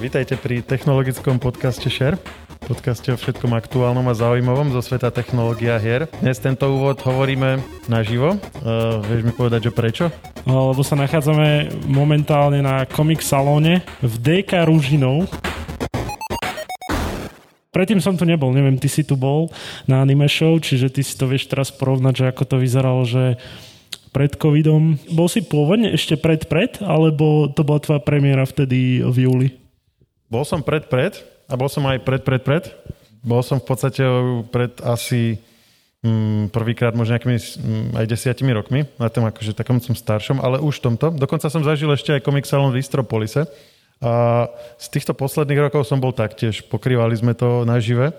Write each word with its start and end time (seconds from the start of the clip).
Vítajte 0.00 0.40
pri 0.40 0.64
technologickom 0.64 1.36
podcaste 1.36 1.92
Share, 1.92 2.16
podcaste 2.64 3.12
o 3.12 3.20
všetkom 3.20 3.52
aktuálnom 3.52 4.08
a 4.08 4.16
zaujímavom 4.16 4.72
zo 4.72 4.80
sveta 4.80 5.12
technológia 5.12 5.76
hier. 5.76 6.08
Dnes 6.24 6.40
tento 6.40 6.72
úvod 6.72 7.04
hovoríme 7.04 7.60
naživo. 7.84 8.40
Uh, 8.64 9.04
vieš 9.04 9.28
mi 9.28 9.32
povedať, 9.36 9.68
že 9.68 9.76
prečo? 9.76 10.08
No, 10.48 10.72
lebo 10.72 10.80
sa 10.80 10.96
nachádzame 10.96 11.84
momentálne 11.84 12.64
na 12.64 12.88
komik 12.88 13.20
salóne 13.20 13.84
v 14.00 14.14
DK 14.16 14.64
Ružinov. 14.64 15.28
Predtým 17.68 18.00
som 18.00 18.16
tu 18.16 18.24
nebol, 18.24 18.56
neviem, 18.56 18.80
ty 18.80 18.88
si 18.88 19.04
tu 19.04 19.20
bol 19.20 19.52
na 19.84 20.00
anime 20.00 20.32
show, 20.32 20.56
čiže 20.56 20.88
ty 20.88 21.04
si 21.04 21.12
to 21.12 21.28
vieš 21.28 21.52
teraz 21.52 21.68
porovnať, 21.68 22.24
že 22.24 22.24
ako 22.32 22.42
to 22.48 22.56
vyzeralo, 22.56 23.04
že 23.04 23.36
pred 24.16 24.32
covidom. 24.40 24.96
Bol 25.12 25.28
si 25.28 25.44
pôvodne 25.44 25.92
ešte 25.92 26.16
pred-pred, 26.16 26.80
alebo 26.80 27.52
to 27.52 27.68
bola 27.68 27.84
tvoja 27.84 28.00
premiéra 28.00 28.48
vtedy 28.48 29.04
v 29.04 29.28
júli? 29.28 29.59
Bol 30.30 30.46
som 30.46 30.62
pred-pred 30.62 31.18
a 31.50 31.58
bol 31.58 31.66
som 31.66 31.82
aj 31.90 32.06
pred-pred-pred. 32.06 32.70
Bol 33.26 33.42
som 33.42 33.58
v 33.58 33.66
podstate 33.66 34.06
pred 34.54 34.78
asi 34.86 35.42
mm, 36.06 36.54
prvýkrát 36.54 36.94
možno 36.94 37.18
nejakými 37.18 37.36
mm, 37.36 37.86
aj 37.98 38.06
desiatimi 38.06 38.54
rokmi, 38.54 38.86
na 38.96 39.10
tom 39.10 39.26
akože 39.26 39.58
takom 39.58 39.82
som 39.82 39.98
staršom, 39.98 40.38
ale 40.38 40.62
už 40.62 40.78
tomto. 40.80 41.10
Dokonca 41.10 41.50
som 41.50 41.66
zažil 41.66 41.90
ešte 41.90 42.14
aj 42.14 42.24
Comic 42.24 42.46
Salon 42.46 42.70
v 42.70 42.78
Istropolise. 42.78 43.50
A 44.00 44.46
z 44.80 44.86
týchto 44.88 45.12
posledných 45.12 45.68
rokov 45.68 45.84
som 45.84 46.00
bol 46.00 46.16
taktiež, 46.16 46.64
pokrývali 46.64 47.12
sme 47.18 47.36
to 47.36 47.68
nažive. 47.68 48.16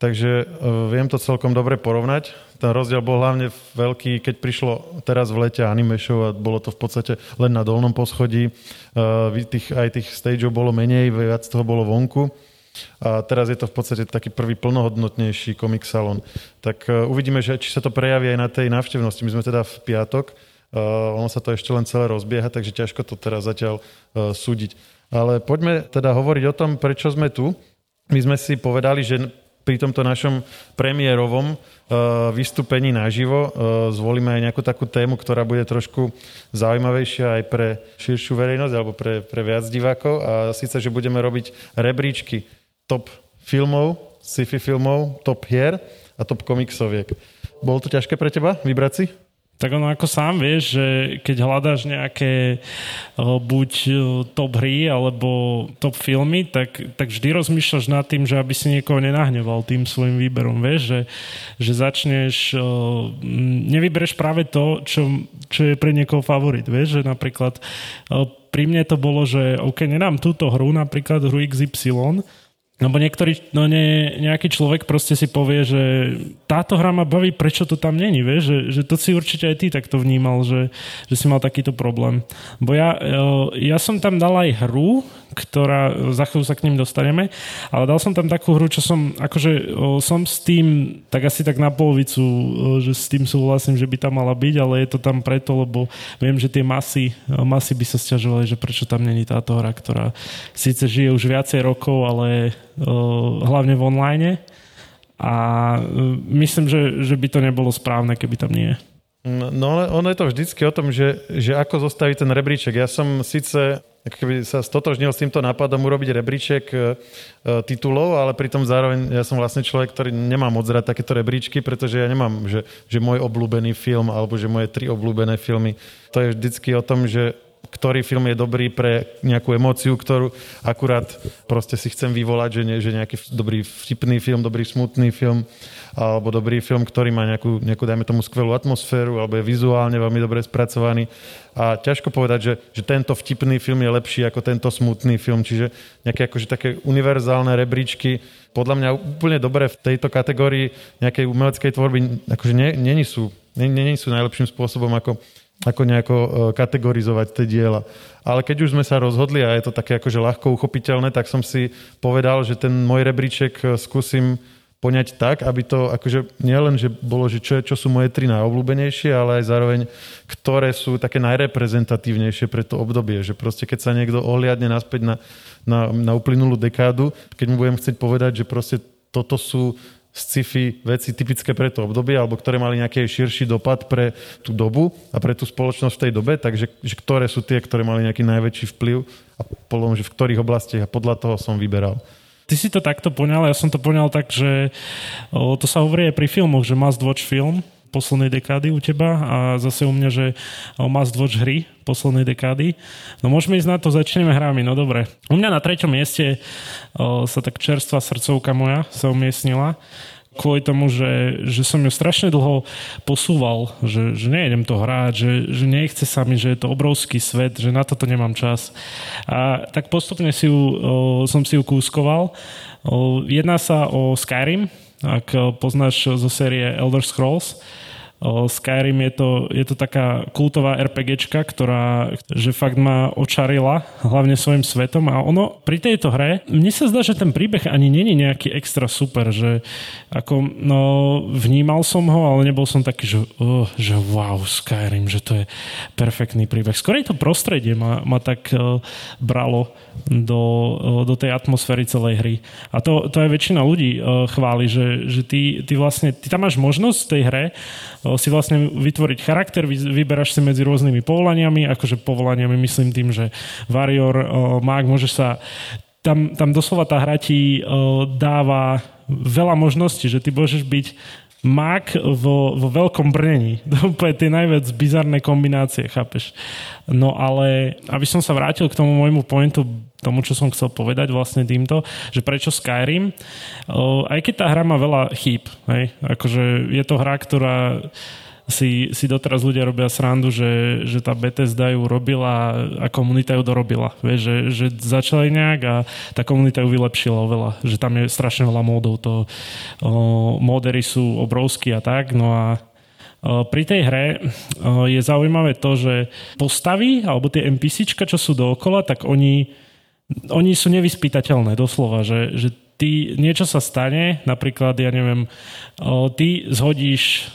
Takže 0.00 0.48
uh, 0.48 0.88
viem 0.88 1.04
to 1.12 1.20
celkom 1.20 1.52
dobre 1.52 1.76
porovnať. 1.76 2.32
Ten 2.56 2.72
rozdiel 2.72 3.04
bol 3.04 3.20
hlavne 3.20 3.52
veľký, 3.76 4.24
keď 4.24 4.34
prišlo 4.40 5.04
teraz 5.04 5.28
v 5.28 5.44
lete 5.44 5.60
anime 5.60 6.00
show 6.00 6.24
a 6.24 6.32
bolo 6.32 6.56
to 6.56 6.72
v 6.72 6.80
podstate 6.80 7.12
len 7.36 7.52
na 7.52 7.60
dolnom 7.60 7.92
poschodí. 7.92 8.48
Uh, 8.96 9.28
tých, 9.44 9.76
aj 9.76 10.00
tých 10.00 10.08
stageov 10.08 10.56
bolo 10.56 10.72
menej, 10.72 11.12
viac 11.12 11.44
toho 11.44 11.60
bolo 11.60 11.84
vonku. 11.84 12.32
A 13.04 13.20
teraz 13.20 13.52
je 13.52 13.60
to 13.60 13.68
v 13.68 13.76
podstate 13.76 14.08
taký 14.08 14.32
prvý 14.32 14.56
plnohodnotnejší 14.56 15.52
komik 15.52 15.84
salon. 15.84 16.24
Tak 16.64 16.88
uh, 16.88 17.04
uvidíme, 17.04 17.44
že, 17.44 17.60
či 17.60 17.68
sa 17.68 17.84
to 17.84 17.92
prejaví 17.92 18.32
aj 18.32 18.38
na 18.40 18.48
tej 18.48 18.72
návštevnosti. 18.72 19.20
My 19.28 19.36
sme 19.36 19.44
teda 19.44 19.68
v 19.68 19.74
piatok, 19.84 20.32
ono 20.70 21.26
sa 21.26 21.42
to 21.42 21.50
ešte 21.50 21.74
len 21.74 21.82
celé 21.82 22.06
rozbieha, 22.06 22.46
takže 22.46 22.70
ťažko 22.70 23.02
to 23.02 23.18
teraz 23.18 23.42
zatiaľ 23.42 23.82
súdiť. 24.14 24.78
Ale 25.10 25.42
poďme 25.42 25.82
teda 25.82 26.14
hovoriť 26.14 26.44
o 26.46 26.54
tom, 26.54 26.78
prečo 26.78 27.10
sme 27.10 27.26
tu. 27.26 27.58
My 28.06 28.22
sme 28.22 28.38
si 28.38 28.54
povedali, 28.54 29.02
že 29.02 29.34
pri 29.64 29.76
tomto 29.76 30.00
našom 30.00 30.42
premiérovom 30.74 31.54
uh, 31.54 31.56
vystúpení 32.32 32.90
naživo 32.90 33.48
uh, 33.48 33.50
zvolíme 33.94 34.34
aj 34.36 34.40
nejakú 34.50 34.62
takú 34.64 34.84
tému, 34.88 35.14
ktorá 35.20 35.44
bude 35.44 35.62
trošku 35.68 36.10
zaujímavejšia 36.56 37.40
aj 37.40 37.42
pre 37.48 37.68
širšiu 38.00 38.34
verejnosť 38.34 38.74
alebo 38.74 38.92
pre, 38.96 39.20
pre 39.22 39.40
viac 39.44 39.68
divákov 39.68 40.14
a 40.20 40.32
síce, 40.56 40.76
že 40.80 40.90
budeme 40.92 41.20
robiť 41.20 41.76
rebríčky 41.78 42.48
top 42.90 43.12
filmov, 43.44 44.18
sci-fi 44.20 44.58
filmov, 44.58 45.22
top 45.22 45.46
hier 45.46 45.78
a 46.18 46.22
top 46.26 46.44
komiksoviek. 46.44 47.12
Bolo 47.60 47.80
to 47.80 47.92
ťažké 47.92 48.16
pre 48.16 48.32
teba 48.32 48.56
vybrať 48.64 48.92
si? 48.92 49.04
Tak 49.60 49.76
ono 49.76 49.92
ako 49.92 50.08
sám 50.08 50.40
vieš, 50.40 50.80
že 50.80 50.86
keď 51.20 51.36
hľadáš 51.44 51.84
nejaké 51.84 52.64
buď 53.20 53.70
top 54.32 54.56
hry 54.56 54.88
alebo 54.88 55.68
top 55.76 55.92
filmy, 55.92 56.48
tak, 56.48 56.80
tak 56.96 57.12
vždy 57.12 57.28
rozmýšľaš 57.36 57.92
nad 57.92 58.08
tým, 58.08 58.24
že 58.24 58.40
aby 58.40 58.56
si 58.56 58.72
niekoho 58.72 59.04
nenahneval 59.04 59.60
tým 59.68 59.84
svojim 59.84 60.16
výberom. 60.16 60.64
Vieš, 60.64 60.80
že, 60.80 61.00
že 61.60 61.72
začneš, 61.76 62.56
nevybereš 63.68 64.16
práve 64.16 64.48
to, 64.48 64.80
čo, 64.88 65.28
čo 65.52 65.68
je 65.68 65.74
pre 65.76 65.92
niekoho 65.92 66.24
favorit. 66.24 66.64
Vieš, 66.64 66.96
že 66.96 67.02
napríklad 67.04 67.60
pri 68.48 68.64
mne 68.64 68.82
to 68.88 68.96
bolo, 68.96 69.28
že 69.28 69.60
OK, 69.60 69.84
nenám 69.84 70.16
túto 70.16 70.48
hru, 70.48 70.72
napríklad 70.72 71.20
hru 71.20 71.44
XY, 71.44 72.24
lebo 72.80 72.96
niektorý, 72.96 73.52
no 73.52 73.68
ne, 73.68 74.16
nejaký 74.16 74.48
človek 74.48 74.88
proste 74.88 75.12
si 75.12 75.28
povie, 75.28 75.68
že 75.68 75.82
táto 76.48 76.80
hra 76.80 76.96
ma 76.96 77.04
baví, 77.04 77.28
prečo 77.30 77.68
to 77.68 77.76
tam 77.76 78.00
není, 78.00 78.24
vieš? 78.24 78.48
Že, 78.48 78.58
že 78.72 78.82
to 78.88 78.94
si 78.96 79.10
určite 79.12 79.44
aj 79.52 79.56
ty 79.60 79.66
takto 79.68 80.00
vnímal, 80.00 80.40
že, 80.42 80.72
že 81.06 81.14
si 81.14 81.28
mal 81.28 81.44
takýto 81.44 81.76
problém. 81.76 82.24
Bo 82.56 82.72
ja, 82.72 82.96
ja 83.60 83.76
som 83.76 84.00
tam 84.00 84.16
dal 84.16 84.32
aj 84.32 84.64
hru, 84.64 85.04
ktorá, 85.30 86.10
za 86.10 86.26
chvíľu 86.26 86.44
sa 86.48 86.58
k 86.58 86.66
ním 86.66 86.74
dostaneme, 86.74 87.30
ale 87.70 87.84
dal 87.86 88.02
som 88.02 88.10
tam 88.10 88.26
takú 88.26 88.58
hru, 88.58 88.66
čo 88.66 88.82
som, 88.82 89.14
akože 89.14 89.76
som 90.02 90.26
s 90.26 90.42
tým 90.42 90.98
tak 91.06 91.28
asi 91.28 91.46
tak 91.46 91.60
na 91.60 91.70
polovicu, 91.70 92.22
že 92.82 92.96
s 92.96 93.06
tým 93.06 93.28
súhlasím, 93.28 93.78
že 93.78 93.86
by 93.86 93.96
tam 94.00 94.18
mala 94.18 94.34
byť, 94.34 94.54
ale 94.58 94.82
je 94.82 94.88
to 94.90 94.98
tam 94.98 95.22
preto, 95.22 95.54
lebo 95.62 95.86
viem, 96.18 96.34
že 96.34 96.50
tie 96.50 96.66
masy, 96.66 97.14
masy 97.28 97.76
by 97.78 97.84
sa 97.86 97.98
stiažovali, 98.00 98.48
že 98.48 98.58
prečo 98.58 98.88
tam 98.88 99.06
není 99.06 99.22
táto 99.22 99.54
hra, 99.54 99.70
ktorá 99.70 100.10
síce 100.50 100.90
žije 100.90 101.14
už 101.14 101.22
viacej 101.30 101.62
rokov, 101.62 102.10
ale 102.10 102.56
hlavne 103.44 103.74
v 103.76 103.82
online 103.84 104.30
a 105.20 105.34
myslím, 106.32 106.64
že, 106.64 107.04
že 107.04 107.14
by 107.16 107.28
to 107.28 107.40
nebolo 107.44 107.68
správne, 107.68 108.16
keby 108.16 108.36
tam 108.40 108.52
nie 108.56 108.72
je. 108.72 108.76
No, 109.28 109.76
ale 109.76 109.92
ono 109.92 110.08
je 110.08 110.16
to 110.16 110.28
vždycky 110.32 110.64
o 110.64 110.72
tom, 110.72 110.88
že, 110.88 111.20
že 111.28 111.52
ako 111.52 111.84
zostaví 111.92 112.16
ten 112.16 112.32
rebríček. 112.32 112.72
Ja 112.72 112.88
som 112.88 113.20
síce 113.20 113.84
keby 114.08 114.48
sa 114.48 114.64
stotožnil 114.64 115.12
s 115.12 115.20
týmto 115.20 115.44
nápadom 115.44 115.84
urobiť 115.84 116.08
rebríček 116.16 116.64
e, 116.72 116.76
e, 116.76 116.82
titulov, 117.68 118.16
ale 118.16 118.32
pritom 118.32 118.64
zároveň 118.64 119.12
ja 119.12 119.20
som 119.20 119.36
vlastne 119.36 119.60
človek, 119.60 119.92
ktorý 119.92 120.08
nemá 120.08 120.48
moc 120.48 120.64
rád 120.72 120.88
takéto 120.88 121.12
rebríčky, 121.12 121.60
pretože 121.60 122.00
ja 122.00 122.08
nemám, 122.08 122.48
že, 122.48 122.64
že 122.88 122.96
môj 122.96 123.20
obľúbený 123.20 123.76
film 123.76 124.08
alebo 124.08 124.40
že 124.40 124.48
moje 124.48 124.72
tri 124.72 124.88
obľúbené 124.88 125.36
filmy. 125.36 125.76
To 126.16 126.24
je 126.24 126.32
vždycky 126.32 126.72
o 126.72 126.80
tom, 126.80 127.04
že 127.04 127.36
ktorý 127.68 128.00
film 128.00 128.26
je 128.32 128.36
dobrý 128.36 128.72
pre 128.72 129.20
nejakú 129.20 129.52
emóciu, 129.52 129.94
ktorú 129.94 130.32
akurát 130.64 131.06
proste 131.44 131.76
si 131.76 131.92
chcem 131.92 132.10
vyvolať, 132.10 132.60
že, 132.60 132.62
ne, 132.64 132.76
že 132.80 132.90
nejaký 132.90 133.30
dobrý 133.30 133.60
vtipný 133.62 134.16
film, 134.18 134.40
dobrý 134.40 134.64
smutný 134.64 135.12
film 135.12 135.44
alebo 135.94 136.30
dobrý 136.30 136.62
film, 136.62 136.86
ktorý 136.86 137.10
má 137.10 137.26
nejakú, 137.26 137.60
nejakú 137.60 137.84
dajme 137.84 138.06
tomu, 138.06 138.22
skvelú 138.22 138.54
atmosféru 138.54 139.18
alebo 139.18 139.38
je 139.38 139.44
vizuálne 139.44 139.98
veľmi 139.98 140.20
dobre 140.22 140.40
spracovaný. 140.40 141.10
A 141.52 141.76
ťažko 141.76 142.14
povedať, 142.14 142.40
že, 142.40 142.52
že 142.70 142.82
tento 142.86 143.10
vtipný 143.12 143.58
film 143.58 143.82
je 143.82 143.90
lepší 143.90 144.22
ako 144.22 144.40
tento 144.40 144.70
smutný 144.70 145.18
film, 145.18 145.42
čiže 145.42 145.74
nejaké 146.06 146.30
akože 146.30 146.46
také 146.46 146.68
univerzálne 146.86 147.54
rebríčky 147.58 148.22
podľa 148.50 148.74
mňa 148.78 148.90
úplne 148.98 149.38
dobre 149.38 149.70
v 149.70 149.78
tejto 149.78 150.10
kategórii 150.10 150.74
nejakej 150.98 151.26
umeleckej 151.26 151.70
tvorby 151.70 151.98
akože 152.26 152.54
není 152.54 153.06
sú, 153.06 153.30
nie, 153.54 153.94
sú 153.94 154.10
najlepším 154.10 154.50
spôsobom, 154.50 154.90
ako 154.94 155.18
ako 155.60 155.82
nejako 155.84 156.16
e, 156.16 156.28
kategorizovať 156.56 157.26
tie 157.36 157.46
diela. 157.46 157.84
Ale 158.24 158.40
keď 158.40 158.64
už 158.64 158.72
sme 158.72 158.84
sa 158.84 158.96
rozhodli 158.96 159.44
a 159.44 159.56
je 159.56 159.68
to 159.68 159.76
také 159.76 160.00
akože 160.00 160.16
ľahko 160.16 160.56
uchopiteľné, 160.56 161.12
tak 161.12 161.28
som 161.28 161.44
si 161.44 161.68
povedal, 162.00 162.40
že 162.48 162.56
ten 162.56 162.72
môj 162.88 163.04
rebríček 163.04 163.54
e, 163.60 163.66
skúsim 163.76 164.40
poňať 164.80 165.20
tak, 165.20 165.44
aby 165.44 165.60
to 165.60 165.92
akože 165.92 166.40
nielen, 166.40 166.80
že 166.80 166.88
bolo, 166.88 167.28
že 167.28 167.36
čo, 167.36 167.60
čo 167.60 167.76
sú 167.76 167.92
moje 167.92 168.08
tri 168.08 168.24
najobľúbenejšie, 168.24 169.12
ale 169.12 169.44
aj 169.44 169.52
zároveň, 169.52 169.80
ktoré 170.24 170.72
sú 170.72 170.96
také 170.96 171.20
najreprezentatívnejšie 171.20 172.48
pre 172.48 172.64
to 172.64 172.80
obdobie. 172.80 173.20
Že 173.20 173.36
proste 173.36 173.68
keď 173.68 173.78
sa 173.84 173.92
niekto 173.92 174.24
ohliadne 174.24 174.72
naspäť 174.72 175.04
na, 175.04 175.14
na, 175.68 175.92
na 175.92 176.12
uplynulú 176.16 176.56
dekádu, 176.56 177.12
keď 177.36 177.46
mu 177.52 177.60
budem 177.60 177.76
chcieť 177.76 178.00
povedať, 178.00 178.40
že 178.40 178.48
proste 178.48 178.80
toto 179.12 179.36
sú 179.36 179.76
sci-fi 180.10 180.82
veci 180.82 181.14
typické 181.14 181.54
pre 181.54 181.70
to 181.70 181.86
obdobie, 181.86 182.18
alebo 182.18 182.34
ktoré 182.34 182.58
mali 182.58 182.82
nejaký 182.82 183.06
širší 183.06 183.46
dopad 183.46 183.86
pre 183.86 184.10
tú 184.42 184.50
dobu 184.50 184.90
a 185.14 185.22
pre 185.22 185.38
tú 185.38 185.46
spoločnosť 185.46 185.94
v 185.94 186.02
tej 186.02 186.12
dobe, 186.12 186.32
takže 186.34 186.66
že 186.82 186.94
ktoré 186.98 187.30
sú 187.30 187.46
tie, 187.46 187.62
ktoré 187.62 187.86
mali 187.86 188.02
nejaký 188.02 188.26
najväčší 188.26 188.74
vplyv 188.74 189.06
a 189.38 189.42
potom, 189.70 189.94
že 189.94 190.02
v 190.02 190.12
ktorých 190.12 190.42
oblastiach 190.42 190.82
a 190.84 190.90
podľa 190.90 191.14
toho 191.14 191.34
som 191.38 191.56
vyberal. 191.56 192.02
Ty 192.50 192.54
si 192.58 192.66
to 192.66 192.82
takto 192.82 193.14
poňal, 193.14 193.46
ja 193.46 193.54
som 193.54 193.70
to 193.70 193.78
poňal 193.78 194.10
tak, 194.10 194.34
že 194.34 194.74
o, 195.30 195.54
to 195.54 195.70
sa 195.70 195.86
hovorí 195.86 196.10
aj 196.10 196.18
pri 196.18 196.26
filmoch, 196.26 196.66
že 196.66 196.74
must 196.74 196.98
watch 196.98 197.22
film, 197.22 197.62
poslednej 197.90 198.30
dekády 198.30 198.70
u 198.70 198.78
teba 198.78 199.10
a 199.18 199.36
zase 199.58 199.84
u 199.84 199.92
mňa, 199.92 200.08
že 200.08 200.26
must 200.78 201.18
watch 201.18 201.36
hry 201.36 201.66
poslednej 201.82 202.22
dekády. 202.22 202.78
No 203.20 203.28
môžeme 203.28 203.58
ísť 203.58 203.68
na 203.68 203.78
to, 203.82 203.90
začneme 203.90 204.30
hrami, 204.30 204.62
no 204.62 204.78
dobre. 204.78 205.10
U 205.26 205.34
mňa 205.34 205.50
na 205.50 205.60
treťom 205.60 205.90
mieste 205.90 206.38
o, 206.94 207.26
sa 207.26 207.42
tak 207.42 207.58
čerstvá 207.58 207.98
srdcovka 207.98 208.54
moja 208.54 208.86
sa 208.94 209.10
umiestnila 209.10 209.74
kvôli 210.30 210.62
tomu, 210.62 210.86
že, 210.86 211.42
že 211.50 211.66
som 211.66 211.82
ju 211.82 211.90
strašne 211.90 212.30
dlho 212.30 212.62
posúval, 213.02 213.74
že, 213.82 214.14
že 214.14 214.30
nejdem 214.30 214.62
to 214.62 214.78
hrať, 214.78 215.12
že, 215.12 215.32
že 215.50 215.64
nechce 215.66 216.04
sa 216.06 216.22
mi, 216.22 216.38
že 216.38 216.54
je 216.54 216.58
to 216.62 216.70
obrovský 216.70 217.18
svet, 217.18 217.58
že 217.58 217.74
na 217.74 217.82
toto 217.82 218.06
nemám 218.06 218.32
čas. 218.38 218.70
A 219.26 219.66
tak 219.74 219.90
postupne 219.90 220.30
si 220.30 220.46
ju, 220.46 220.54
o, 220.54 220.68
som 221.26 221.42
si 221.42 221.58
ju 221.58 221.62
kúskoval. 221.66 222.30
O, 222.86 223.26
jedná 223.26 223.58
sa 223.58 223.90
o 223.90 224.14
Skyrim, 224.14 224.70
ak 225.00 225.56
poznáš 225.60 226.20
zo 226.20 226.28
série 226.28 226.76
Elder 226.76 227.00
Scrolls. 227.00 227.56
Skyrim 228.20 229.00
je 229.08 229.12
to, 229.16 229.28
je 229.48 229.64
to 229.64 229.72
taká 229.72 230.28
kultová 230.36 230.76
RPGčka, 230.76 231.40
ktorá 231.40 232.12
že 232.28 232.52
fakt 232.52 232.76
ma 232.76 233.08
očarila, 233.16 233.80
hlavne 234.04 234.36
svojim 234.36 234.60
svetom 234.60 235.08
a 235.08 235.24
ono 235.24 235.56
pri 235.64 235.80
tejto 235.80 236.12
hre, 236.12 236.44
mne 236.44 236.68
sa 236.68 236.84
zdá, 236.92 237.00
že 237.00 237.16
ten 237.16 237.32
príbeh 237.32 237.64
ani 237.64 237.88
není 237.88 238.12
nejaký 238.12 238.52
extra 238.52 238.92
super, 238.92 239.32
že 239.32 239.64
ako, 240.12 240.44
no, 240.44 240.80
vnímal 241.32 241.80
som 241.80 242.04
ho, 242.12 242.36
ale 242.36 242.44
nebol 242.44 242.68
som 242.68 242.84
taký, 242.84 243.08
že, 243.08 243.18
oh, 243.40 243.64
že 243.80 243.96
wow, 243.96 244.44
Skyrim, 244.44 245.08
že 245.08 245.24
to 245.24 245.32
je 245.40 245.44
perfektný 245.96 246.44
príbeh. 246.44 246.76
Skôr 246.76 247.00
to 247.00 247.16
prostredie 247.16 247.72
ma, 247.72 248.04
ma 248.04 248.20
tak 248.20 248.52
uh, 248.52 248.84
bralo 249.16 249.72
do, 250.04 250.42
uh, 250.76 251.02
do 251.08 251.16
tej 251.16 251.32
atmosféry 251.32 251.88
celej 251.88 252.14
hry. 252.20 252.34
A 252.68 252.84
to, 252.84 253.08
to 253.08 253.24
aj 253.24 253.32
väčšina 253.32 253.64
ľudí 253.64 253.96
uh, 253.96 254.28
chváli, 254.28 254.68
že, 254.68 255.08
že 255.08 255.24
ty, 255.24 255.64
ty 255.64 255.72
vlastne, 255.80 256.12
ty 256.12 256.28
tam 256.28 256.44
máš 256.44 256.60
možnosť 256.60 256.98
v 257.00 257.10
tej 257.10 257.22
hre 257.24 257.44
si 258.00 258.28
vlastne 258.32 258.72
vytvoriť 258.72 259.18
charakter, 259.20 259.68
vyberáš 259.68 260.32
si 260.32 260.40
medzi 260.40 260.64
rôznymi 260.64 261.04
povolaniami, 261.04 261.68
akože 261.68 262.00
povolaniami 262.00 262.56
myslím 262.64 262.96
tým, 262.96 263.08
že 263.12 263.28
Warrior, 263.68 264.16
Mag, 264.64 264.88
môžeš 264.88 265.12
sa 265.12 265.36
tam, 266.00 266.32
tam 266.32 266.56
doslova 266.56 266.88
tá 266.88 266.96
hra 266.96 267.20
ti 267.20 267.60
dáva 268.16 268.80
veľa 269.10 269.52
možností, 269.52 270.08
že 270.08 270.22
ty 270.22 270.32
môžeš 270.32 270.64
byť 270.64 270.86
mak 271.40 271.96
vo, 271.96 272.52
vo 272.52 272.68
veľkom 272.68 273.12
brnení. 273.12 273.64
To 273.70 273.92
úplne 273.92 274.14
tie 274.16 274.28
najviac 274.28 274.64
bizarné 274.76 275.18
kombinácie, 275.24 275.88
chápeš? 275.88 276.36
No 276.84 277.16
ale, 277.16 277.80
aby 277.88 278.04
som 278.04 278.20
sa 278.20 278.36
vrátil 278.36 278.68
k 278.68 278.76
tomu 278.76 278.92
môjmu 278.98 279.24
pointu, 279.24 279.64
tomu, 280.00 280.24
čo 280.24 280.32
som 280.32 280.48
chcel 280.48 280.72
povedať 280.72 281.12
vlastne 281.12 281.44
týmto, 281.44 281.84
že 282.10 282.24
prečo 282.24 282.48
Skyrim, 282.48 283.12
aj 284.08 284.20
keď 284.24 284.34
tá 284.40 284.46
hra 284.48 284.64
má 284.64 284.80
veľa 284.80 285.12
chýb, 285.12 285.44
hej? 285.68 285.92
akože 286.00 286.72
je 286.72 286.84
to 286.88 286.96
hra, 286.96 287.20
ktorá 287.20 287.84
si, 288.50 288.90
si 288.92 289.06
doteraz 289.08 289.46
ľudia 289.46 289.64
robia 289.64 289.88
srandu, 289.88 290.28
že, 290.28 290.84
že 290.84 291.00
tá 291.00 291.14
Bethesda 291.16 291.70
ju 291.72 291.86
robila 291.86 292.66
a 292.82 292.86
komunita 292.90 293.38
ju 293.38 293.42
dorobila. 293.46 293.96
Vieš, 294.02 294.20
že, 294.20 294.36
že 294.50 294.66
začali 294.74 295.30
nejak 295.30 295.60
a 295.64 295.76
tá 296.12 296.22
komunita 296.26 296.60
ju 296.60 296.68
vylepšila 296.68 297.18
oveľa. 297.24 297.50
Že 297.64 297.76
tam 297.78 297.92
je 297.96 298.04
strašne 298.10 298.44
veľa 298.50 298.62
módov. 298.66 299.00
To, 299.06 299.14
o, 299.80 299.90
módery 300.42 300.82
sú 300.82 301.22
obrovskí 301.22 301.72
a 301.72 301.80
tak. 301.80 302.12
No 302.12 302.34
a 302.34 302.44
pri 303.22 303.62
tej 303.68 303.80
hre 303.84 304.06
je 304.88 305.00
zaujímavé 305.04 305.52
to, 305.60 305.76
že 305.76 305.94
postavy 306.40 307.04
alebo 307.04 307.28
tie 307.28 307.44
NPCčka, 307.52 308.08
čo 308.08 308.16
sú 308.16 308.32
dookola, 308.32 308.80
tak 308.80 309.04
oni, 309.04 309.52
oni 310.32 310.52
sú 310.56 310.72
nevyspytateľné 310.72 311.52
doslova, 311.52 312.00
že, 312.00 312.32
že 312.32 312.48
ty, 312.80 313.12
niečo 313.20 313.44
sa 313.44 313.60
stane, 313.60 314.24
napríklad, 314.24 314.72
ja 314.80 314.88
neviem, 314.88 315.28
ty 316.16 316.48
zhodíš 316.48 317.28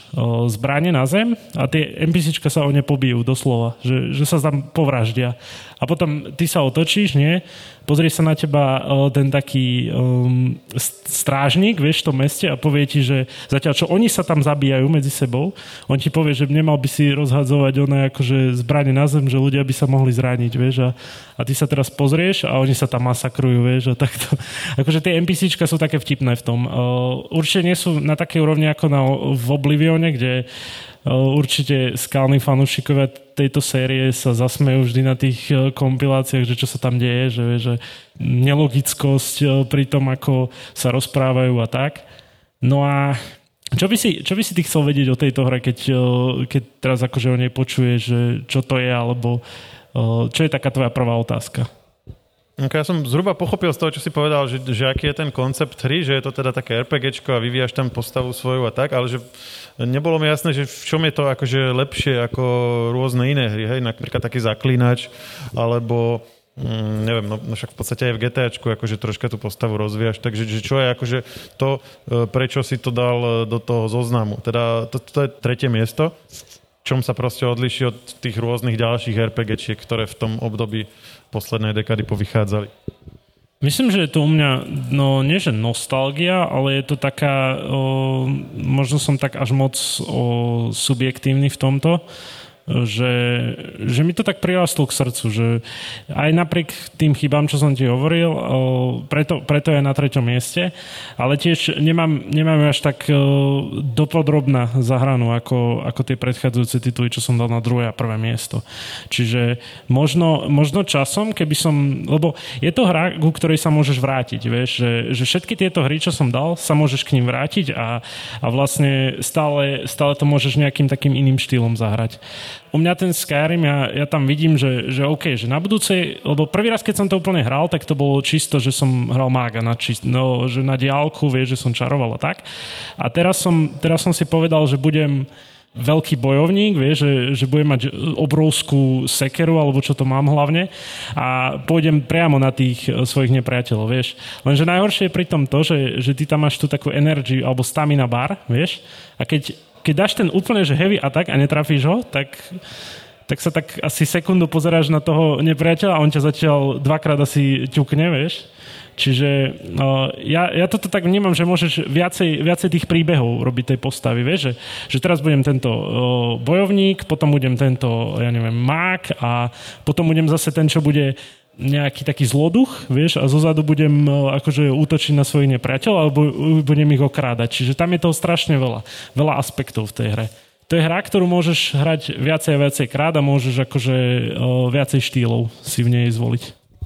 zbranie 0.50 0.90
na 0.90 1.06
zem 1.06 1.38
a 1.54 1.70
tie 1.70 2.02
NPCčka 2.02 2.50
sa 2.50 2.66
o 2.66 2.74
ne 2.74 2.82
pobijú 2.82 3.22
doslova, 3.22 3.78
že, 3.86 4.10
že 4.10 4.26
sa 4.26 4.42
tam 4.42 4.66
povraždia. 4.74 5.38
A 5.76 5.84
potom 5.84 6.32
ty 6.32 6.48
sa 6.48 6.64
otočíš, 6.64 7.20
nie? 7.20 7.44
pozrie 7.86 8.10
sa 8.10 8.26
na 8.26 8.34
teba 8.34 8.82
ten 9.14 9.30
taký 9.30 9.88
um, 9.94 10.58
strážnik, 11.06 11.78
vieš, 11.78 12.02
v 12.02 12.06
tom 12.10 12.16
meste 12.18 12.46
a 12.50 12.58
povie 12.58 12.84
ti, 12.84 13.00
že 13.06 13.30
zatiaľ 13.46 13.72
čo 13.78 13.86
oni 13.86 14.10
sa 14.10 14.26
tam 14.26 14.42
zabíjajú 14.42 14.90
medzi 14.90 15.08
sebou, 15.08 15.54
on 15.86 15.96
ti 15.96 16.10
povie, 16.10 16.34
že 16.34 16.50
nemal 16.50 16.74
by 16.76 16.90
si 16.90 17.14
rozhadzovať 17.14 17.74
oné 17.86 17.98
akože 18.10 18.58
zbranie 18.58 18.90
na 18.90 19.06
zem, 19.06 19.30
že 19.30 19.38
ľudia 19.38 19.62
by 19.62 19.72
sa 19.72 19.86
mohli 19.86 20.10
zraniť, 20.10 20.52
vieš, 20.58 20.76
a, 20.82 20.90
a 21.38 21.40
ty 21.46 21.54
sa 21.54 21.70
teraz 21.70 21.86
pozrieš 21.86 22.44
a 22.44 22.58
oni 22.58 22.74
sa 22.74 22.90
tam 22.90 23.06
masakrujú, 23.06 23.62
vieš, 23.62 23.94
a 23.94 23.96
takto. 23.96 24.34
Akože 24.82 24.98
tie 24.98 25.22
NPCčka 25.22 25.70
sú 25.70 25.78
také 25.78 26.02
vtipné 26.02 26.34
v 26.34 26.42
tom. 26.42 26.66
Uh, 26.66 27.22
určite 27.30 27.62
nie 27.62 27.78
sú 27.78 28.02
na 28.02 28.18
takej 28.18 28.42
úrovni 28.42 28.66
ako 28.66 28.86
na, 28.90 29.00
v 29.38 29.46
Oblivione, 29.54 30.10
kde 30.10 30.50
Určite 31.06 31.94
skalní 31.94 32.42
fanúšikovia 32.42 33.06
tejto 33.38 33.62
série 33.62 34.10
sa 34.10 34.34
zasmejú 34.34 34.90
vždy 34.90 35.02
na 35.06 35.14
tých 35.14 35.54
kompiláciách, 35.78 36.42
že 36.42 36.58
čo 36.58 36.66
sa 36.66 36.82
tam 36.82 36.98
deje, 36.98 37.30
že, 37.30 37.46
že 37.62 37.72
nelogickosť 38.18 39.70
pri 39.70 39.86
tom, 39.86 40.10
ako 40.10 40.50
sa 40.74 40.90
rozprávajú 40.90 41.62
a 41.62 41.70
tak. 41.70 42.02
No 42.58 42.82
a 42.82 43.14
čo 43.78 43.86
by, 43.86 43.94
si, 43.94 44.26
čo 44.26 44.34
by 44.34 44.42
si 44.42 44.58
ty 44.58 44.66
chcel 44.66 44.82
vedieť 44.82 45.14
o 45.14 45.20
tejto 45.20 45.46
hre, 45.46 45.62
keď, 45.62 45.78
keď 46.50 46.62
teraz 46.82 46.98
akože 47.06 47.28
o 47.30 47.38
nej 47.38 47.54
počuješ, 47.54 48.00
že 48.02 48.20
čo 48.50 48.66
to 48.66 48.82
je, 48.82 48.90
alebo 48.90 49.46
čo 50.34 50.40
je 50.42 50.50
taká 50.50 50.74
tvoja 50.74 50.90
prvá 50.90 51.14
otázka? 51.22 51.70
Ja 52.56 52.88
som 52.88 53.04
zhruba 53.04 53.36
pochopil 53.36 53.68
z 53.68 53.76
toho, 53.76 53.92
čo 53.92 54.00
si 54.00 54.08
povedal, 54.08 54.48
že, 54.48 54.56
že 54.64 54.88
aký 54.88 55.12
je 55.12 55.20
ten 55.20 55.28
koncept 55.28 55.76
hry, 55.84 56.00
že 56.00 56.16
je 56.16 56.24
to 56.24 56.32
teda 56.32 56.56
také 56.56 56.80
RPGčko 56.80 57.36
a 57.36 57.44
vyvíjaš 57.44 57.76
tam 57.76 57.92
postavu 57.92 58.32
svoju 58.32 58.64
a 58.64 58.72
tak, 58.72 58.96
ale 58.96 59.12
že 59.12 59.20
nebolo 59.76 60.16
mi 60.16 60.24
jasné, 60.24 60.56
že 60.56 60.64
v 60.64 60.84
čom 60.88 61.04
je 61.04 61.12
to 61.12 61.28
akože 61.28 61.76
lepšie 61.76 62.16
ako 62.16 62.44
rôzne 62.96 63.28
iné 63.28 63.52
hry, 63.52 63.76
hej, 63.76 63.80
napríklad 63.84 64.24
taký 64.24 64.40
zaklínač, 64.40 65.12
alebo 65.52 66.24
Mm, 66.56 67.04
neviem, 67.04 67.26
no, 67.28 67.36
no 67.36 67.52
však 67.52 67.76
v 67.76 67.78
podstate 67.84 68.02
aj 68.08 68.14
v 68.16 68.22
GTAčku 68.24 68.66
akože 68.72 68.96
troška 68.96 69.28
tú 69.28 69.36
postavu 69.36 69.76
rozvíjaš, 69.76 70.24
takže 70.24 70.48
že 70.48 70.64
čo 70.64 70.80
je 70.80 70.88
akože 70.96 71.18
to, 71.60 71.84
e, 72.08 72.24
prečo 72.24 72.64
si 72.64 72.80
to 72.80 72.88
dal 72.88 73.20
e, 73.20 73.28
do 73.44 73.60
toho 73.60 73.92
zoznamu. 73.92 74.40
Teda 74.40 74.88
to, 74.88 74.96
to 74.96 75.28
je 75.28 75.36
tretie 75.36 75.68
miesto, 75.68 76.16
v 76.32 76.40
čom 76.80 77.04
sa 77.04 77.12
proste 77.12 77.44
odliší 77.44 77.92
od 77.92 78.00
tých 78.24 78.40
rôznych 78.40 78.80
ďalších 78.80 79.36
RPGčiek, 79.36 79.76
ktoré 79.76 80.08
v 80.08 80.16
tom 80.16 80.32
období 80.40 80.88
poslednej 81.36 81.76
dekady 81.76 82.08
povychádzali. 82.08 82.72
Myslím, 83.60 83.88
že 83.88 84.04
je 84.04 84.10
to 84.12 84.20
u 84.20 84.28
mňa, 84.28 84.50
no 84.92 85.24
nie 85.24 85.40
že 85.40 85.48
nostalgia, 85.48 86.44
ale 86.44 86.80
je 86.80 86.92
to 86.92 86.96
taká, 87.00 87.56
o, 87.56 88.28
možno 88.52 89.00
som 89.00 89.16
tak 89.16 89.36
až 89.36 89.56
moc 89.56 89.76
o, 90.04 90.68
subjektívny 90.76 91.48
v 91.48 91.56
tomto, 91.56 92.04
že, 92.66 93.14
že 93.78 94.02
mi 94.02 94.10
to 94.10 94.26
tak 94.26 94.42
prirastlo 94.42 94.90
k 94.90 94.96
srdcu, 94.98 95.24
že 95.30 95.46
aj 96.10 96.30
napriek 96.34 96.74
tým 96.98 97.14
chybám, 97.14 97.46
čo 97.46 97.62
som 97.62 97.78
ti 97.78 97.86
hovoril, 97.86 98.26
preto, 99.06 99.38
preto 99.46 99.70
je 99.70 99.78
na 99.78 99.94
treťom 99.94 100.26
mieste, 100.26 100.74
ale 101.14 101.38
tiež 101.38 101.78
nemám, 101.78 102.26
nemám 102.26 102.66
až 102.66 102.82
tak 102.82 103.06
dopodrobná 103.94 104.82
zahranu 104.82 105.30
ako, 105.38 105.86
ako 105.86 106.00
tie 106.02 106.18
predchádzajúce 106.18 106.82
tituly, 106.82 107.06
čo 107.06 107.22
som 107.22 107.38
dal 107.38 107.46
na 107.46 107.62
druhé 107.62 107.86
a 107.86 107.94
prvé 107.94 108.18
miesto. 108.18 108.66
Čiže 109.14 109.62
možno, 109.86 110.50
možno 110.50 110.82
časom, 110.82 111.30
keby 111.30 111.54
som, 111.54 112.02
lebo 112.02 112.34
je 112.58 112.74
to 112.74 112.82
hra, 112.82 113.14
ku 113.22 113.30
ktorej 113.30 113.62
sa 113.62 113.70
môžeš 113.70 114.02
vrátiť, 114.02 114.42
vieš, 114.42 114.82
že, 114.82 114.90
že 115.14 115.22
všetky 115.22 115.54
tieto 115.54 115.86
hry, 115.86 116.02
čo 116.02 116.10
som 116.10 116.34
dal, 116.34 116.58
sa 116.58 116.74
môžeš 116.74 117.06
k 117.06 117.14
ním 117.14 117.30
vrátiť 117.30 117.70
a, 117.78 118.02
a 118.42 118.46
vlastne 118.50 119.22
stále, 119.22 119.86
stále 119.86 120.18
to 120.18 120.26
môžeš 120.26 120.58
nejakým 120.58 120.90
takým 120.90 121.14
iným 121.14 121.38
štýlom 121.38 121.78
zahrať 121.78 122.18
u 122.72 122.78
mňa 122.78 122.92
ten 122.96 123.12
Skyrim, 123.12 123.62
ja, 123.64 123.88
ja 123.92 124.06
tam 124.06 124.28
vidím, 124.28 124.54
že, 124.60 124.92
že 124.92 125.06
OK, 125.06 125.34
že 125.34 125.48
na 125.48 125.56
budúcej, 125.62 126.20
lebo 126.22 126.44
prvý 126.44 126.72
raz, 126.72 126.84
keď 126.84 126.94
som 127.04 127.08
to 127.08 127.18
úplne 127.18 127.40
hral, 127.40 127.68
tak 127.70 127.88
to 127.88 127.96
bolo 127.96 128.20
čisto, 128.20 128.60
že 128.60 128.74
som 128.74 129.08
hral 129.08 129.32
mága 129.32 129.64
na, 129.64 129.74
čist, 129.74 130.04
no, 130.04 130.46
že 130.46 130.64
na 130.64 130.76
diálku, 130.76 131.28
vieš, 131.28 131.56
že 131.56 131.62
som 131.62 131.76
čaroval 131.76 132.16
a 132.16 132.22
tak. 132.22 132.44
A 133.00 133.06
teraz 133.08 133.40
som, 133.40 133.72
teraz 133.80 134.04
som 134.04 134.12
si 134.12 134.28
povedal, 134.28 134.64
že 134.68 134.80
budem 134.80 135.24
veľký 135.76 136.16
bojovník, 136.16 136.72
vieš, 136.80 137.04
že, 137.04 137.12
že 137.44 137.50
budem 137.50 137.68
mať 137.68 137.82
obrovskú 138.16 139.04
sekeru, 139.04 139.60
alebo 139.60 139.84
čo 139.84 139.92
to 139.92 140.08
mám 140.08 140.24
hlavne 140.24 140.72
a 141.12 141.60
pôjdem 141.68 142.00
priamo 142.00 142.40
na 142.40 142.48
tých 142.48 142.88
e, 142.88 143.04
svojich 143.04 143.30
nepriateľov, 143.36 143.92
vieš. 143.92 144.16
Lenže 144.40 144.64
najhoršie 144.64 145.12
je 145.12 145.16
pri 145.16 145.28
tom 145.28 145.44
to, 145.44 145.60
že, 145.60 146.00
že 146.00 146.16
ty 146.16 146.24
tam 146.24 146.48
máš 146.48 146.56
tú 146.56 146.64
takú 146.64 146.88
energy 146.88 147.44
alebo 147.44 147.60
stamina 147.60 148.08
bar, 148.08 148.40
vieš, 148.48 148.80
a 149.20 149.28
keď 149.28 149.52
keď 149.86 149.94
dáš 149.94 150.18
ten 150.18 150.26
úplne 150.34 150.66
že 150.66 150.74
heavy 150.74 150.98
atak 150.98 151.30
a 151.30 151.38
netrafíš 151.38 151.86
ho, 151.86 152.02
tak, 152.02 152.34
tak 153.30 153.38
sa 153.38 153.54
tak 153.54 153.78
asi 153.78 154.02
sekundu 154.02 154.50
pozeráš 154.50 154.90
na 154.90 154.98
toho 154.98 155.38
nepriateľa 155.38 155.94
a 155.94 156.02
on 156.02 156.10
ťa 156.10 156.26
zatiaľ 156.26 156.82
dvakrát 156.82 157.22
asi 157.22 157.70
ťukne, 157.70 158.10
vieš. 158.10 158.50
Čiže 158.96 159.60
no, 159.76 160.08
ja, 160.24 160.48
ja 160.48 160.64
toto 160.72 160.88
tak 160.88 161.04
vnímam, 161.04 161.36
že 161.36 161.44
môžeš 161.44 161.84
viacej, 161.84 162.40
viacej 162.40 162.68
tých 162.72 162.88
príbehov 162.88 163.44
robiť 163.44 163.76
tej 163.76 163.78
postavy, 163.78 164.24
vieš, 164.24 164.40
že, 164.50 164.52
že 164.96 164.98
teraz 165.04 165.20
budem 165.20 165.44
tento 165.44 165.68
o, 165.68 165.82
bojovník, 166.40 167.04
potom 167.04 167.28
budem 167.28 167.60
tento, 167.60 168.16
ja 168.16 168.32
neviem, 168.32 168.56
mák 168.56 169.20
a 169.20 169.52
potom 169.84 170.08
budem 170.08 170.32
zase 170.32 170.48
ten, 170.48 170.64
čo 170.64 170.80
bude 170.80 171.12
nejaký 171.56 172.04
taký 172.04 172.28
zloduch, 172.28 172.84
vieš, 172.92 173.16
a 173.16 173.24
zozadu 173.32 173.64
budem 173.64 174.04
e, 174.04 174.12
akože 174.36 174.68
útočiť 174.68 175.16
na 175.16 175.24
svojich 175.24 175.56
nepriateľov 175.56 175.98
alebo 175.98 176.20
budem 176.60 176.88
ich 176.92 177.00
okrádať. 177.00 177.48
Čiže 177.52 177.72
tam 177.76 177.96
je 177.96 178.04
toho 178.04 178.14
strašne 178.14 178.60
veľa. 178.60 178.84
Veľa 179.16 179.40
aspektov 179.40 179.88
v 179.90 179.96
tej 179.96 180.08
hre. 180.12 180.26
To 180.68 180.76
je 180.76 180.84
hra, 180.84 180.98
ktorú 181.00 181.24
môžeš 181.30 181.78
hrať 181.78 182.02
viacej 182.18 182.52
a 182.58 182.62
viacej 182.66 182.86
krát 182.90 183.14
a 183.16 183.24
môžeš 183.24 183.64
akože 183.64 183.96
o, 184.36 184.68
e, 184.68 184.74
viacej 184.76 185.00
štýlov 185.00 185.48
si 185.64 185.80
v 185.80 185.92
nej 185.92 186.06
zvoliť. 186.12 186.42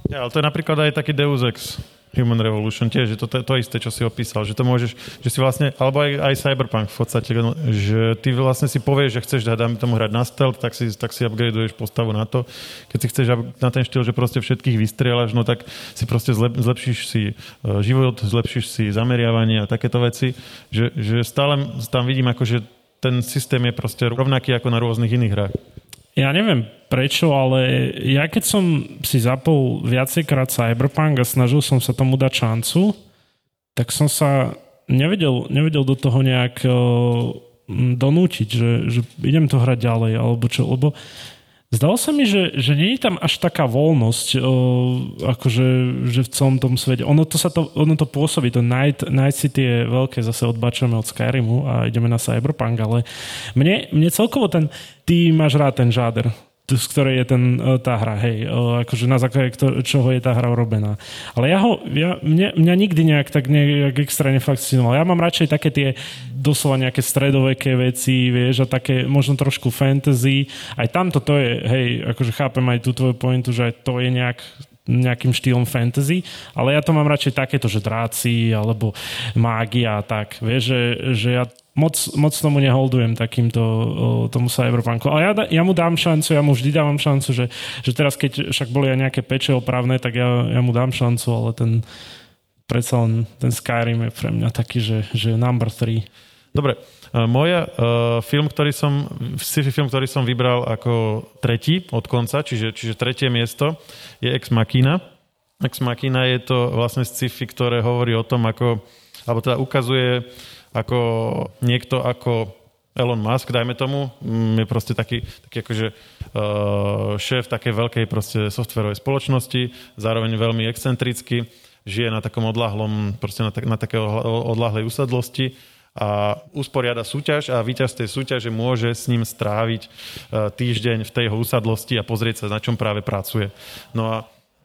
Ja, 0.07 0.25
ale 0.25 0.31
to 0.31 0.39
je 0.39 0.47
napríklad 0.47 0.77
aj 0.87 0.97
taký 0.97 1.11
Deus 1.11 1.43
Ex. 1.43 1.77
Human 2.11 2.39
Revolution 2.39 2.91
tiež, 2.91 3.15
že 3.15 3.17
to, 3.17 3.27
to, 3.27 3.39
to 3.41 3.53
isté, 3.55 3.79
čo 3.79 3.87
si 3.87 4.03
opísal, 4.03 4.43
že 4.43 4.51
to 4.51 4.67
môžeš, 4.67 4.91
že 5.23 5.29
si 5.31 5.39
vlastne, 5.39 5.71
alebo 5.79 6.03
aj, 6.03 6.11
aj 6.19 6.33
Cyberpunk 6.43 6.87
v 6.91 6.97
podstate, 6.99 7.31
že 7.71 8.19
ty 8.19 8.35
vlastne 8.35 8.67
si 8.67 8.83
povieš, 8.83 9.15
že 9.15 9.23
chceš 9.23 9.41
dať 9.47 9.79
tomu 9.79 9.95
hrať 9.95 10.11
na 10.11 10.27
stealth, 10.27 10.59
tak 10.59 10.75
si, 10.75 10.91
tak 10.91 11.15
si 11.15 11.23
upgradeuješ 11.23 11.71
postavu 11.79 12.11
na 12.11 12.27
to. 12.27 12.43
Keď 12.91 12.99
si 12.99 13.07
chceš 13.07 13.25
na 13.63 13.69
ten 13.71 13.87
štýl, 13.87 14.03
že 14.03 14.11
proste 14.11 14.43
všetkých 14.43 14.75
vystrieľaš, 14.75 15.31
no 15.31 15.47
tak 15.47 15.63
si 15.95 16.03
proste 16.03 16.35
zlep, 16.35 16.59
zlepšíš 16.59 16.99
si 17.07 17.21
e, 17.31 17.33
život, 17.79 18.19
zlepšíš 18.19 18.65
si 18.67 18.83
zameriavanie 18.91 19.63
a 19.63 19.69
takéto 19.71 20.03
veci, 20.03 20.35
že, 20.67 20.91
že 20.99 21.23
stále 21.23 21.63
tam 21.87 22.03
vidím 22.03 22.27
akože 22.27 22.81
ten 23.01 23.25
systém 23.25 23.65
je 23.65 23.73
proste 23.73 24.05
rovnaký 24.05 24.53
ako 24.53 24.69
na 24.69 24.77
rôznych 24.77 25.09
iných 25.09 25.33
hrách. 25.33 25.55
Ja 26.15 26.35
neviem 26.35 26.67
prečo, 26.91 27.31
ale 27.31 27.91
ja 28.03 28.27
keď 28.27 28.43
som 28.43 28.63
si 28.99 29.23
zapol 29.23 29.79
viacejkrát 29.87 30.51
Cyberpunk 30.51 31.23
a 31.23 31.25
snažil 31.25 31.63
som 31.63 31.79
sa 31.79 31.95
tomu 31.95 32.19
dať 32.19 32.33
šancu, 32.35 32.91
tak 33.71 33.95
som 33.95 34.11
sa 34.11 34.51
nevedel, 34.91 35.47
nevedel 35.47 35.87
do 35.87 35.95
toho 35.95 36.19
nejak 36.19 36.67
uh, 36.67 37.31
donútiť, 37.95 38.47
že, 38.51 38.71
že 38.91 38.99
idem 39.23 39.47
to 39.47 39.63
hrať 39.63 39.79
ďalej, 39.79 40.13
alebo 40.19 40.45
čo, 40.51 40.67
lebo 40.67 40.91
Zdalo 41.71 41.95
sa 41.95 42.11
mi, 42.11 42.27
že, 42.27 42.51
že 42.59 42.75
nie 42.75 42.99
je 42.99 43.07
tam 43.07 43.15
až 43.15 43.39
taká 43.39 43.63
voľnosť, 43.63 44.27
o, 44.43 44.55
akože 45.23 45.67
že 46.11 46.27
v 46.27 46.33
celom 46.35 46.59
tom 46.59 46.75
svete. 46.75 47.07
Ono 47.07 47.23
to, 47.23 47.39
sa 47.39 47.47
to, 47.47 47.71
ono 47.79 47.95
to 47.95 48.03
pôsobí, 48.03 48.51
to 48.51 48.59
Night, 48.59 49.07
Night 49.07 49.39
City 49.39 49.63
je 49.63 49.77
veľké, 49.87 50.19
zase 50.19 50.51
odbačujeme 50.51 50.99
od 50.99 51.07
Skyrimu 51.07 51.57
a 51.63 51.73
ideme 51.87 52.11
na 52.11 52.19
Cyberpunk, 52.19 52.75
ale 52.75 53.07
mne, 53.55 53.87
mne 53.95 54.11
celkovo 54.11 54.51
ten, 54.51 54.67
ty 55.07 55.31
máš 55.31 55.55
rád 55.55 55.79
ten 55.79 55.95
žáder, 55.95 56.27
z 56.75 56.85
ktorej 56.91 57.15
je 57.21 57.25
ten, 57.25 57.43
e, 57.57 57.77
tá 57.81 57.97
hra, 57.97 58.15
hej, 58.21 58.47
e, 58.47 58.83
akože 58.85 59.05
na 59.09 59.17
základe 59.17 59.55
čoho 59.83 60.11
je 60.11 60.21
tá 60.23 60.31
hra 60.35 60.51
urobená. 60.51 60.95
Ale 61.35 61.51
ja 61.51 61.59
ho, 61.59 61.81
ja, 61.91 62.19
mňa, 62.21 62.55
mňa 62.55 62.73
nikdy 62.75 63.01
nejak 63.07 63.27
tak 63.31 63.47
nejak 63.51 63.99
extra 63.99 64.31
nefascinoval. 64.31 64.95
Ja 64.95 65.07
mám 65.07 65.19
radšej 65.19 65.47
také 65.51 65.69
tie 65.71 65.87
doslova 66.31 66.81
nejaké 66.81 67.03
stredoveké 67.03 67.77
veci, 67.77 68.33
vieš, 68.33 68.65
a 68.65 68.71
také 68.71 69.05
možno 69.05 69.37
trošku 69.37 69.69
fantasy. 69.69 70.49
Aj 70.79 70.89
tamto 70.89 71.21
to 71.21 71.37
je, 71.37 71.51
hej, 71.61 71.87
akože 72.15 72.31
chápem 72.33 72.65
aj 72.71 72.79
tú 72.81 72.91
tvoju 72.97 73.15
pointu, 73.15 73.49
že 73.53 73.71
aj 73.71 73.73
to 73.85 74.01
je 74.01 74.09
nejak 74.09 74.39
nejakým 74.89 75.29
štýlom 75.29 75.69
fantasy, 75.69 76.25
ale 76.57 76.73
ja 76.73 76.81
to 76.81 76.89
mám 76.89 77.05
radšej 77.05 77.37
takéto, 77.37 77.69
že 77.69 77.85
dráci 77.85 78.49
alebo 78.49 78.97
mágia 79.37 80.01
a 80.01 80.05
tak. 80.05 80.41
Vieš, 80.41 80.63
že, 80.65 80.81
že 81.13 81.29
ja 81.37 81.43
moc, 81.77 81.95
moc 82.17 82.33
tomu 82.33 82.57
neholdujem 82.59 83.13
takýmto 83.13 83.61
tomu 84.33 84.49
cyberpunku. 84.49 85.07
Ale 85.07 85.21
ja, 85.21 85.31
ja 85.47 85.63
mu 85.63 85.77
dám 85.77 85.95
šancu, 85.95 86.33
ja 86.33 86.41
mu 86.41 86.57
vždy 86.57 86.73
dávam 86.73 86.97
šancu, 86.97 87.29
že, 87.29 87.45
že 87.85 87.91
teraz 87.93 88.17
keď 88.17 88.49
však 88.49 88.73
boli 88.73 88.89
aj 88.89 88.97
nejaké 89.07 89.21
peče 89.21 89.53
opravné, 89.53 90.01
tak 90.01 90.17
ja, 90.17 90.49
ja 90.49 90.61
mu 90.65 90.73
dám 90.73 90.89
šancu, 90.89 91.27
ale 91.29 91.51
ten 91.53 91.71
predsa 92.65 93.03
len 93.03 93.27
ten 93.35 93.51
Skyrim 93.51 94.07
je 94.07 94.11
pre 94.15 94.31
mňa 94.31 94.49
taký, 94.55 94.79
že, 94.79 95.03
že 95.11 95.35
number 95.35 95.67
3. 95.67 96.07
Dobre, 96.55 96.79
moja 97.11 97.67
uh, 97.67 97.71
film, 98.23 98.47
ktorý 98.47 98.71
som, 98.71 99.03
sci-fi 99.35 99.71
film, 99.75 99.91
ktorý 99.91 100.07
som 100.07 100.23
vybral 100.23 100.63
ako 100.63 101.27
tretí 101.43 101.83
od 101.91 102.07
konca, 102.07 102.39
čiže, 102.39 102.71
čiže 102.71 102.95
tretie 102.95 103.27
miesto, 103.27 103.75
je 104.23 104.31
Ex 104.31 104.47
Machina. 104.47 105.03
Ex 105.59 105.83
Machina 105.83 106.23
je 106.31 106.39
to 106.39 106.71
vlastne 106.71 107.03
sci-fi, 107.03 107.43
ktoré 107.43 107.83
hovorí 107.83 108.15
o 108.15 108.23
tom, 108.23 108.47
ako, 108.47 108.79
alebo 109.27 109.39
teda 109.43 109.59
ukazuje 109.59 110.23
ako 110.71 110.99
niekto 111.59 111.99
ako 111.99 112.55
Elon 112.95 113.19
Musk, 113.23 113.51
dajme 113.51 113.75
tomu, 113.75 114.11
mm, 114.23 114.63
je 114.63 114.65
proste 114.67 114.93
taký, 114.95 115.23
taký 115.47 115.63
akože 115.63 115.87
uh, 115.91 117.15
šéf 117.15 117.47
takej 117.47 117.71
veľkej 117.75 118.05
proste 118.07 118.39
softverovej 118.51 118.99
spoločnosti, 118.99 119.71
zároveň 119.95 120.35
veľmi 120.35 120.67
excentrický, 120.67 121.47
žije 121.87 122.07
na 122.11 122.19
takom 122.19 122.47
odlahlom, 122.47 123.15
proste 123.19 123.43
na, 123.43 123.51
tak, 123.51 123.67
na 123.67 123.79
takej 123.79 123.99
odlahlej 124.47 124.87
usadlosti 124.87 125.55
a 125.91 126.39
usporiada 126.55 127.03
súťaž 127.03 127.51
a 127.51 127.59
víťaz 127.59 127.91
tej 127.91 128.07
súťaže 128.07 128.47
môže 128.47 128.95
s 128.95 129.11
ním 129.11 129.27
stráviť 129.27 129.87
uh, 129.87 130.47
týždeň 130.47 131.03
v 131.03 131.11
tej 131.11 131.27
usadlosti 131.27 131.99
a 131.99 132.07
pozrieť 132.07 132.47
sa, 132.47 132.53
na 132.53 132.63
čom 132.63 132.79
práve 132.79 133.03
pracuje. 133.03 133.51
No 133.91 134.07
a 134.07 134.15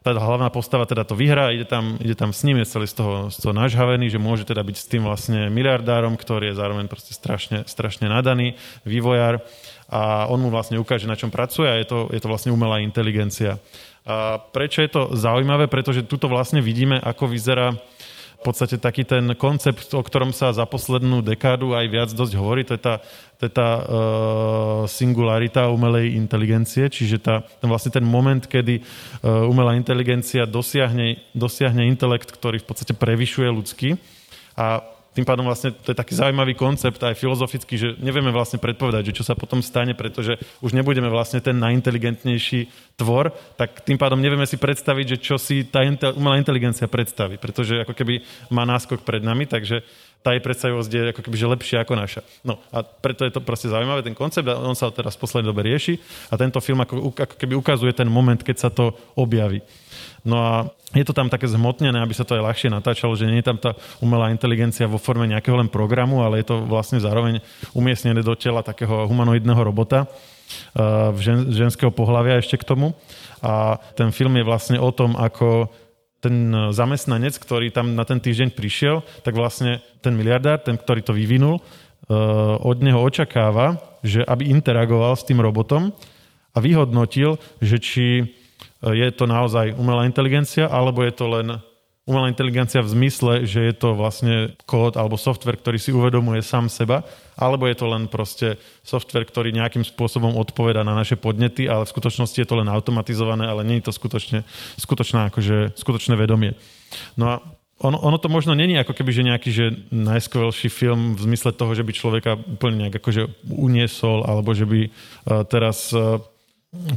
tá 0.06 0.14
hlavná 0.14 0.46
postava 0.54 0.86
teda 0.86 1.02
to 1.02 1.18
vyhrá, 1.18 1.50
ide 1.50 1.66
tam, 1.66 1.98
ide 1.98 2.14
tam 2.14 2.30
s 2.30 2.46
ním, 2.46 2.62
je 2.62 2.70
celý 2.70 2.86
z 2.86 2.94
toho, 2.94 3.26
z 3.26 3.42
toho 3.42 3.50
nažhavený, 3.50 4.06
že 4.06 4.22
môže 4.22 4.46
teda 4.46 4.62
byť 4.62 4.76
s 4.78 4.86
tým 4.86 5.02
vlastne 5.02 5.50
miliardárom, 5.50 6.14
ktorý 6.14 6.54
je 6.54 6.58
zároveň 6.62 6.86
proste 6.86 7.10
strašne, 7.10 7.66
strašne 7.66 8.06
nadaný, 8.06 8.54
vývojár 8.86 9.42
a 9.90 10.30
on 10.30 10.38
mu 10.38 10.54
vlastne 10.54 10.78
ukáže, 10.78 11.10
na 11.10 11.18
čom 11.18 11.34
pracuje 11.34 11.66
a 11.66 11.74
je 11.82 11.90
to, 11.90 12.06
je 12.14 12.22
to 12.22 12.30
vlastne 12.30 12.54
umelá 12.54 12.78
inteligencia. 12.78 13.58
A 14.06 14.38
prečo 14.38 14.78
je 14.86 14.94
to 14.94 15.10
zaujímavé? 15.18 15.66
Pretože 15.66 16.06
tuto 16.06 16.30
vlastne 16.30 16.62
vidíme, 16.62 17.02
ako 17.02 17.26
vyzerá 17.26 17.74
podstate 18.46 18.78
taký 18.78 19.02
ten 19.02 19.34
koncept, 19.34 19.90
o 19.90 20.02
ktorom 20.02 20.30
sa 20.30 20.54
za 20.54 20.62
poslednú 20.62 21.18
dekádu 21.26 21.74
aj 21.74 21.86
viac 21.90 22.10
dosť 22.14 22.32
hovorí, 22.38 22.62
to 22.62 22.78
je 22.78 22.82
tá, 22.82 23.02
to 23.42 23.50
je 23.50 23.52
tá 23.52 23.70
uh, 23.76 23.84
singularita 24.86 25.66
umelej 25.74 26.14
inteligencie, 26.14 26.86
čiže 26.86 27.18
tá, 27.18 27.42
ten 27.42 27.66
vlastne 27.66 27.90
ten 27.90 28.06
moment, 28.06 28.46
kedy 28.46 28.80
uh, 28.80 29.50
umelá 29.50 29.74
inteligencia 29.74 30.46
dosiahne, 30.46 31.18
dosiahne 31.34 31.90
intelekt, 31.90 32.30
ktorý 32.30 32.62
v 32.62 32.66
podstate 32.70 32.94
prevyšuje 32.94 33.48
ľudský. 33.50 33.90
A 34.56 34.95
tým 35.16 35.24
pádom 35.24 35.48
vlastne 35.48 35.72
to 35.72 35.90
je 35.90 35.96
taký 35.96 36.12
zaujímavý 36.12 36.52
koncept 36.52 37.00
aj 37.00 37.16
filozofický, 37.16 37.80
že 37.80 37.88
nevieme 37.96 38.28
vlastne 38.28 38.60
predpovedať, 38.60 39.08
že 39.08 39.16
čo 39.16 39.24
sa 39.24 39.32
potom 39.32 39.64
stane, 39.64 39.96
pretože 39.96 40.36
už 40.60 40.76
nebudeme 40.76 41.08
vlastne 41.08 41.40
ten 41.40 41.56
najinteligentnejší 41.56 42.92
tvor, 43.00 43.32
tak 43.56 43.80
tým 43.80 43.96
pádom 43.96 44.20
nevieme 44.20 44.44
si 44.44 44.60
predstaviť, 44.60 45.16
že 45.16 45.18
čo 45.24 45.40
si 45.40 45.64
tá 45.64 45.80
umelá 46.12 46.36
inteligencia 46.36 46.84
predstaví, 46.84 47.40
pretože 47.40 47.80
ako 47.88 47.96
keby 47.96 48.20
má 48.52 48.68
náskok 48.68 49.08
pred 49.08 49.24
nami, 49.24 49.48
takže 49.48 49.80
tá 50.26 50.34
jej 50.34 50.42
predstavivosť 50.42 50.90
je 50.90 51.02
ako 51.14 51.22
keby 51.22 51.36
že 51.38 51.46
lepšia 51.46 51.78
ako 51.86 51.94
naša. 51.94 52.20
No 52.42 52.58
a 52.74 52.82
preto 52.82 53.22
je 53.22 53.30
to 53.30 53.38
proste 53.38 53.70
zaujímavé, 53.70 54.02
ten 54.02 54.18
koncept, 54.18 54.50
a 54.50 54.58
on 54.58 54.74
sa 54.74 54.90
teraz 54.90 55.14
v 55.14 55.22
poslednej 55.22 55.54
dobe 55.54 55.62
rieši 55.62 56.02
a 56.26 56.34
tento 56.34 56.58
film 56.58 56.82
ako, 56.82 57.14
ako 57.14 57.34
keby 57.38 57.54
ukazuje 57.54 57.94
ten 57.94 58.10
moment, 58.10 58.42
keď 58.42 58.56
sa 58.58 58.70
to 58.74 58.90
objaví. 59.14 59.62
No 60.26 60.42
a 60.42 60.52
je 60.90 61.06
to 61.06 61.14
tam 61.14 61.30
také 61.30 61.46
zhmotnené, 61.46 62.02
aby 62.02 62.10
sa 62.10 62.26
to 62.26 62.34
aj 62.34 62.42
ľahšie 62.42 62.74
natáčalo, 62.74 63.14
že 63.14 63.30
nie 63.30 63.38
je 63.38 63.46
tam 63.46 63.58
tá 63.62 63.78
umelá 64.02 64.34
inteligencia 64.34 64.90
vo 64.90 64.98
forme 64.98 65.30
nejakého 65.30 65.54
len 65.54 65.70
programu, 65.70 66.26
ale 66.26 66.42
je 66.42 66.50
to 66.50 66.66
vlastne 66.66 66.98
zároveň 66.98 67.38
umiestnené 67.78 68.26
do 68.26 68.34
tela 68.34 68.66
takého 68.66 69.06
humanoidného 69.06 69.62
robota 69.62 70.10
uh, 70.10 71.14
žen, 71.22 71.54
ženského 71.54 71.94
pohľavia 71.94 72.42
ešte 72.42 72.58
k 72.58 72.66
tomu. 72.66 72.98
A 73.38 73.78
ten 73.94 74.10
film 74.10 74.34
je 74.34 74.42
vlastne 74.42 74.82
o 74.82 74.90
tom, 74.90 75.14
ako 75.14 75.70
ten 76.20 76.52
zamestnanec, 76.72 77.36
ktorý 77.36 77.70
tam 77.70 77.92
na 77.92 78.02
ten 78.08 78.18
týždeň 78.18 78.56
prišiel, 78.56 79.04
tak 79.22 79.36
vlastne 79.36 79.84
ten 80.00 80.16
miliardár, 80.16 80.64
ten, 80.64 80.74
ktorý 80.74 81.04
to 81.04 81.12
vyvinul, 81.12 81.60
uh, 81.60 82.56
od 82.60 82.78
neho 82.80 82.98
očakáva, 82.98 83.78
že 84.00 84.24
aby 84.24 84.48
interagoval 84.50 85.14
s 85.14 85.26
tým 85.26 85.42
robotom 85.42 85.92
a 86.54 86.58
vyhodnotil, 86.58 87.36
že 87.60 87.76
či 87.76 88.06
je 88.80 89.08
to 89.12 89.24
naozaj 89.26 89.74
umelá 89.76 90.04
inteligencia, 90.04 90.68
alebo 90.68 91.02
je 91.02 91.12
to 91.12 91.26
len 91.28 91.46
umelá 92.06 92.30
inteligencia 92.30 92.78
v 92.86 92.92
zmysle, 92.94 93.42
že 93.50 93.66
je 93.66 93.74
to 93.74 93.98
vlastne 93.98 94.54
kód 94.62 94.94
alebo 94.94 95.18
software, 95.18 95.58
ktorý 95.58 95.74
si 95.82 95.90
uvedomuje 95.90 96.38
sám 96.38 96.70
seba, 96.70 97.02
alebo 97.34 97.66
je 97.66 97.74
to 97.74 97.86
len 97.90 98.06
proste 98.06 98.54
software, 98.86 99.26
ktorý 99.26 99.50
nejakým 99.50 99.82
spôsobom 99.82 100.38
odpoveda 100.38 100.86
na 100.86 100.94
naše 100.94 101.18
podnety, 101.18 101.66
ale 101.66 101.82
v 101.82 101.92
skutočnosti 101.92 102.38
je 102.38 102.46
to 102.46 102.62
len 102.62 102.70
automatizované, 102.70 103.50
ale 103.50 103.66
nie 103.66 103.82
je 103.82 103.90
to 103.90 103.92
skutočne, 103.92 104.46
skutočná, 104.78 105.34
akože, 105.34 105.74
skutočné 105.74 106.14
vedomie. 106.14 106.54
No 107.18 107.24
a 107.26 107.34
ono, 107.76 108.00
ono 108.00 108.16
to 108.16 108.32
možno 108.32 108.56
není 108.56 108.78
ako 108.78 108.96
keby, 108.96 109.10
že 109.12 109.26
nejaký 109.26 109.50
že 109.52 109.66
najskvelší 109.92 110.72
film 110.72 111.12
v 111.12 111.20
zmysle 111.28 111.52
toho, 111.52 111.76
že 111.76 111.84
by 111.84 111.92
človeka 111.92 112.38
úplne 112.38 112.86
nejak 112.86 113.02
akože 113.02 113.50
uniesol, 113.50 114.24
alebo 114.24 114.56
že 114.56 114.64
by 114.64 114.80
uh, 114.88 115.44
teraz 115.44 115.92
uh, 115.92 116.22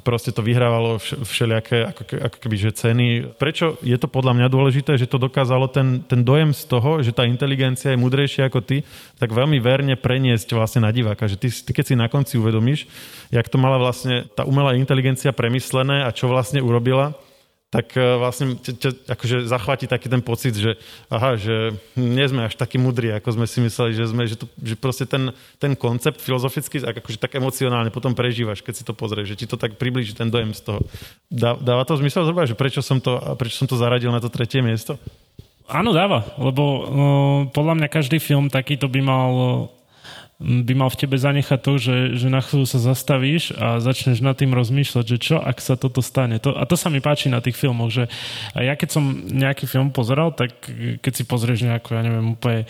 proste 0.03 0.31
to 0.31 0.45
vyhrávalo 0.45 1.00
všelijaké 1.01 1.86
ako, 1.89 2.01
ako 2.31 2.38
keby, 2.39 2.55
že 2.55 2.71
ceny. 2.75 3.07
Prečo 3.38 3.79
je 3.86 3.95
to 3.95 4.07
podľa 4.12 4.36
mňa 4.36 4.48
dôležité, 4.48 4.98
že 4.98 5.09
to 5.09 5.21
dokázalo 5.21 5.69
ten, 5.69 6.01
ten 6.05 6.24
dojem 6.24 6.51
z 6.51 6.63
toho, 6.67 7.00
že 7.00 7.15
tá 7.15 7.24
inteligencia 7.24 7.93
je 7.93 8.01
mudrejšia 8.01 8.50
ako 8.50 8.59
ty, 8.65 8.83
tak 9.21 9.31
veľmi 9.31 9.62
verne 9.62 9.95
preniesť 9.95 10.55
vlastne 10.57 10.83
na 10.83 10.91
diváka. 10.91 11.29
Že 11.29 11.38
ty, 11.39 11.48
ty 11.51 11.71
keď 11.71 11.86
si 11.86 11.95
na 11.95 12.07
konci 12.12 12.36
uvedomíš, 12.41 12.89
jak 13.29 13.48
to 13.48 13.62
mala 13.62 13.77
vlastne 13.77 14.25
tá 14.33 14.43
umelá 14.43 14.75
inteligencia 14.75 15.36
premyslené 15.36 16.03
a 16.03 16.13
čo 16.15 16.27
vlastne 16.27 16.59
urobila, 16.59 17.13
tak 17.69 17.93
e, 17.93 18.01
vlastne 18.17 18.57
ťa 18.57 19.13
akože 19.13 19.45
zachváti 19.45 19.85
taký 19.85 20.09
ten 20.09 20.25
pocit, 20.25 20.57
že 20.57 20.81
aha, 21.13 21.38
že 21.38 21.77
nie 21.93 22.25
sme 22.25 22.49
až 22.49 22.57
takí 22.57 22.81
mudrí, 22.81 23.13
ako 23.13 23.38
sme 23.38 23.45
si 23.45 23.61
mysleli, 23.61 23.93
že 23.93 24.09
sme, 24.09 24.25
že, 24.25 24.41
to, 24.41 24.49
že 24.57 24.73
proste 24.73 25.05
ten, 25.05 25.29
ten 25.61 25.77
koncept 25.77 26.17
filozofický, 26.17 26.81
akože 26.81 27.21
tak 27.21 27.38
emocionálne 27.38 27.93
potom 27.93 28.17
prežívaš, 28.17 28.65
keď 28.65 28.73
si 28.73 28.83
to 28.83 28.97
pozrieš, 28.97 29.38
že 29.38 29.39
ti 29.39 29.45
to 29.45 29.53
tak 29.53 29.77
približí 29.77 30.17
ten 30.17 30.33
dojem 30.33 30.49
z 30.57 30.65
toho. 30.65 30.79
Dá, 31.29 31.53
dáva 31.61 31.85
to 31.85 31.93
zmysel 32.01 32.25
zhruba, 32.25 32.49
že 32.49 32.57
prečo 32.57 32.81
som, 32.81 32.97
to, 32.97 33.21
prečo 33.38 33.61
som 33.61 33.69
to 33.69 33.77
zaradil 33.77 34.09
na 34.09 34.17
to 34.17 34.33
tretie 34.33 34.65
miesto? 34.65 34.97
Áno, 35.69 35.93
dáva, 35.93 36.25
lebo 36.41 36.63
no, 36.89 37.07
podľa 37.53 37.77
mňa 37.77 37.88
každý 37.93 38.17
film 38.17 38.49
takýto 38.49 38.89
by 38.89 39.01
mal 39.05 39.31
by 40.39 40.72
mal 40.72 40.88
v 40.88 41.03
tebe 41.03 41.19
zanechať 41.19 41.60
to, 41.60 41.74
že, 41.75 41.96
že 42.15 42.31
na 42.31 42.39
chvíľu 42.39 42.63
sa 42.63 42.79
zastavíš 42.79 43.60
a 43.60 43.84
začneš 43.84 44.24
nad 44.24 44.39
tým 44.39 44.55
rozmýšľať, 44.55 45.03
že 45.03 45.17
čo, 45.19 45.36
ak 45.36 45.60
sa 45.60 45.75
toto 45.75 46.00
stane. 46.00 46.39
To, 46.39 46.55
a 46.55 46.63
to 46.63 46.79
sa 46.79 46.88
mi 46.88 47.03
páči 47.03 47.27
na 47.27 47.43
tých 47.43 47.60
filmoch, 47.60 47.91
že 47.91 48.08
ja 48.55 48.72
keď 48.79 48.89
som 48.89 49.03
nejaký 49.27 49.67
film 49.67 49.91
pozeral, 49.91 50.31
tak 50.31 50.55
keď 51.03 51.12
si 51.12 51.27
pozrieš 51.27 51.67
nejakú, 51.67 51.91
ja 51.91 52.08
neviem, 52.08 52.39
úplne 52.39 52.63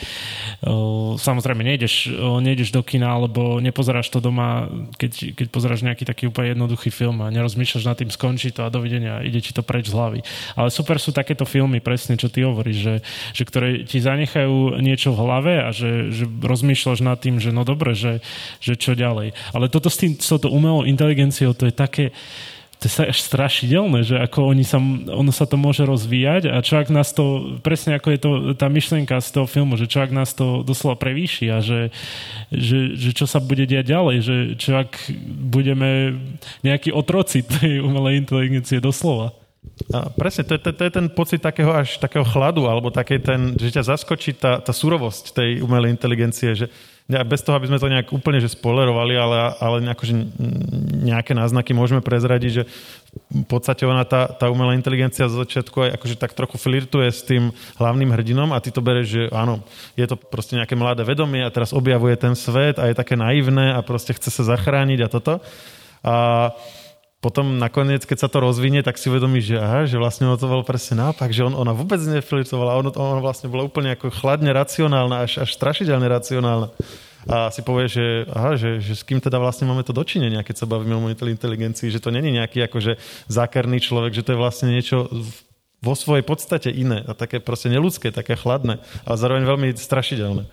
o, 0.66 1.14
samozrejme 1.22 1.62
nejdeš, 1.62 2.10
o, 2.18 2.42
nejdeš 2.42 2.74
do 2.74 2.82
kina, 2.82 3.14
alebo 3.14 3.62
nepozeráš 3.62 4.10
to 4.10 4.18
doma, 4.18 4.66
keď, 4.98 5.38
keď 5.38 5.48
pozeráš 5.54 5.86
nejaký 5.86 6.10
taký 6.10 6.26
úplne 6.26 6.58
jednoduchý 6.58 6.90
film 6.90 7.22
a 7.22 7.30
nerozmýšľaš 7.30 7.86
nad 7.86 8.02
tým, 8.02 8.10
skončí 8.10 8.50
to 8.50 8.66
a 8.66 8.74
dovidenia, 8.74 9.22
ide 9.22 9.46
ti 9.46 9.54
to 9.54 9.62
preč 9.62 9.94
z 9.94 9.96
hlavy. 9.96 10.26
Ale 10.58 10.74
super 10.74 10.98
sú 10.98 11.14
takéto 11.14 11.46
filmy, 11.46 11.86
presne 11.86 12.18
čo 12.18 12.34
ty 12.34 12.42
hovoríš, 12.42 12.78
že, 12.82 12.96
že 13.38 13.44
ktoré 13.46 13.86
ti 13.86 14.02
zanechajú 14.02 14.82
niečo 14.82 15.14
v 15.14 15.22
hlave 15.22 15.54
a 15.62 15.70
že, 15.70 16.10
že 16.10 16.26
rozmýšľaš 16.26 17.06
nad 17.06 17.22
tým, 17.22 17.38
že 17.38 17.59
no 17.60 17.68
dobre, 17.68 17.92
že, 17.92 18.24
že 18.63 18.80
čo 18.80 18.96
ďalej. 18.96 19.36
Ale 19.51 19.68
toto 19.68 19.92
s 19.92 20.00
tým, 20.00 20.16
s 20.16 20.32
touto 20.32 20.48
umelou 20.48 20.88
inteligenciou, 20.88 21.51
to 21.51 21.68
je 21.68 21.75
také, 21.75 22.16
to 22.80 22.88
je 22.88 23.12
až 23.12 23.20
strašidelné, 23.28 24.08
že 24.08 24.16
ako 24.16 24.56
oni 24.56 24.63
sa, 24.63 24.80
ono 25.12 25.36
sa 25.36 25.44
to 25.44 25.60
môže 25.60 25.84
rozvíjať 25.84 26.48
a 26.48 26.63
čo 26.63 26.80
ak 26.80 26.88
nás 26.88 27.12
to, 27.12 27.60
presne 27.60 28.00
ako 28.00 28.08
je 28.16 28.20
to 28.24 28.32
tá 28.56 28.72
myšlienka 28.72 29.20
z 29.20 29.36
toho 29.36 29.51
filmu, 29.51 29.75
že 29.75 29.92
čo 29.92 30.00
ak 30.00 30.16
nás 30.16 30.32
to 30.32 30.63
doslova 30.63 30.96
prevýši 30.96 31.51
a 31.51 31.60
že, 31.60 31.92
že, 32.48 32.96
že 32.96 33.12
čo 33.12 33.28
sa 33.28 33.44
bude 33.44 33.68
diať 33.68 33.92
ďalej, 33.92 34.18
že 34.24 34.36
čo 34.56 34.80
ak 34.80 35.12
budeme 35.51 36.16
nejakí 36.63 36.96
otroci 36.96 37.44
tej 37.44 37.84
umelej 37.84 38.24
inteligencie 38.24 38.80
doslova. 38.80 39.36
A 39.92 40.08
presne, 40.12 40.48
to 40.48 40.56
je, 40.56 40.62
to, 40.63 40.72
to 40.72 40.84
je 40.88 40.92
ten 40.92 41.08
pocit 41.12 41.44
takého 41.44 41.72
až 41.75 42.00
takého 42.00 42.24
chladu, 42.24 42.68
alebo 42.68 42.96
takej 42.96 43.20
ten, 43.20 43.42
že 43.60 43.75
ťa 43.75 43.96
zaskočí 43.96 44.36
tá, 44.39 44.63
tá 44.63 44.72
surovosť 44.72 45.36
tej 45.36 45.50
umelej 45.60 45.96
inteligencie, 45.96 46.56
že 46.56 46.68
bez 47.10 47.42
toho, 47.42 47.58
aby 47.58 47.66
sme 47.66 47.82
to 47.82 47.89
nejak 47.89 48.13
úplne 48.13 48.38
že 48.38 48.54
spoilerovali, 48.54 49.18
ale, 49.18 49.38
ale 49.58 49.75
akože 49.89 50.13
nejaké 51.01 51.34
náznaky 51.34 51.74
môžeme 51.74 52.06
prezradiť, 52.06 52.51
že 52.54 52.63
v 53.34 53.46
podstate 53.50 53.82
ona, 53.89 54.06
tá, 54.06 54.30
tá 54.30 54.54
umelá 54.54 54.78
inteligencia 54.78 55.25
z 55.25 55.42
začiatku 55.42 55.89
aj 55.89 55.89
akože 55.98 56.16
tak 56.22 56.38
trochu 56.38 56.62
flirtuje 56.62 57.10
s 57.10 57.25
tým 57.25 57.50
hlavným 57.82 58.13
hrdinom 58.13 58.54
a 58.54 58.62
ty 58.62 58.70
to 58.70 58.86
bereš, 58.86 59.08
že 59.10 59.24
áno, 59.34 59.66
je 59.98 60.06
to 60.06 60.13
proste 60.13 60.54
nejaké 60.54 60.78
mladé 60.78 61.01
vedomie 61.01 61.42
a 61.42 61.50
teraz 61.50 61.74
objavuje 61.74 62.13
ten 62.13 62.38
svet 62.38 62.78
a 62.78 62.86
je 62.86 62.94
také 62.94 63.18
naivné 63.18 63.74
a 63.74 63.82
proste 63.82 64.13
chce 64.13 64.30
sa 64.30 64.46
zachrániť 64.46 65.00
a 65.01 65.08
toto. 65.10 65.34
A 66.06 66.13
potom 67.20 67.60
nakoniec, 67.60 68.08
keď 68.08 68.18
sa 68.26 68.30
to 68.32 68.40
rozvinie, 68.40 68.80
tak 68.80 68.96
si 68.96 69.12
uvedomí, 69.12 69.44
že 69.44 69.60
aha, 69.60 69.84
že 69.84 70.00
vlastne 70.00 70.32
ono 70.32 70.40
to 70.40 70.48
bolo 70.48 70.64
presne 70.64 71.04
naopak, 71.04 71.36
že 71.36 71.44
on, 71.44 71.52
ona 71.52 71.76
vôbec 71.76 72.00
neflirtovala, 72.00 72.80
ono, 72.80 72.96
ono 72.96 73.20
vlastne 73.20 73.52
bolo 73.52 73.68
úplne 73.68 73.92
ako 73.92 74.08
chladne 74.08 74.56
racionálna, 74.56 75.28
až, 75.28 75.44
až 75.44 75.52
strašidelne 75.52 76.08
racionálna. 76.08 76.72
A 77.28 77.52
si 77.52 77.60
povie, 77.60 77.92
že, 77.92 78.24
aha, 78.32 78.56
že, 78.56 78.80
že 78.80 78.96
s 78.96 79.04
kým 79.04 79.20
teda 79.20 79.36
vlastne 79.36 79.68
máme 79.68 79.84
to 79.84 79.92
dočinenia, 79.92 80.48
keď 80.48 80.64
sa 80.64 80.72
bavíme 80.72 80.96
o 80.96 81.12
inteligencii, 81.12 81.92
že 81.92 82.00
to 82.00 82.16
není 82.16 82.32
nejaký 82.32 82.64
akože 82.72 82.96
zákerný 83.28 83.84
človek, 83.84 84.16
že 84.16 84.24
to 84.24 84.34
je 84.34 84.40
vlastne 84.40 84.72
niečo 84.72 85.12
vo 85.84 85.94
svojej 85.96 86.24
podstate 86.24 86.72
iné 86.72 87.04
a 87.04 87.12
také 87.12 87.44
proste 87.44 87.68
neludské, 87.68 88.16
také 88.16 88.40
chladné, 88.40 88.80
ale 89.04 89.16
zároveň 89.20 89.44
veľmi 89.44 89.68
strašidelné. 89.76 90.48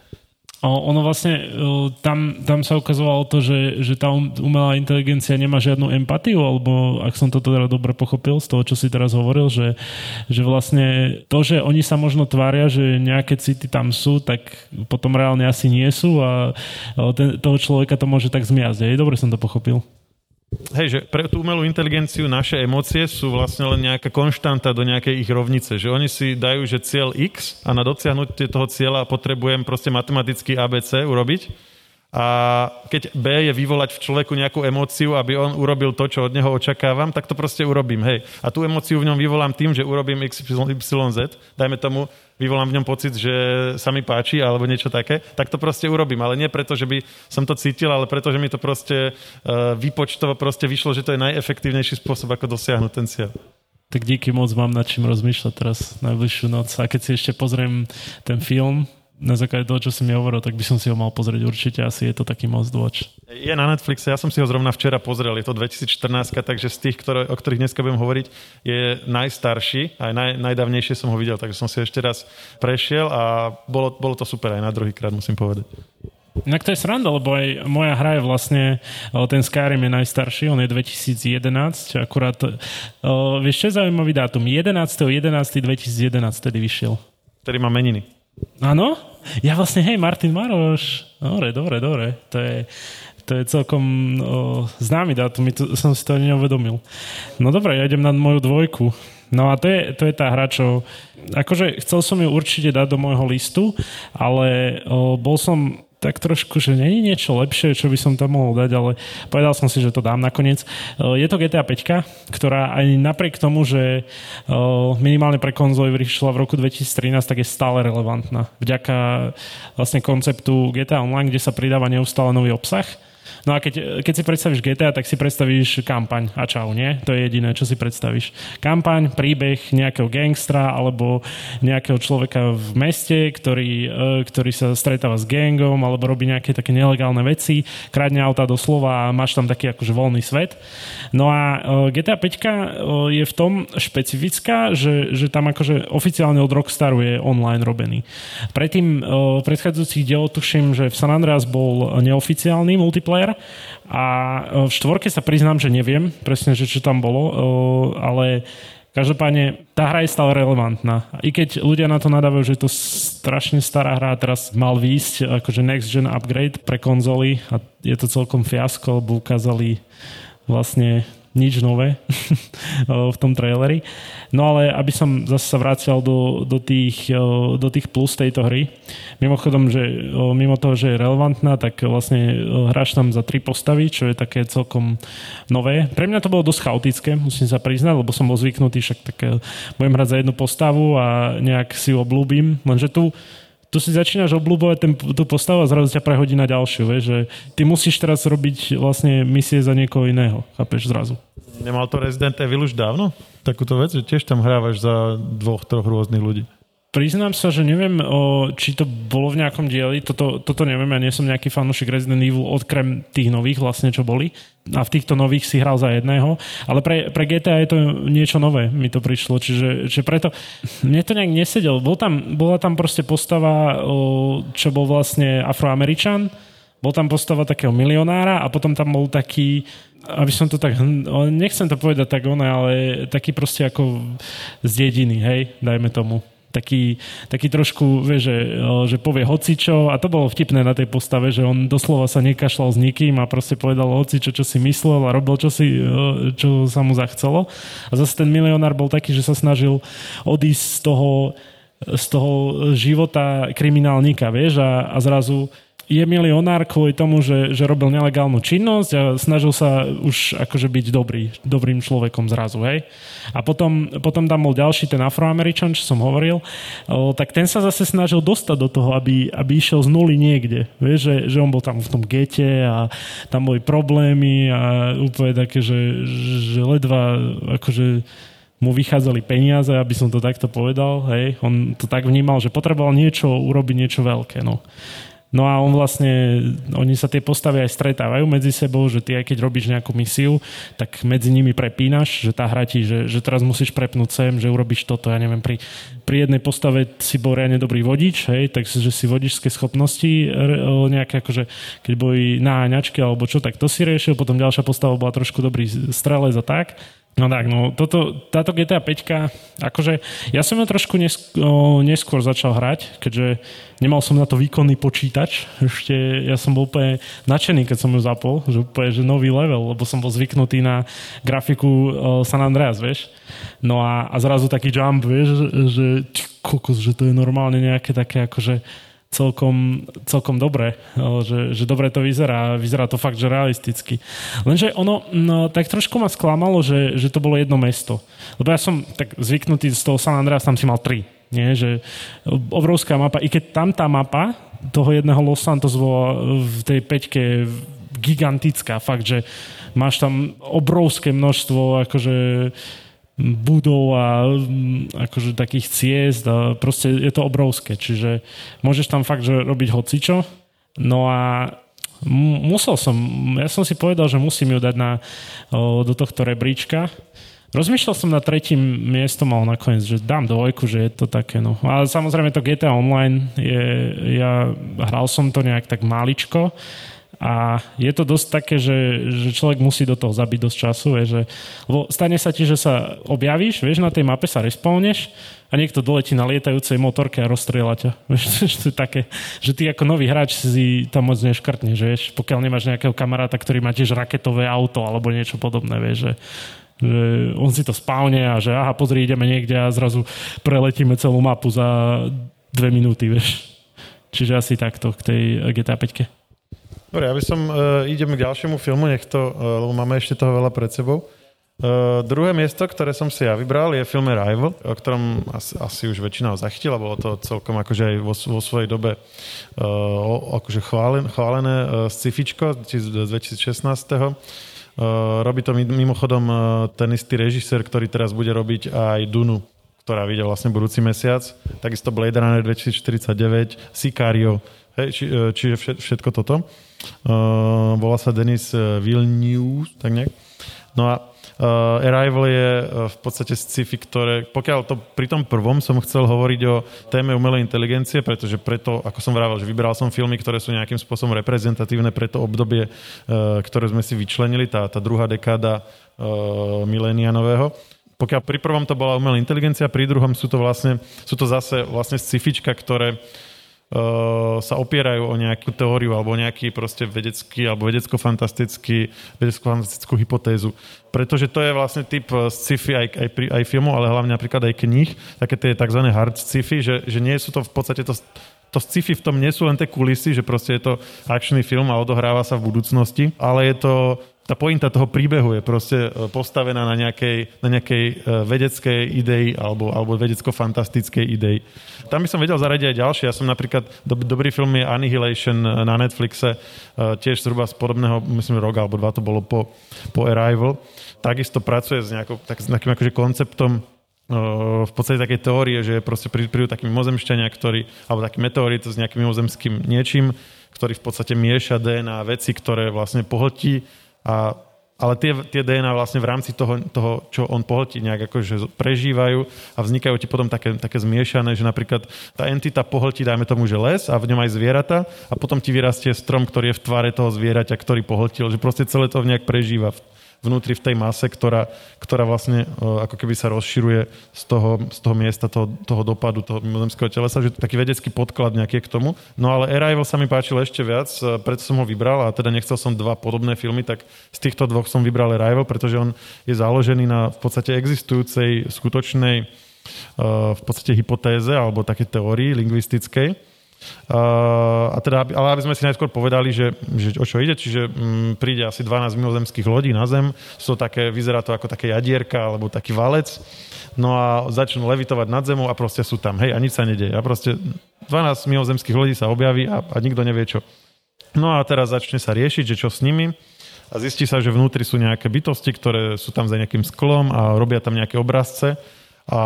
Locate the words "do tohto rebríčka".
365.80-366.92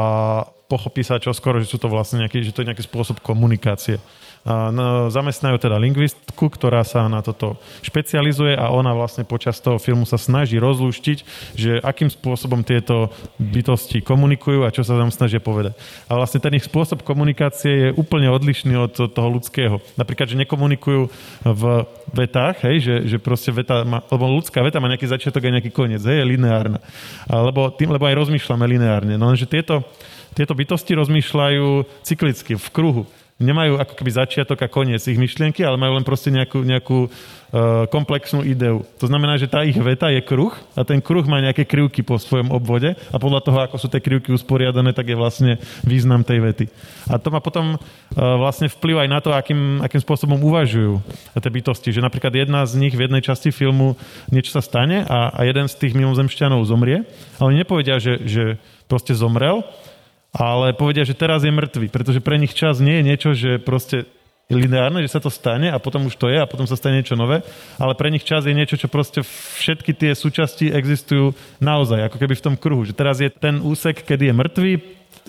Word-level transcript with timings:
pochopí 0.69 1.03
sa 1.03 1.19
čo 1.19 1.33
skoro, 1.33 1.59
že 1.59 1.66
sú 1.66 1.81
to 1.81 1.88
vlastne 1.88 2.23
nejaký, 2.23 2.45
že 2.45 2.53
to 2.53 2.62
je 2.62 2.69
nejaký 2.71 2.85
spôsob 2.85 3.25
komunikácie. 3.25 3.99
No, 4.48 5.12
zamestnajú 5.12 5.61
teda 5.61 5.76
lingvistku, 5.76 6.48
ktorá 6.48 6.81
sa 6.81 7.05
na 7.12 7.20
toto 7.20 7.61
špecializuje 7.85 8.57
a 8.57 8.72
ona 8.72 8.96
vlastne 8.96 9.29
počas 9.29 9.61
toho 9.61 9.76
filmu 9.76 10.09
sa 10.09 10.16
snaží 10.16 10.57
rozlúštiť, 10.57 11.18
že 11.53 11.76
akým 11.85 12.09
spôsobom 12.09 12.64
tieto 12.64 13.12
bytosti 13.37 14.00
komunikujú 14.00 14.64
a 14.64 14.72
čo 14.72 14.81
sa 14.81 14.96
tam 14.96 15.12
snažia 15.12 15.44
povedať. 15.44 15.76
A 16.09 16.16
vlastne 16.16 16.40
ten 16.40 16.57
ich 16.57 16.64
spôsob 16.64 17.05
komunikácie 17.05 17.72
je 17.72 17.88
úplne 17.92 18.33
odlišný 18.33 18.81
od 18.81 19.12
toho 19.12 19.29
ľudského. 19.29 19.76
Napríklad, 20.00 20.33
že 20.33 20.40
nekomunikujú 20.40 21.12
v 21.44 21.62
vetách, 22.16 22.64
hej, 22.64 22.76
že, 22.81 22.94
že 23.12 23.16
proste 23.20 23.53
veta 23.53 23.85
má, 23.85 24.00
lebo 24.09 24.24
ľudská 24.40 24.64
veta 24.64 24.81
má 24.81 24.88
nejaký 24.88 25.05
začiatok 25.05 25.53
a 25.53 25.61
nejaký 25.61 25.68
koniec, 25.68 26.00
hej, 26.00 26.16
je 26.16 26.24
lineárna. 26.24 26.81
Lebo, 27.29 27.68
tým, 27.76 27.92
lebo 27.92 28.09
aj 28.09 28.16
rozmýšľame 28.16 28.64
lineárne. 28.64 29.20
No 29.20 29.29
lenže 29.29 29.44
tieto, 29.44 29.85
tieto 30.33 30.57
bytosti 30.57 30.96
rozmýšľajú 30.96 31.85
cyklicky, 32.09 32.57
v 32.57 32.68
kruhu 32.72 33.05
nemajú 33.40 33.81
ako 33.81 33.96
keby 33.96 34.11
začiatok 34.12 34.61
a 34.61 34.68
koniec 34.68 35.00
ich 35.09 35.16
myšlienky, 35.16 35.64
ale 35.64 35.81
majú 35.81 35.96
len 35.96 36.05
proste 36.05 36.29
nejakú, 36.29 36.61
nejakú 36.61 37.09
uh, 37.09 37.88
komplexnú 37.88 38.44
ideu. 38.44 38.85
To 39.00 39.09
znamená, 39.09 39.40
že 39.40 39.48
tá 39.48 39.64
ich 39.64 39.74
veta 39.81 40.12
je 40.12 40.20
kruh 40.20 40.53
a 40.76 40.85
ten 40.85 41.00
kruh 41.00 41.24
má 41.24 41.40
nejaké 41.40 41.64
krivky 41.64 42.05
po 42.05 42.20
svojom 42.20 42.53
obvode 42.53 42.92
a 42.92 43.16
podľa 43.16 43.40
toho, 43.40 43.59
ako 43.64 43.76
sú 43.81 43.88
tie 43.88 44.05
krivky 44.05 44.31
usporiadané, 44.37 44.92
tak 44.92 45.09
je 45.09 45.16
vlastne 45.16 45.57
význam 45.83 46.20
tej 46.20 46.44
vety. 46.44 46.64
A 47.09 47.16
to 47.16 47.33
má 47.33 47.40
potom 47.40 47.74
uh, 47.74 47.81
vlastne 48.37 48.68
vplyv 48.68 49.09
aj 49.09 49.09
na 49.09 49.18
to, 49.24 49.33
akým, 49.33 49.81
akým 49.81 50.05
spôsobom 50.05 50.37
uvažujú 50.44 51.00
tie 51.40 51.50
bytosti. 51.50 51.96
Že 51.96 52.05
napríklad 52.05 52.37
jedna 52.37 52.68
z 52.68 52.76
nich 52.76 52.92
v 52.92 53.09
jednej 53.09 53.24
časti 53.24 53.48
filmu 53.48 53.96
niečo 54.29 54.53
sa 54.53 54.61
stane 54.61 55.09
a, 55.09 55.33
a 55.33 55.40
jeden 55.48 55.64
z 55.64 55.81
tých 55.81 55.96
mimozemšťanov 55.96 56.68
zomrie 56.68 57.09
a 57.40 57.48
oni 57.48 57.64
nepovedia, 57.64 57.96
že, 57.96 58.20
že 58.29 58.44
proste 58.85 59.16
zomrel, 59.16 59.64
ale 60.31 60.73
povedia, 60.75 61.03
že 61.03 61.19
teraz 61.19 61.43
je 61.43 61.51
mŕtvy, 61.51 61.90
pretože 61.90 62.23
pre 62.23 62.38
nich 62.38 62.55
čas 62.55 62.79
nie 62.79 63.03
je 63.03 63.07
niečo, 63.07 63.31
že 63.35 63.59
proste 63.59 64.07
lineárne, 64.51 64.99
že 65.07 65.14
sa 65.14 65.23
to 65.23 65.31
stane 65.31 65.71
a 65.71 65.79
potom 65.79 66.11
už 66.11 66.19
to 66.19 66.27
je 66.27 66.38
a 66.43 66.51
potom 66.51 66.66
sa 66.66 66.75
stane 66.75 66.99
niečo 66.99 67.14
nové, 67.14 67.47
ale 67.79 67.95
pre 67.95 68.11
nich 68.11 68.27
čas 68.27 68.43
je 68.43 68.55
niečo, 68.55 68.75
čo 68.75 68.90
proste 68.90 69.23
všetky 69.23 69.95
tie 69.95 70.11
súčasti 70.11 70.75
existujú 70.75 71.38
naozaj, 71.62 72.11
ako 72.11 72.16
keby 72.19 72.35
v 72.35 72.45
tom 72.51 72.55
kruhu. 72.59 72.83
Že 72.83 72.99
teraz 72.99 73.23
je 73.23 73.31
ten 73.31 73.62
úsek, 73.62 74.03
kedy 74.03 74.31
je 74.31 74.35
mŕtvy, 74.35 74.73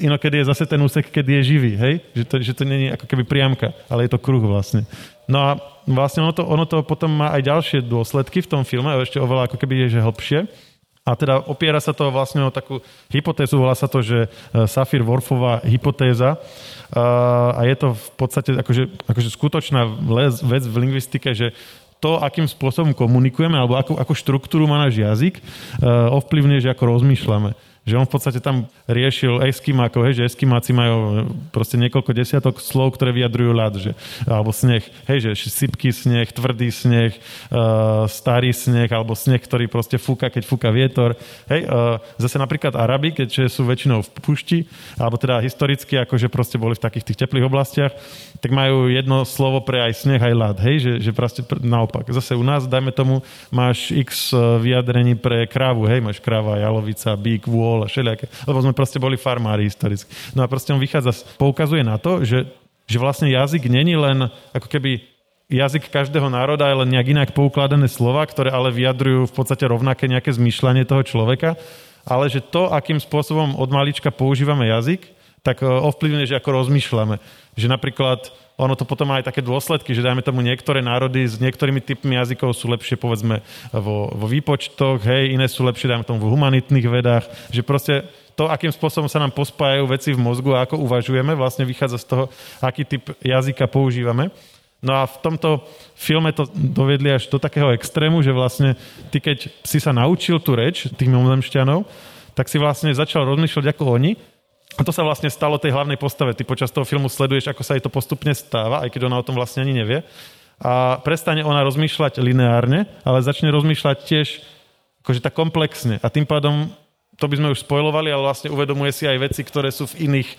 inokedy 0.02 0.42
je 0.42 0.50
zase 0.50 0.66
ten 0.66 0.82
úsek, 0.82 1.14
kedy 1.14 1.38
je 1.38 1.42
živý, 1.54 1.72
hej? 1.78 1.94
Že 2.18 2.24
to, 2.26 2.36
že 2.42 2.54
to 2.58 2.62
je 2.66 2.98
ako 2.98 3.06
keby 3.06 3.24
priamka, 3.30 3.78
ale 3.86 4.10
je 4.10 4.12
to 4.18 4.20
kruh 4.22 4.42
vlastne. 4.42 4.90
No 5.30 5.38
a 5.38 5.50
vlastne 5.86 6.26
ono 6.26 6.34
to, 6.34 6.42
ono 6.42 6.66
to 6.66 6.82
potom 6.82 7.14
má 7.14 7.30
aj 7.38 7.46
ďalšie 7.46 7.80
dôsledky 7.86 8.42
v 8.42 8.50
tom 8.50 8.62
filme, 8.66 8.90
ešte 9.06 9.22
oveľa 9.22 9.54
ako 9.54 9.58
keby 9.62 9.86
je 9.86 9.98
že 9.98 10.02
hlbšie 10.02 10.40
a 11.02 11.18
teda 11.18 11.42
opiera 11.50 11.82
sa 11.82 11.98
to 11.98 12.14
vlastne 12.14 12.46
o 12.46 12.54
takú 12.54 12.78
hypotézu, 13.10 13.58
volá 13.58 13.74
sa 13.74 13.90
to, 13.90 14.06
že 14.06 14.30
e, 14.54 14.70
Safir-Worfová 14.70 15.66
hypotéza. 15.66 16.38
E, 16.38 17.02
a 17.58 17.62
je 17.66 17.74
to 17.74 17.98
v 17.98 18.10
podstate 18.22 18.54
akože, 18.54 19.10
akože 19.10 19.30
skutočná 19.34 19.82
vec 20.46 20.64
v 20.70 20.76
lingvistike, 20.78 21.34
že 21.34 21.58
to, 21.98 22.22
akým 22.22 22.46
spôsobom 22.46 22.94
komunikujeme, 22.94 23.58
alebo 23.58 23.82
akú, 23.82 23.98
akú 23.98 24.14
štruktúru 24.14 24.70
má 24.70 24.78
náš 24.78 25.02
jazyk, 25.02 25.42
e, 25.42 25.44
ovplyvňuje, 25.90 26.70
že 26.70 26.74
ako 26.74 26.94
rozmýšľame 26.94 27.71
že 27.82 27.98
on 27.98 28.06
v 28.06 28.14
podstate 28.14 28.38
tam 28.38 28.70
riešil 28.86 29.42
eskimákov, 29.50 30.06
hej, 30.06 30.22
že 30.22 30.30
eskimáci 30.30 30.70
majú 30.70 31.26
proste 31.50 31.82
niekoľko 31.82 32.14
desiatok 32.14 32.62
slov, 32.62 32.94
ktoré 32.94 33.10
vyjadrujú 33.10 33.52
ľad, 33.58 33.74
že, 33.82 33.92
alebo 34.30 34.54
sneh, 34.54 34.86
hej, 35.10 35.34
že 35.34 35.50
sypky 35.50 35.90
sneh, 35.90 36.30
tvrdý 36.30 36.70
sneh, 36.70 37.18
uh, 37.50 38.06
starý 38.06 38.54
sneh, 38.54 38.86
alebo 38.94 39.18
sneh, 39.18 39.42
ktorý 39.42 39.66
proste 39.66 39.98
fúka, 39.98 40.30
keď 40.30 40.46
fúka 40.46 40.70
vietor. 40.70 41.18
Hej, 41.50 41.66
uh, 41.66 41.98
zase 42.22 42.38
napríklad 42.38 42.78
Arabi, 42.78 43.18
keďže 43.18 43.50
sú 43.50 43.66
väčšinou 43.66 44.06
v 44.06 44.10
pušti, 44.22 44.60
alebo 45.02 45.18
teda 45.18 45.42
historicky, 45.42 45.98
akože 45.98 46.30
proste 46.30 46.62
boli 46.62 46.78
v 46.78 46.86
takých 46.86 47.12
tých 47.12 47.26
teplých 47.26 47.50
oblastiach, 47.50 47.98
tak 48.38 48.54
majú 48.54 48.94
jedno 48.94 49.26
slovo 49.26 49.62
pre 49.66 49.82
aj 49.90 50.06
sneh, 50.06 50.22
aj 50.22 50.34
ľad, 50.38 50.58
hej, 50.62 50.78
že, 50.86 50.94
že 51.10 51.12
proste 51.18 51.42
naopak. 51.62 52.06
Zase 52.14 52.38
u 52.38 52.46
nás, 52.46 52.70
dajme 52.70 52.94
tomu, 52.94 53.26
máš 53.50 53.90
x 53.90 54.34
e, 54.34 54.38
vyjadrení 54.62 55.18
pre 55.18 55.50
krávu, 55.50 55.90
hej, 55.90 56.02
máš 56.02 56.18
kráva, 56.22 56.62
jalovica, 56.62 57.14
bík, 57.18 57.46
vôľ, 57.46 57.71
bol 57.72 57.80
a 57.80 57.88
všelijaké. 57.88 58.28
Lebo 58.44 58.60
sme 58.60 58.76
proste 58.76 59.00
boli 59.00 59.16
farmári 59.16 59.64
historicky. 59.64 60.12
No 60.36 60.44
a 60.44 60.52
proste 60.52 60.76
on 60.76 60.84
vychádza, 60.84 61.16
poukazuje 61.40 61.88
na 61.88 61.96
to, 61.96 62.28
že, 62.28 62.52
že 62.84 62.98
vlastne 63.00 63.32
jazyk 63.32 63.72
není 63.72 63.96
len 63.96 64.28
ako 64.52 64.68
keby 64.68 65.00
jazyk 65.52 65.92
každého 65.92 66.32
národa 66.32 66.68
je 66.68 66.80
len 66.84 66.90
nejak 66.92 67.08
inak 67.12 67.30
poukladané 67.36 67.92
slova, 67.92 68.24
ktoré 68.24 68.52
ale 68.52 68.72
vyjadrujú 68.72 69.28
v 69.28 69.36
podstate 69.36 69.68
rovnaké 69.68 70.08
nejaké 70.08 70.32
zmýšľanie 70.32 70.88
toho 70.88 71.04
človeka, 71.04 71.60
ale 72.08 72.32
že 72.32 72.40
to, 72.40 72.72
akým 72.72 72.98
spôsobom 72.98 73.60
od 73.60 73.70
malička 73.70 74.10
používame 74.10 74.72
jazyk, 74.72 75.04
tak 75.44 75.62
e, 75.62 75.68
ovplyvňuje, 75.68 76.32
že 76.32 76.38
ako 76.40 76.50
rozmýšľame. 76.64 77.20
Že 77.60 77.68
napríklad 77.68 78.32
ono 78.62 78.78
to 78.78 78.86
potom 78.86 79.10
má 79.10 79.18
aj 79.18 79.34
také 79.34 79.42
dôsledky, 79.42 79.98
že 79.98 80.06
dajme 80.06 80.22
tomu 80.22 80.46
niektoré 80.46 80.86
národy 80.86 81.26
s 81.26 81.42
niektorými 81.42 81.82
typmi 81.82 82.14
jazykov 82.14 82.54
sú 82.54 82.70
lepšie 82.70 82.94
povedzme 82.94 83.42
vo, 83.74 84.14
vo 84.14 84.28
výpočtoch, 84.30 85.02
hej, 85.02 85.34
iné 85.34 85.50
sú 85.50 85.66
lepšie 85.66 85.90
dajme 85.90 86.06
tomu 86.06 86.22
v 86.22 86.38
humanitných 86.38 86.86
vedách, 86.86 87.26
že 87.50 87.66
proste 87.66 88.06
to, 88.38 88.46
akým 88.46 88.70
spôsobom 88.70 89.10
sa 89.10 89.18
nám 89.18 89.34
pospájajú 89.34 89.84
veci 89.90 90.10
v 90.14 90.22
mozgu 90.22 90.54
a 90.54 90.70
ako 90.70 90.78
uvažujeme, 90.78 91.34
vlastne 91.34 91.66
vychádza 91.66 91.98
z 91.98 92.06
toho, 92.06 92.24
aký 92.62 92.86
typ 92.86 93.18
jazyka 93.26 93.66
používame. 93.66 94.30
No 94.82 94.98
a 94.98 95.06
v 95.06 95.18
tomto 95.22 95.62
filme 95.94 96.34
to 96.34 96.50
dovedli 96.54 97.14
až 97.14 97.30
do 97.30 97.38
takého 97.38 97.70
extrému, 97.74 98.26
že 98.26 98.34
vlastne 98.34 98.74
ty, 99.14 99.22
keď 99.22 99.50
si 99.62 99.78
sa 99.78 99.94
naučil 99.94 100.42
tú 100.42 100.58
reč 100.58 100.90
tých 100.90 101.10
mimozemšťanov, 101.10 101.86
tak 102.34 102.50
si 102.50 102.58
vlastne 102.58 102.90
začal 102.94 103.26
rozmýšľať 103.30 103.66
ako 103.78 103.84
oni 103.98 104.18
a 104.80 104.82
to 104.88 104.92
sa 104.96 105.04
vlastne 105.04 105.28
stalo 105.28 105.60
tej 105.60 105.76
hlavnej 105.76 106.00
postave. 106.00 106.32
Ty 106.32 106.48
počas 106.48 106.72
toho 106.72 106.88
filmu 106.88 107.12
sleduješ, 107.12 107.52
ako 107.52 107.62
sa 107.64 107.76
jej 107.76 107.84
to 107.84 107.92
postupne 107.92 108.32
stáva, 108.32 108.88
aj 108.88 108.90
keď 108.96 109.12
ona 109.12 109.20
o 109.20 109.26
tom 109.26 109.36
vlastne 109.36 109.68
ani 109.68 109.76
nevie. 109.76 110.00
A 110.62 111.02
prestane 111.02 111.44
ona 111.44 111.66
rozmýšľať 111.66 112.22
lineárne, 112.22 112.88
ale 113.04 113.26
začne 113.26 113.52
rozmýšľať 113.52 113.98
tiež 114.06 114.28
akože 115.02 115.20
tak 115.26 115.34
komplexne. 115.34 115.98
A 116.00 116.08
tým 116.14 116.30
pádom, 116.30 116.70
to 117.18 117.26
by 117.26 117.36
sme 117.36 117.52
už 117.52 117.66
spojovali, 117.66 118.14
ale 118.14 118.22
vlastne 118.22 118.54
uvedomuje 118.54 118.94
si 118.94 119.10
aj 119.10 119.18
veci, 119.28 119.42
ktoré 119.42 119.74
sú 119.74 119.90
v 119.90 120.08
iných 120.08 120.30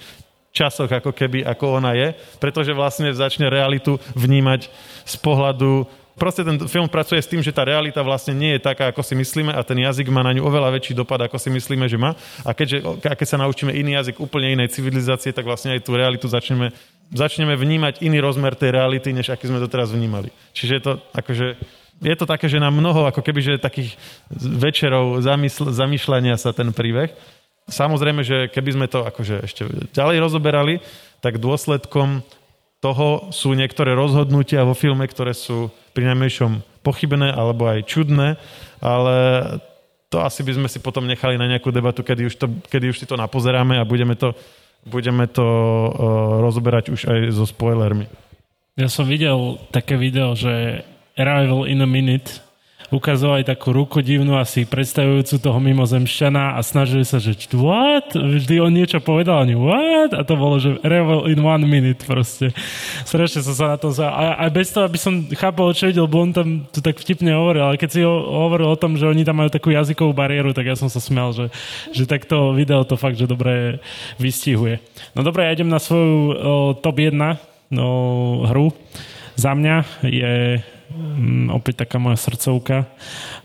časoch, 0.55 0.88
ako 0.88 1.11
keby, 1.11 1.42
ako 1.42 1.83
ona 1.83 1.97
je, 1.97 2.14
pretože 2.38 2.77
vlastne 2.77 3.11
začne 3.11 3.49
realitu 3.49 3.99
vnímať 4.14 4.68
z 5.03 5.14
pohľadu 5.18 5.88
proste 6.16 6.44
ten 6.44 6.57
film 6.68 6.88
pracuje 6.88 7.20
s 7.20 7.31
tým, 7.31 7.40
že 7.40 7.55
tá 7.55 7.64
realita 7.64 8.01
vlastne 8.05 8.37
nie 8.37 8.57
je 8.57 8.64
taká, 8.64 8.92
ako 8.92 9.01
si 9.01 9.14
myslíme 9.16 9.53
a 9.53 9.61
ten 9.64 9.79
jazyk 9.81 10.09
má 10.12 10.20
na 10.20 10.33
ňu 10.37 10.44
oveľa 10.44 10.77
väčší 10.77 10.92
dopad, 10.96 11.25
ako 11.25 11.37
si 11.40 11.48
myslíme, 11.48 11.88
že 11.88 11.96
má. 11.96 12.16
A 12.44 12.53
keďže, 12.53 12.85
keď 13.01 13.27
sa 13.29 13.40
naučíme 13.40 13.72
iný 13.72 13.96
jazyk 13.96 14.20
úplne 14.20 14.53
inej 14.53 14.77
civilizácie, 14.77 15.33
tak 15.33 15.48
vlastne 15.48 15.77
aj 15.77 15.85
tú 15.85 15.96
realitu 15.96 16.29
začneme, 16.29 16.72
začneme 17.12 17.57
vnímať 17.57 18.05
iný 18.05 18.20
rozmer 18.20 18.53
tej 18.57 18.77
reality, 18.77 19.12
než 19.12 19.33
aký 19.33 19.48
sme 19.48 19.61
to 19.61 19.68
teraz 19.68 19.92
vnímali. 19.92 20.29
Čiže 20.53 20.72
je 20.77 20.83
to 20.83 20.92
akože 21.16 21.46
je 22.03 22.16
to 22.18 22.27
také, 22.27 22.51
že 22.51 22.59
na 22.59 22.66
mnoho 22.75 23.07
ako 23.07 23.22
keby, 23.22 23.40
že 23.40 23.62
takých 23.62 23.94
večerov 24.35 25.22
zamysl- 25.22 25.70
zamýšľania 25.70 26.35
sa 26.35 26.51
ten 26.51 26.75
príbeh. 26.75 27.14
Samozrejme, 27.70 28.27
že 28.27 28.51
keby 28.51 28.70
sme 28.75 28.87
to 28.90 29.07
akože 29.07 29.46
ešte 29.46 29.62
ďalej 29.94 30.18
rozoberali, 30.18 30.83
tak 31.22 31.38
dôsledkom 31.38 32.27
toho 32.83 33.31
sú 33.31 33.55
niektoré 33.55 33.95
rozhodnutia 33.95 34.66
vo 34.66 34.75
filme, 34.75 35.07
ktoré 35.07 35.31
sú 35.31 35.71
pri 35.95 36.11
najmenšom 36.11 36.83
pochybné 36.83 37.31
alebo 37.31 37.71
aj 37.71 37.87
čudné, 37.87 38.35
ale 38.83 39.16
to 40.11 40.18
asi 40.18 40.42
by 40.42 40.59
sme 40.59 40.68
si 40.68 40.83
potom 40.83 41.07
nechali 41.07 41.38
na 41.38 41.47
nejakú 41.47 41.71
debatu, 41.71 42.03
kedy 42.03 42.27
už, 42.27 42.35
to, 42.37 42.51
kedy 42.68 42.90
už 42.90 42.99
si 42.99 43.07
to 43.07 43.14
napozeráme 43.14 43.79
a 43.79 43.87
budeme 43.87 44.18
to, 44.18 44.35
budeme 44.83 45.31
to 45.31 45.47
uh, 45.47 45.88
rozoberať 46.42 46.90
už 46.90 47.01
aj 47.07 47.18
so 47.33 47.47
spoilermi. 47.47 48.11
Ja 48.75 48.90
som 48.90 49.07
videl 49.07 49.62
také 49.71 49.95
video, 49.95 50.35
že 50.35 50.83
Arrival 51.14 51.71
in 51.71 51.81
a 51.85 51.88
Minute 51.88 52.42
ukazovali 52.92 53.40
takú 53.40 53.72
ruku 53.72 54.05
divnú 54.05 54.37
asi 54.37 54.68
predstavujúcu 54.68 55.40
toho 55.40 55.59
mimozemšťana 55.64 56.55
a 56.55 56.61
snažili 56.61 57.09
sa, 57.09 57.16
že 57.16 57.33
what? 57.57 58.12
Vždy 58.12 58.61
on 58.61 58.68
niečo 58.68 59.00
povedal, 59.00 59.48
ani 59.48 59.57
what? 59.57 60.12
A 60.12 60.20
to 60.28 60.37
bolo, 60.37 60.61
že 60.61 60.76
revel 60.85 61.24
in 61.33 61.40
one 61.40 61.64
minute 61.64 62.05
proste. 62.05 62.52
Strašne 63.09 63.40
som 63.40 63.57
sa 63.57 63.66
na 63.72 63.76
to 63.81 63.88
za... 63.88 64.12
A, 64.12 64.37
a 64.37 64.52
bez 64.52 64.68
toho, 64.68 64.85
aby 64.85 65.00
som 65.00 65.24
chápal, 65.33 65.72
čo 65.72 65.88
videl, 65.88 66.05
bo 66.05 66.20
on 66.20 66.37
tam 66.37 66.68
to 66.68 66.85
tak 66.85 67.00
vtipne 67.00 67.33
hovoril, 67.33 67.72
ale 67.72 67.81
keď 67.81 67.88
si 67.88 68.00
ho, 68.05 68.12
hovoril 68.46 68.68
o 68.68 68.76
tom, 68.76 69.00
že 69.00 69.09
oni 69.09 69.24
tam 69.24 69.40
majú 69.40 69.48
takú 69.48 69.72
jazykovú 69.72 70.12
bariéru, 70.12 70.52
tak 70.52 70.68
ja 70.68 70.76
som 70.76 70.92
sa 70.92 71.00
smial, 71.00 71.33
že, 71.33 71.48
že 71.96 72.05
takto 72.05 72.52
video 72.52 72.85
to 72.85 73.00
fakt, 73.00 73.16
že 73.16 73.24
dobre 73.24 73.81
vystihuje. 74.20 74.85
No 75.16 75.24
dobre, 75.24 75.48
ja 75.48 75.57
idem 75.57 75.72
na 75.72 75.81
svoju 75.81 76.12
o, 76.12 76.33
top 76.76 77.00
1 77.00 77.16
no, 77.72 77.88
hru. 78.52 78.76
Za 79.33 79.57
mňa 79.57 80.05
je 80.05 80.61
Mm, 80.92 81.48
opäť 81.57 81.85
taká 81.85 81.96
moja 81.96 82.20
srdcovka. 82.20 82.85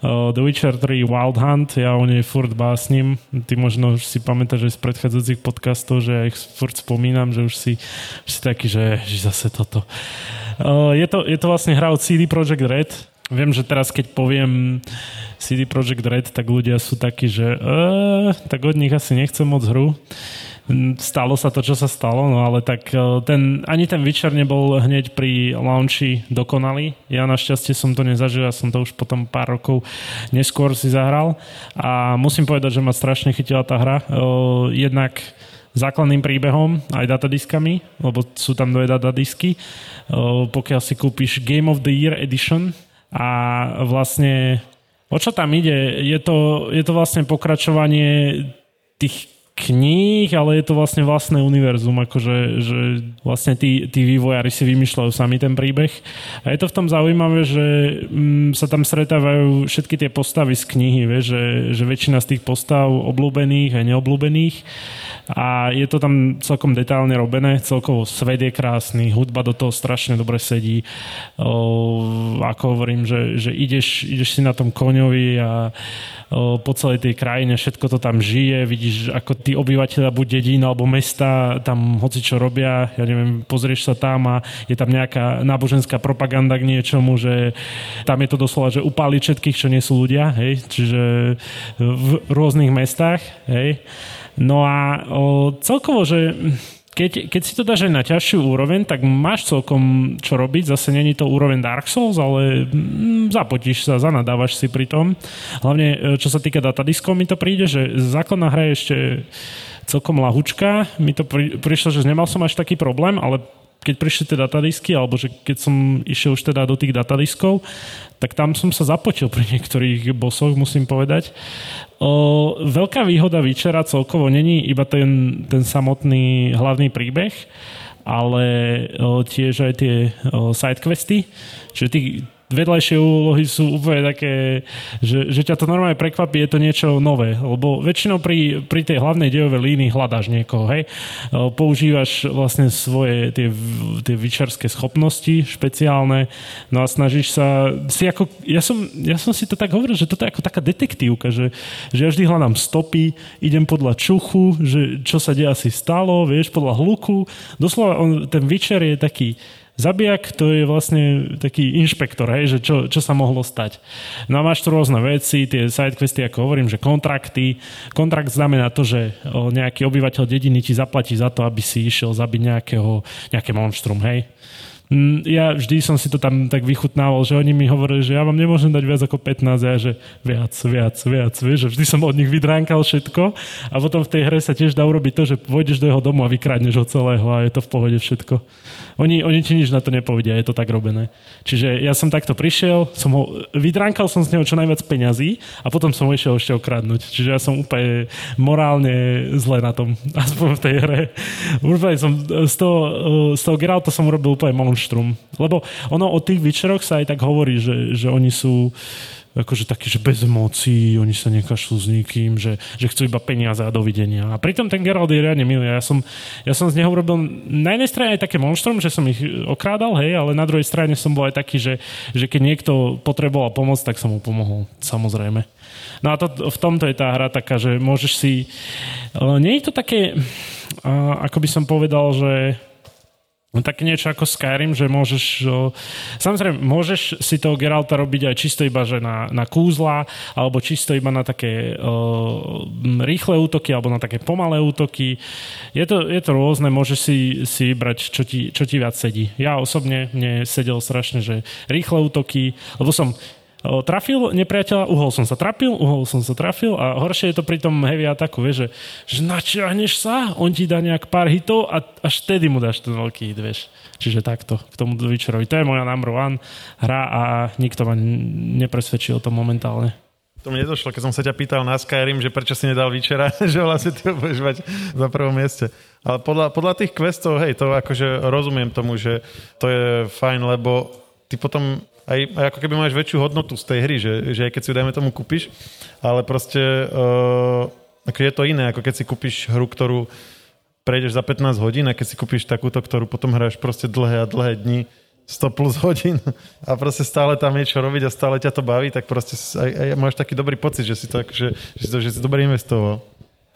Uh, 0.03 0.36
The 0.36 0.43
Witcher 0.43 0.75
3 0.75 1.07
Wild 1.07 1.38
Hunt, 1.39 1.79
ja 1.79 1.95
o 1.95 2.03
nej 2.03 2.19
furt 2.21 2.51
básnim. 2.51 3.15
Ty 3.31 3.55
možno 3.55 3.95
si 3.95 4.19
pamätáš 4.19 4.67
aj 4.67 4.73
z 4.75 4.79
predchádzajúcich 4.83 5.39
podcastov, 5.39 6.03
že 6.03 6.12
ja 6.12 6.23
ich 6.27 6.36
furt 6.36 6.75
spomínam, 6.75 7.31
že 7.31 7.47
už 7.47 7.53
si, 7.55 7.73
už 8.27 8.31
si 8.31 8.41
taký, 8.43 8.67
že, 8.67 8.99
že 9.07 9.23
zase 9.23 9.47
toto. 9.47 9.88
Uh, 10.60 10.91
je, 10.93 11.07
to, 11.07 11.23
je 11.23 11.38
to 11.39 11.47
vlastne 11.47 11.73
hra 11.73 11.89
od 11.95 12.03
CD 12.03 12.27
Projekt 12.27 12.67
Red. 12.67 12.91
Viem, 13.27 13.51
že 13.51 13.63
teraz 13.67 13.91
keď 13.91 14.12
poviem 14.15 14.79
CD 15.39 15.63
Projekt 15.67 16.03
Red, 16.03 16.31
tak 16.31 16.47
ľudia 16.47 16.79
sú 16.79 16.99
takí, 16.99 17.31
že 17.31 17.55
uh, 17.57 18.36
tak 18.51 18.63
od 18.67 18.75
nich 18.75 18.91
asi 18.91 19.15
nechcem 19.15 19.47
moc 19.47 19.63
hru 19.63 19.95
stalo 20.99 21.39
sa 21.39 21.47
to, 21.47 21.63
čo 21.63 21.80
sa 21.80 21.88
stalo, 21.88 22.27
no 22.27 22.43
ale 22.43 22.60
tak 22.60 22.91
e, 22.91 22.99
ten, 23.23 23.63
ani 23.63 23.88
ten 23.88 24.03
Witcher 24.03 24.36
nebol 24.36 24.75
hneď 24.75 25.15
pri 25.15 25.56
launchi 25.56 26.27
dokonalý. 26.27 26.91
Ja 27.08 27.23
našťastie 27.23 27.71
som 27.71 27.95
to 27.95 28.03
nezažil, 28.03 28.43
ja 28.43 28.51
som 28.51 28.67
to 28.67 28.84
už 28.84 28.91
potom 28.99 29.23
pár 29.23 29.56
rokov 29.56 29.88
neskôr 30.36 30.75
si 30.75 30.91
zahral 30.91 31.39
a 31.71 32.19
musím 32.19 32.43
povedať, 32.43 32.80
že 32.80 32.84
ma 32.84 32.91
strašne 32.91 33.32
chytila 33.32 33.63
tá 33.63 33.80
hra. 33.80 34.03
E, 34.03 34.06
jednak 34.75 35.23
základným 35.71 36.19
príbehom, 36.25 36.84
aj 36.91 37.06
datadiskami, 37.06 37.80
lebo 38.01 38.25
sú 38.36 38.51
tam 38.51 38.75
dve 38.75 38.91
datadisky. 38.91 39.56
E, 39.56 39.58
pokiaľ 40.51 40.82
si 40.84 40.99
kúpiš 40.99 41.47
Game 41.47 41.71
of 41.71 41.80
the 41.80 41.95
Year 41.95 42.19
Edition 42.19 42.75
a 43.15 43.30
vlastne 43.88 44.60
o 45.08 45.15
čo 45.15 45.32
tam 45.32 45.47
ide? 45.56 46.03
Je 46.03 46.19
to, 46.19 46.69
je 46.75 46.84
to 46.84 46.91
vlastne 46.91 47.23
pokračovanie 47.23 48.43
tých 48.99 49.37
kníh, 49.58 50.30
ale 50.38 50.62
je 50.62 50.70
to 50.70 50.78
vlastne 50.78 51.02
vlastné 51.02 51.41
univerzum, 51.41 51.98
akože 52.06 52.36
že 52.62 52.78
vlastne 53.26 53.58
tí, 53.58 53.89
tí 53.89 54.06
vývojári 54.06 54.54
si 54.54 54.62
vymýšľajú 54.70 55.10
sami 55.10 55.41
ten 55.41 55.58
príbeh. 55.58 55.89
A 56.46 56.54
je 56.54 56.62
to 56.62 56.70
v 56.70 56.76
tom 56.78 56.86
zaujímavé, 56.86 57.41
že 57.41 57.65
mm, 58.06 58.54
sa 58.54 58.70
tam 58.70 58.86
stretávajú 58.86 59.65
všetky 59.65 59.98
tie 59.98 60.10
postavy 60.13 60.54
z 60.54 60.63
knihy, 60.70 61.10
vie, 61.10 61.22
že, 61.26 61.43
že 61.74 61.84
väčšina 61.89 62.22
z 62.22 62.38
tých 62.38 62.41
postav 62.46 62.86
obľúbených 62.86 63.74
a 63.74 63.82
neobľúbených 63.82 64.62
a 65.27 65.75
je 65.75 65.83
to 65.91 65.99
tam 65.99 66.39
celkom 66.39 66.71
detálne 66.71 67.11
robené, 67.19 67.59
celkovo 67.59 68.07
svet 68.07 68.39
je 68.39 68.51
krásny, 68.51 69.11
hudba 69.11 69.43
do 69.43 69.51
toho 69.51 69.75
strašne 69.75 70.15
dobre 70.15 70.39
sedí. 70.39 70.87
O, 71.35 72.39
ako 72.39 72.79
hovorím, 72.79 73.03
že, 73.03 73.35
že 73.35 73.51
ideš, 73.51 74.07
ideš 74.07 74.39
si 74.39 74.41
na 74.45 74.55
tom 74.55 74.71
koňovi 74.71 75.35
a 75.43 75.75
o, 76.31 76.55
po 76.63 76.71
celej 76.71 77.03
tej 77.03 77.13
krajine 77.19 77.59
všetko 77.59 77.85
to 77.91 77.97
tam 77.99 78.23
žije, 78.23 78.63
vidíš 78.63 78.97
ako 79.11 79.31
tí 79.35 79.51
obyvateľia 79.51 80.15
buď 80.15 80.27
dedín 80.39 80.63
alebo 80.63 80.87
mesta 80.87 81.59
tam 81.59 81.99
hoci 81.99 82.23
čo 82.23 82.39
robia, 82.39 82.95
ja 82.95 83.03
neviem, 83.03 83.43
pozrieš 83.43 83.91
sa 83.91 83.95
tam 83.99 84.31
a 84.31 84.35
je 84.71 84.79
tam 84.79 84.87
nejaká 84.87 85.43
náboženská 85.43 85.99
propaganda 85.99 86.55
k 86.55 86.67
niečomu, 86.71 87.19
že 87.19 87.51
tam 88.07 88.23
je 88.23 88.29
to 88.31 88.37
doslova, 88.39 88.71
že 88.71 88.79
upáliť 88.79 89.21
všetkých, 89.27 89.59
čo 89.59 89.67
nie 89.67 89.83
sú 89.83 89.99
ľudia, 89.99 90.31
hej, 90.39 90.63
čiže 90.71 91.01
v 91.79 92.09
rôznych 92.31 92.71
mestách, 92.71 93.19
hej. 93.51 93.83
No 94.38 94.63
a 94.65 95.02
o, 95.10 95.54
celkovo, 95.60 96.06
že 96.06 96.34
keď, 96.97 97.30
keď 97.30 97.41
si 97.45 97.54
to 97.54 97.62
dáš 97.62 97.86
aj 97.86 97.93
na 97.93 98.02
ťažšiu 98.02 98.41
úroveň, 98.41 98.82
tak 98.82 99.06
máš 99.06 99.45
celkom 99.45 100.17
čo 100.17 100.34
robiť. 100.34 100.73
Zase 100.73 100.89
není 100.89 101.13
to 101.13 101.30
úroveň 101.30 101.62
Dark 101.62 101.86
Souls, 101.86 102.17
ale 102.17 102.65
mm, 102.65 103.30
zapotíš 103.30 103.86
sa, 103.86 104.02
zanadávaš 104.02 104.58
si 104.58 104.65
pri 104.65 104.89
tom. 104.89 105.13
Hlavne, 105.62 105.88
e, 105.93 105.97
čo 106.17 106.34
sa 106.34 106.41
týka 106.41 106.58
datadiskov, 106.58 107.13
mi 107.13 107.30
to 107.30 107.38
príde, 107.38 107.69
že 107.69 108.02
základná 108.02 108.50
hra 108.50 108.73
je 108.73 108.73
ešte 108.73 108.95
celkom 109.86 110.17
lahučka. 110.26 110.89
Mi 110.97 111.13
to 111.13 111.21
pri, 111.21 111.62
prišlo, 111.62 111.93
že 111.93 112.02
nemal 112.02 112.26
som 112.26 112.41
až 112.41 112.58
taký 112.58 112.73
problém, 112.73 113.21
ale 113.21 113.45
keď 113.81 113.95
prišli 113.95 114.23
tie 114.27 114.37
datadisky, 114.37 114.91
alebo 114.91 115.15
že 115.15 115.31
keď 115.31 115.57
som 115.57 116.03
išiel 116.03 116.35
už 116.35 116.43
teda 116.51 116.67
do 116.67 116.75
tých 116.75 116.91
datadiskov, 116.91 117.63
tak 118.17 118.33
tam 118.33 118.57
som 118.57 118.73
sa 118.73 118.83
zapotil 118.83 119.29
pri 119.29 119.45
niektorých 119.47 120.11
bosoch, 120.11 120.57
musím 120.57 120.83
povedať. 120.89 121.31
O, 122.01 122.57
veľká 122.61 123.05
výhoda 123.05 123.39
Vyčera 123.39 123.85
celkovo 123.87 124.27
není 124.27 124.65
iba 124.67 124.83
ten, 124.83 125.41
ten 125.47 125.63
samotný 125.63 126.57
hlavný 126.57 126.91
príbeh, 126.91 127.33
ale 128.03 128.45
o, 128.97 129.21
tiež 129.23 129.71
aj 129.71 129.73
tie 129.79 129.95
o, 130.29 130.51
sidequesty, 130.51 131.29
čiže 131.75 131.89
tých, 131.91 132.07
vedľajšie 132.47 132.95
úlohy 132.95 133.43
sú 133.43 133.75
úplne 133.75 134.07
také, 134.07 134.63
že, 135.03 135.27
že 135.36 135.41
ťa 135.43 135.60
to 135.60 135.67
normálne 135.67 135.99
prekvapí, 135.99 136.39
je 136.39 136.51
to 136.51 136.63
niečo 136.63 136.88
nové, 137.03 137.36
lebo 137.36 137.83
väčšinou 137.83 138.23
pri, 138.23 138.63
pri 138.63 138.88
tej 138.88 139.03
hlavnej 139.03 139.27
dejovej 139.27 139.60
línii 139.60 139.91
hľadáš 139.91 140.31
niekoho, 140.31 140.63
hej. 140.71 140.88
Používaš 141.60 142.23
vlastne 142.31 142.71
svoje 142.71 143.36
tie, 143.36 143.51
tie 144.07 144.15
vyčarské 144.15 144.71
schopnosti 144.71 145.43
špeciálne, 145.43 146.31
no 146.71 146.83
a 146.83 146.88
snažíš 146.88 147.36
sa 147.36 147.75
si 147.91 148.07
ako, 148.07 148.31
ja 148.47 148.63
som, 148.63 148.79
ja 148.95 149.19
som 149.19 149.36
si 149.36 149.43
to 149.43 149.60
tak 149.60 149.75
hovoril, 149.75 149.99
že 149.99 150.07
toto 150.07 150.23
je 150.23 150.31
ako 150.31 150.39
taká 150.39 150.63
detektívka, 150.63 151.27
že, 151.27 151.51
že 151.91 152.07
ja 152.07 152.10
vždy 152.15 152.23
hľadám 152.23 152.55
stopy, 152.55 153.12
idem 153.43 153.67
podľa 153.67 153.99
čuchu, 153.99 154.55
že 154.63 155.03
čo 155.03 155.19
sa 155.19 155.36
deje 155.36 155.51
asi 155.51 155.67
stalo, 155.67 156.23
vieš, 156.23 156.55
podľa 156.55 156.79
hluku. 156.79 157.27
Doslova 157.60 157.99
on, 157.99 158.23
ten 158.31 158.47
vyčer 158.47 158.79
je 158.79 158.95
taký 158.95 159.36
Zabijak 159.77 160.33
to 160.33 160.49
je 160.49 160.65
vlastne 160.65 161.37
taký 161.37 161.77
inšpektor, 161.85 162.25
hej, 162.33 162.57
že 162.57 162.59
čo, 162.65 162.89
čo 162.89 162.97
sa 162.97 163.13
mohlo 163.13 163.45
stať. 163.45 163.77
No 164.25 164.41
a 164.41 164.45
máš 164.45 164.65
tu 164.65 164.73
rôzne 164.73 164.97
veci, 165.05 165.45
tie 165.45 165.69
sidequesty, 165.69 166.25
ako 166.25 166.49
hovorím, 166.49 166.65
že 166.65 166.81
kontrakty. 166.81 167.61
Kontrakt 167.93 168.33
znamená 168.33 168.73
to, 168.73 168.81
že 168.81 169.13
nejaký 169.29 169.85
obyvateľ 169.85 170.25
dediny 170.25 170.65
ti 170.65 170.73
zaplatí 170.73 171.13
za 171.13 171.29
to, 171.29 171.45
aby 171.45 171.61
si 171.61 171.85
išiel 171.85 172.09
zabiť 172.09 172.41
nejakého, 172.41 173.05
nejaké 173.29 173.53
monštrum, 173.53 174.01
hej. 174.01 174.25
Mm, 174.88 175.28
ja 175.28 175.52
vždy 175.52 175.84
som 175.84 176.00
si 176.00 176.08
to 176.08 176.15
tam 176.15 176.47
tak 176.47 176.63
vychutnával, 176.63 177.19
že 177.28 177.36
oni 177.36 177.52
mi 177.52 177.67
hovorili, 177.67 178.00
že 178.00 178.15
ja 178.15 178.23
vám 178.23 178.39
nemôžem 178.39 178.71
dať 178.71 178.84
viac 178.88 179.02
ako 179.04 179.19
15 179.19 179.60
a 179.60 179.67
ja, 179.76 179.76
že 179.76 179.91
viac, 180.23 180.56
viac, 180.63 180.95
viac, 181.04 181.36
vieš, 181.36 181.60
že 181.67 181.71
vždy 181.76 181.84
som 181.84 182.00
od 182.08 182.15
nich 182.15 182.32
vydránkal 182.32 182.80
všetko 182.80 183.36
a 183.67 183.76
potom 183.84 184.08
v 184.08 184.12
tej 184.15 184.21
hre 184.32 184.39
sa 184.39 184.56
tiež 184.56 184.80
dá 184.80 184.88
urobiť 184.88 185.13
to, 185.13 185.23
že 185.28 185.36
pôjdeš 185.43 185.84
do 185.84 185.91
jeho 185.91 186.00
domu 186.00 186.23
a 186.23 186.32
vykradneš 186.32 186.80
ho 186.80 186.86
celého 186.88 187.28
a 187.28 187.43
je 187.43 187.52
to 187.52 187.60
v 187.60 187.67
pohode 187.67 188.00
všetko. 188.00 188.39
Oni, 188.97 189.21
oni 189.21 189.43
ti 189.43 189.60
nič 189.60 189.69
na 189.69 189.84
to 189.84 189.91
nepovedia, 189.91 190.39
je 190.39 190.47
to 190.47 190.56
tak 190.56 190.71
robené. 190.71 191.12
Čiže 191.43 191.84
ja 191.84 191.91
som 191.91 192.08
takto 192.08 192.32
prišiel, 192.32 192.88
som 192.95 193.12
ho, 193.13 193.45
vydránkal 193.54 194.08
som 194.08 194.23
z 194.23 194.34
neho 194.34 194.47
čo 194.47 194.56
najviac 194.56 194.82
peňazí 194.88 195.38
a 195.62 195.69
potom 195.69 195.91
som 195.91 196.08
ho 196.08 196.15
išiel 196.15 196.39
ešte 196.39 196.56
okradnúť. 196.56 197.12
Čiže 197.12 197.30
ja 197.30 197.39
som 197.43 197.60
úplne 197.60 198.08
morálne 198.39 199.30
zle 199.36 199.60
na 199.60 199.76
tom, 199.76 200.00
aspoň 200.26 200.50
v 200.56 200.63
tej 200.63 200.76
hre. 200.80 201.02
Úplne 201.62 201.97
som 202.00 202.12
z 202.26 202.56
toho, 202.56 202.78
z 203.36 203.41
toho 203.43 203.58
Geralta 203.60 203.91
som 203.91 204.08
urobil 204.08 204.34
úplne 204.34 204.56
monštrum. 204.77 205.17
Lebo 205.41 205.65
ono 205.89 206.05
o 206.13 206.21
tých 206.21 206.37
Witcheroch 206.37 206.85
sa 206.85 207.01
aj 207.01 207.09
tak 207.09 207.25
hovorí, 207.25 207.57
že, 207.57 207.97
že 207.97 208.13
oni 208.13 208.29
sú 208.29 208.69
akože 209.37 209.69
taký, 209.69 209.85
že 209.85 210.01
bez 210.01 210.25
moci, 210.25 210.97
oni 210.97 211.13
sa 211.13 211.29
nekašľú 211.29 211.75
s 211.77 211.85
nikým, 211.85 212.41
že, 212.41 212.57
že 212.81 212.89
chcú 212.89 213.05
iba 213.05 213.21
peniaze 213.21 213.61
a 213.61 213.69
dovidenia. 213.69 214.33
A 214.33 214.41
pritom 214.41 214.65
ten 214.65 214.81
Geralt 214.81 215.13
je 215.13 215.21
riadne 215.21 215.45
milý. 215.45 215.61
Ja 215.61 215.77
som, 215.77 216.01
ja 216.41 216.57
som 216.57 216.73
z 216.73 216.81
neho 216.81 216.89
urobil 216.89 217.21
na 217.45 217.77
jednej 217.77 217.89
strane 217.89 218.09
aj 218.17 218.25
také 218.25 218.41
monštrum, 218.41 218.81
že 218.81 218.89
som 218.89 219.05
ich 219.05 219.21
okrádal, 219.45 219.93
hej, 220.01 220.17
ale 220.17 220.33
na 220.33 220.41
druhej 220.49 220.65
strane 220.65 220.97
som 220.97 221.13
bol 221.13 221.29
aj 221.29 221.37
taký, 221.37 221.61
že, 221.61 221.77
že 222.17 222.25
keď 222.25 222.41
niekto 222.41 222.97
potreboval 223.05 223.53
pomoc, 223.53 223.77
tak 223.77 224.01
som 224.01 224.09
mu 224.09 224.17
pomohol, 224.17 224.65
samozrejme. 224.81 225.45
No 226.01 226.07
a 226.13 226.17
to, 226.17 226.33
v 226.33 226.57
tomto 226.57 226.89
je 226.89 226.97
tá 226.97 227.13
hra 227.13 227.29
taká, 227.29 227.61
že 227.61 227.77
môžeš 227.77 228.11
si... 228.17 228.49
Nie 229.13 229.61
je 229.61 229.69
to 229.69 229.73
také, 229.73 230.17
ako 231.21 231.37
by 231.37 231.49
som 231.49 231.69
povedal, 231.69 232.09
že 232.17 232.57
tak 233.55 233.79
niečo 233.79 234.12
ako 234.12 234.27
Skyrim, 234.27 234.76
že 234.76 234.91
môžeš... 234.91 235.26
O, 235.47 235.72
samozrejme, 236.19 236.59
môžeš 236.59 237.24
si 237.24 237.39
toho 237.39 237.55
Geralta 237.55 237.95
robiť 237.95 238.28
aj 238.28 238.36
čisto 238.36 238.61
iba 238.67 238.84
že 238.84 238.99
na, 238.99 239.32
na 239.32 239.47
kúzla, 239.47 240.03
alebo 240.36 240.59
čisto 240.59 240.91
iba 240.91 241.09
na 241.09 241.24
také 241.24 241.80
o, 241.80 242.67
rýchle 243.01 243.39
útoky, 243.39 243.72
alebo 243.72 243.88
na 243.88 244.03
také 244.03 244.19
pomalé 244.19 244.59
útoky. 244.59 245.15
Je 245.72 245.86
to, 245.88 246.11
je 246.11 246.19
to 246.19 246.32
rôzne, 246.36 246.67
môžeš 246.67 246.99
si, 246.99 247.17
si 247.47 247.72
brať, 247.72 248.11
čo 248.11 248.28
ti, 248.28 248.51
čo 248.51 248.67
ti 248.67 248.84
viac 248.84 248.99
sedí. 248.99 249.32
Ja 249.39 249.57
osobne, 249.63 250.11
mne 250.11 250.43
sedel 250.43 250.84
strašne, 250.84 251.24
že 251.24 251.47
rýchle 251.72 252.03
útoky, 252.03 252.51
lebo 252.84 252.91
som 252.91 253.15
trafil 253.66 254.32
nepriateľa, 254.38 254.86
uhol 254.86 255.10
som 255.10 255.26
sa 255.26 255.34
trafil, 255.34 255.74
uhol 255.74 256.05
som 256.05 256.22
sa 256.22 256.38
trafil 256.38 256.78
a 256.78 257.01
horšie 257.01 257.34
je 257.34 257.41
to 257.41 257.43
pri 257.43 257.58
tom 257.58 257.82
heavy 257.84 258.05
ataku, 258.05 258.45
vieš, 258.45 258.68
že, 258.68 258.68
že 259.10 259.20
načiahneš 259.26 259.97
sa, 259.97 260.38
on 260.38 260.53
ti 260.53 260.70
dá 260.70 260.78
nejak 260.78 261.10
pár 261.10 261.26
hitov 261.26 261.66
a 261.68 261.82
až 262.05 262.22
vtedy 262.22 262.47
mu 262.47 262.62
dáš 262.62 262.86
ten 262.86 262.93
veľký 262.93 263.34
hit, 263.34 263.39
vieš. 263.41 263.60
Čiže 263.97 264.22
takto 264.22 264.62
k 264.62 264.76
tomu 264.78 264.93
Witcherovi. 264.93 265.49
To 265.49 265.58
je 265.58 265.66
moja 265.66 265.82
number 265.82 266.14
one 266.14 266.38
hra 266.78 267.01
a 267.10 267.22
nikto 267.58 267.82
ma 267.82 267.97
nepresvedčil 268.62 269.18
to 269.18 269.34
momentálne. 269.34 269.97
To 270.45 270.53
mi 270.53 270.62
nedošlo, 270.62 270.93
keď 270.93 271.01
som 271.10 271.12
sa 271.12 271.26
ťa 271.26 271.34
pýtal 271.34 271.66
na 271.66 271.76
Skyrim, 271.76 272.22
že 272.22 272.30
prečo 272.30 272.53
si 272.53 272.70
nedal 272.70 272.93
Witchera, 272.93 273.34
že 273.51 273.58
vlastne 273.58 273.91
ty 273.91 274.05
ho 274.08 274.16
budeš 274.16 274.39
mať 274.45 274.58
za 274.93 275.08
prvom 275.10 275.34
mieste. 275.34 275.74
Ale 276.05 276.22
podľa, 276.22 276.53
podľa 276.53 276.74
tých 276.78 276.93
questov, 276.93 277.41
hej, 277.41 277.58
to 277.58 277.74
akože 277.74 278.30
rozumiem 278.30 278.70
tomu, 278.70 279.01
že 279.01 279.26
to 279.58 279.66
je 279.68 279.84
fajn, 280.08 280.45
lebo 280.45 280.93
ty 281.26 281.41
potom 281.41 281.82
aj, 282.08 282.20
aj 282.39 282.45
ako 282.55 282.60
keby 282.64 282.76
máš 282.80 282.95
väčšiu 282.95 283.20
hodnotu 283.20 283.60
z 283.60 283.64
tej 283.68 283.80
hry, 283.84 283.95
že, 283.99 284.14
že 284.32 284.41
aj 284.47 284.51
keď 284.55 284.62
si 284.64 284.72
dajme 284.72 284.91
tomu 284.95 285.12
kúpiš, 285.12 285.51
ale 285.99 286.24
proste 286.24 286.88
uh, 286.88 287.68
ako 288.08 288.20
je 288.24 288.32
to 288.32 288.43
iné, 288.47 288.72
ako 288.72 288.80
keď 288.80 288.93
si 288.95 289.03
kúpiš 289.03 289.36
hru, 289.51 289.68
ktorú 289.68 290.08
prejdeš 290.88 291.20
za 291.20 291.24
15 291.24 291.60
hodín 291.60 291.86
a 291.91 291.93
keď 291.93 292.08
si 292.08 292.16
kúpiš 292.16 292.47
takúto, 292.47 292.80
ktorú 292.80 293.12
potom 293.12 293.36
hráš 293.36 293.60
proste 293.60 293.91
dlhé 293.91 294.24
a 294.24 294.26
dlhé 294.26 294.55
dni, 294.55 294.80
100 295.28 295.51
plus 295.51 295.76
hodín 295.84 296.24
a 296.64 296.80
proste 296.80 297.03
stále 297.03 297.36
tam 297.36 297.51
je 297.60 297.68
čo 297.68 297.84
robiť 297.84 298.08
a 298.08 298.16
stále 298.16 298.39
ťa 298.39 298.55
to 298.55 298.64
baví, 298.64 298.88
tak 298.88 299.12
proste 299.12 299.36
aj, 299.36 299.70
aj 299.76 299.88
máš 299.99 300.16
taký 300.16 300.39
dobrý 300.39 300.55
pocit, 300.55 300.88
že 300.88 300.95
si 300.95 301.12
to, 301.12 301.20
akože, 301.20 301.51
že 301.51 301.84
si 301.84 301.91
to, 301.91 301.99
že 301.99 302.16
si 302.16 302.20
dobre 302.24 302.47
investoval. 302.47 303.03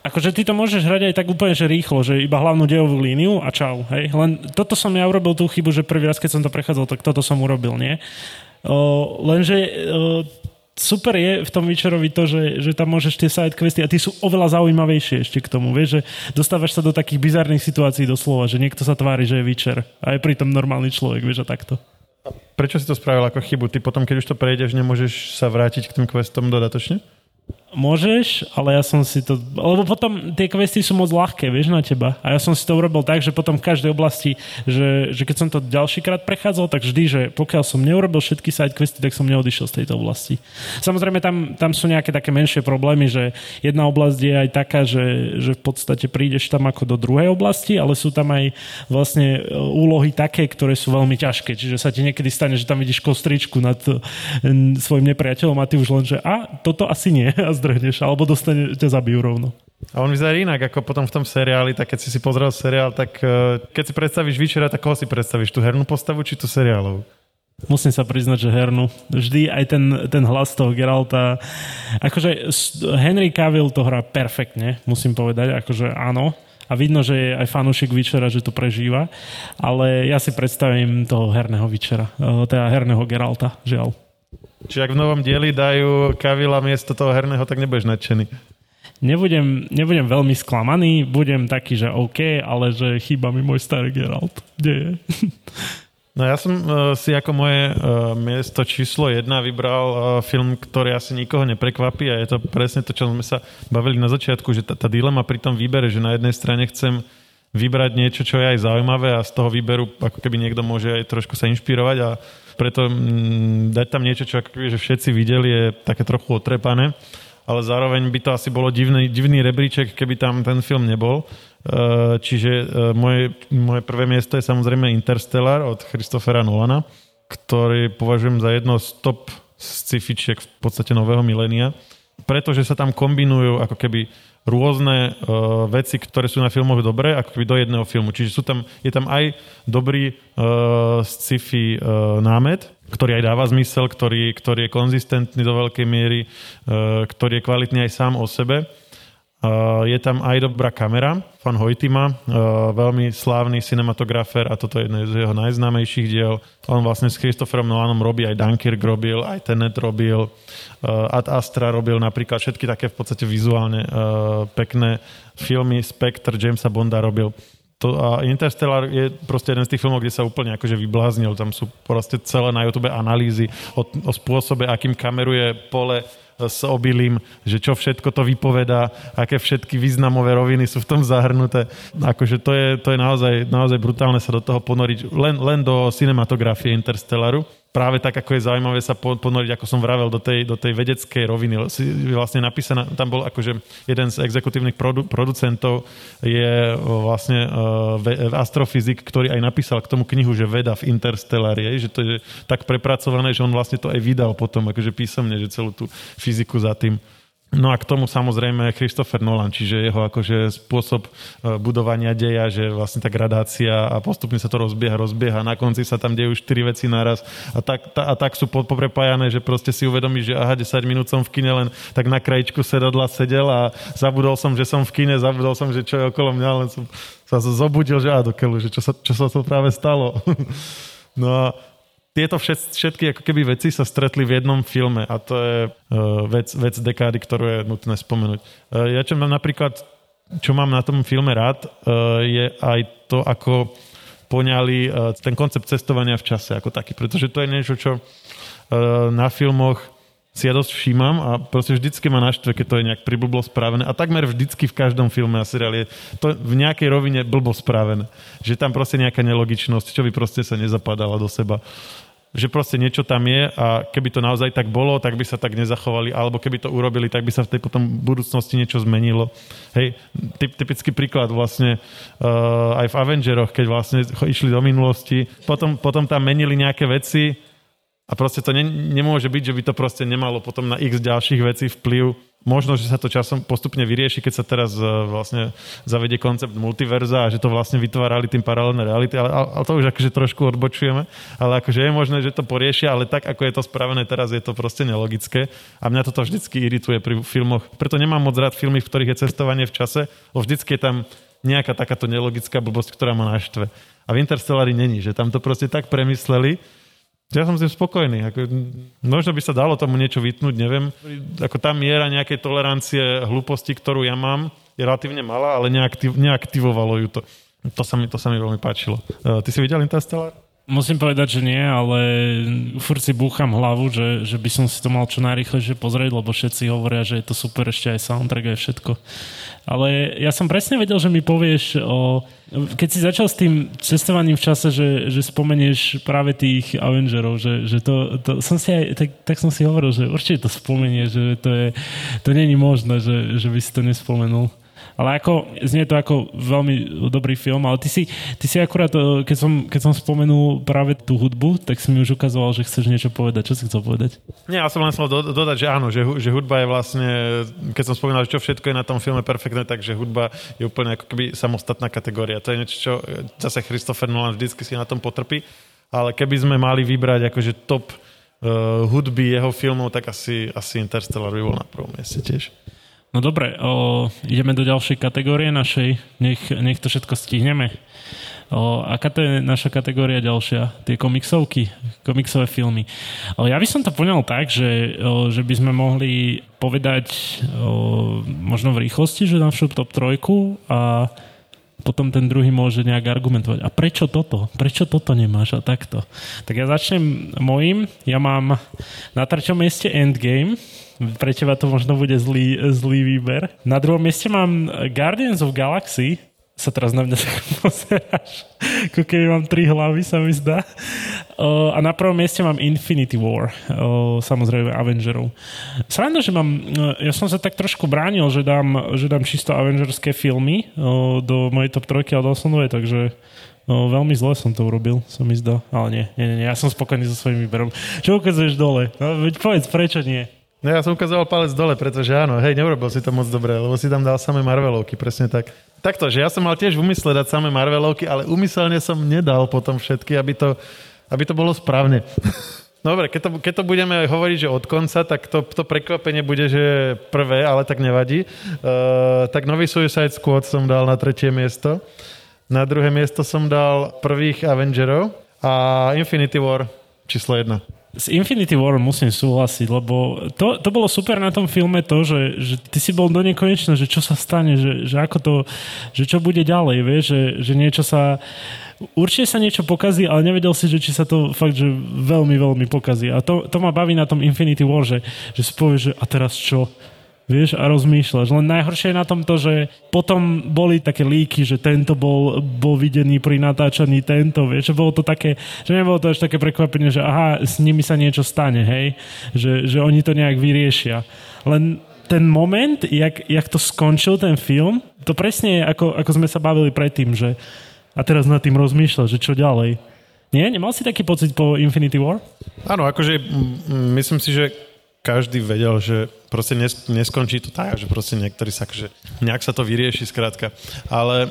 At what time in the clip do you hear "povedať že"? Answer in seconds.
321.01-321.41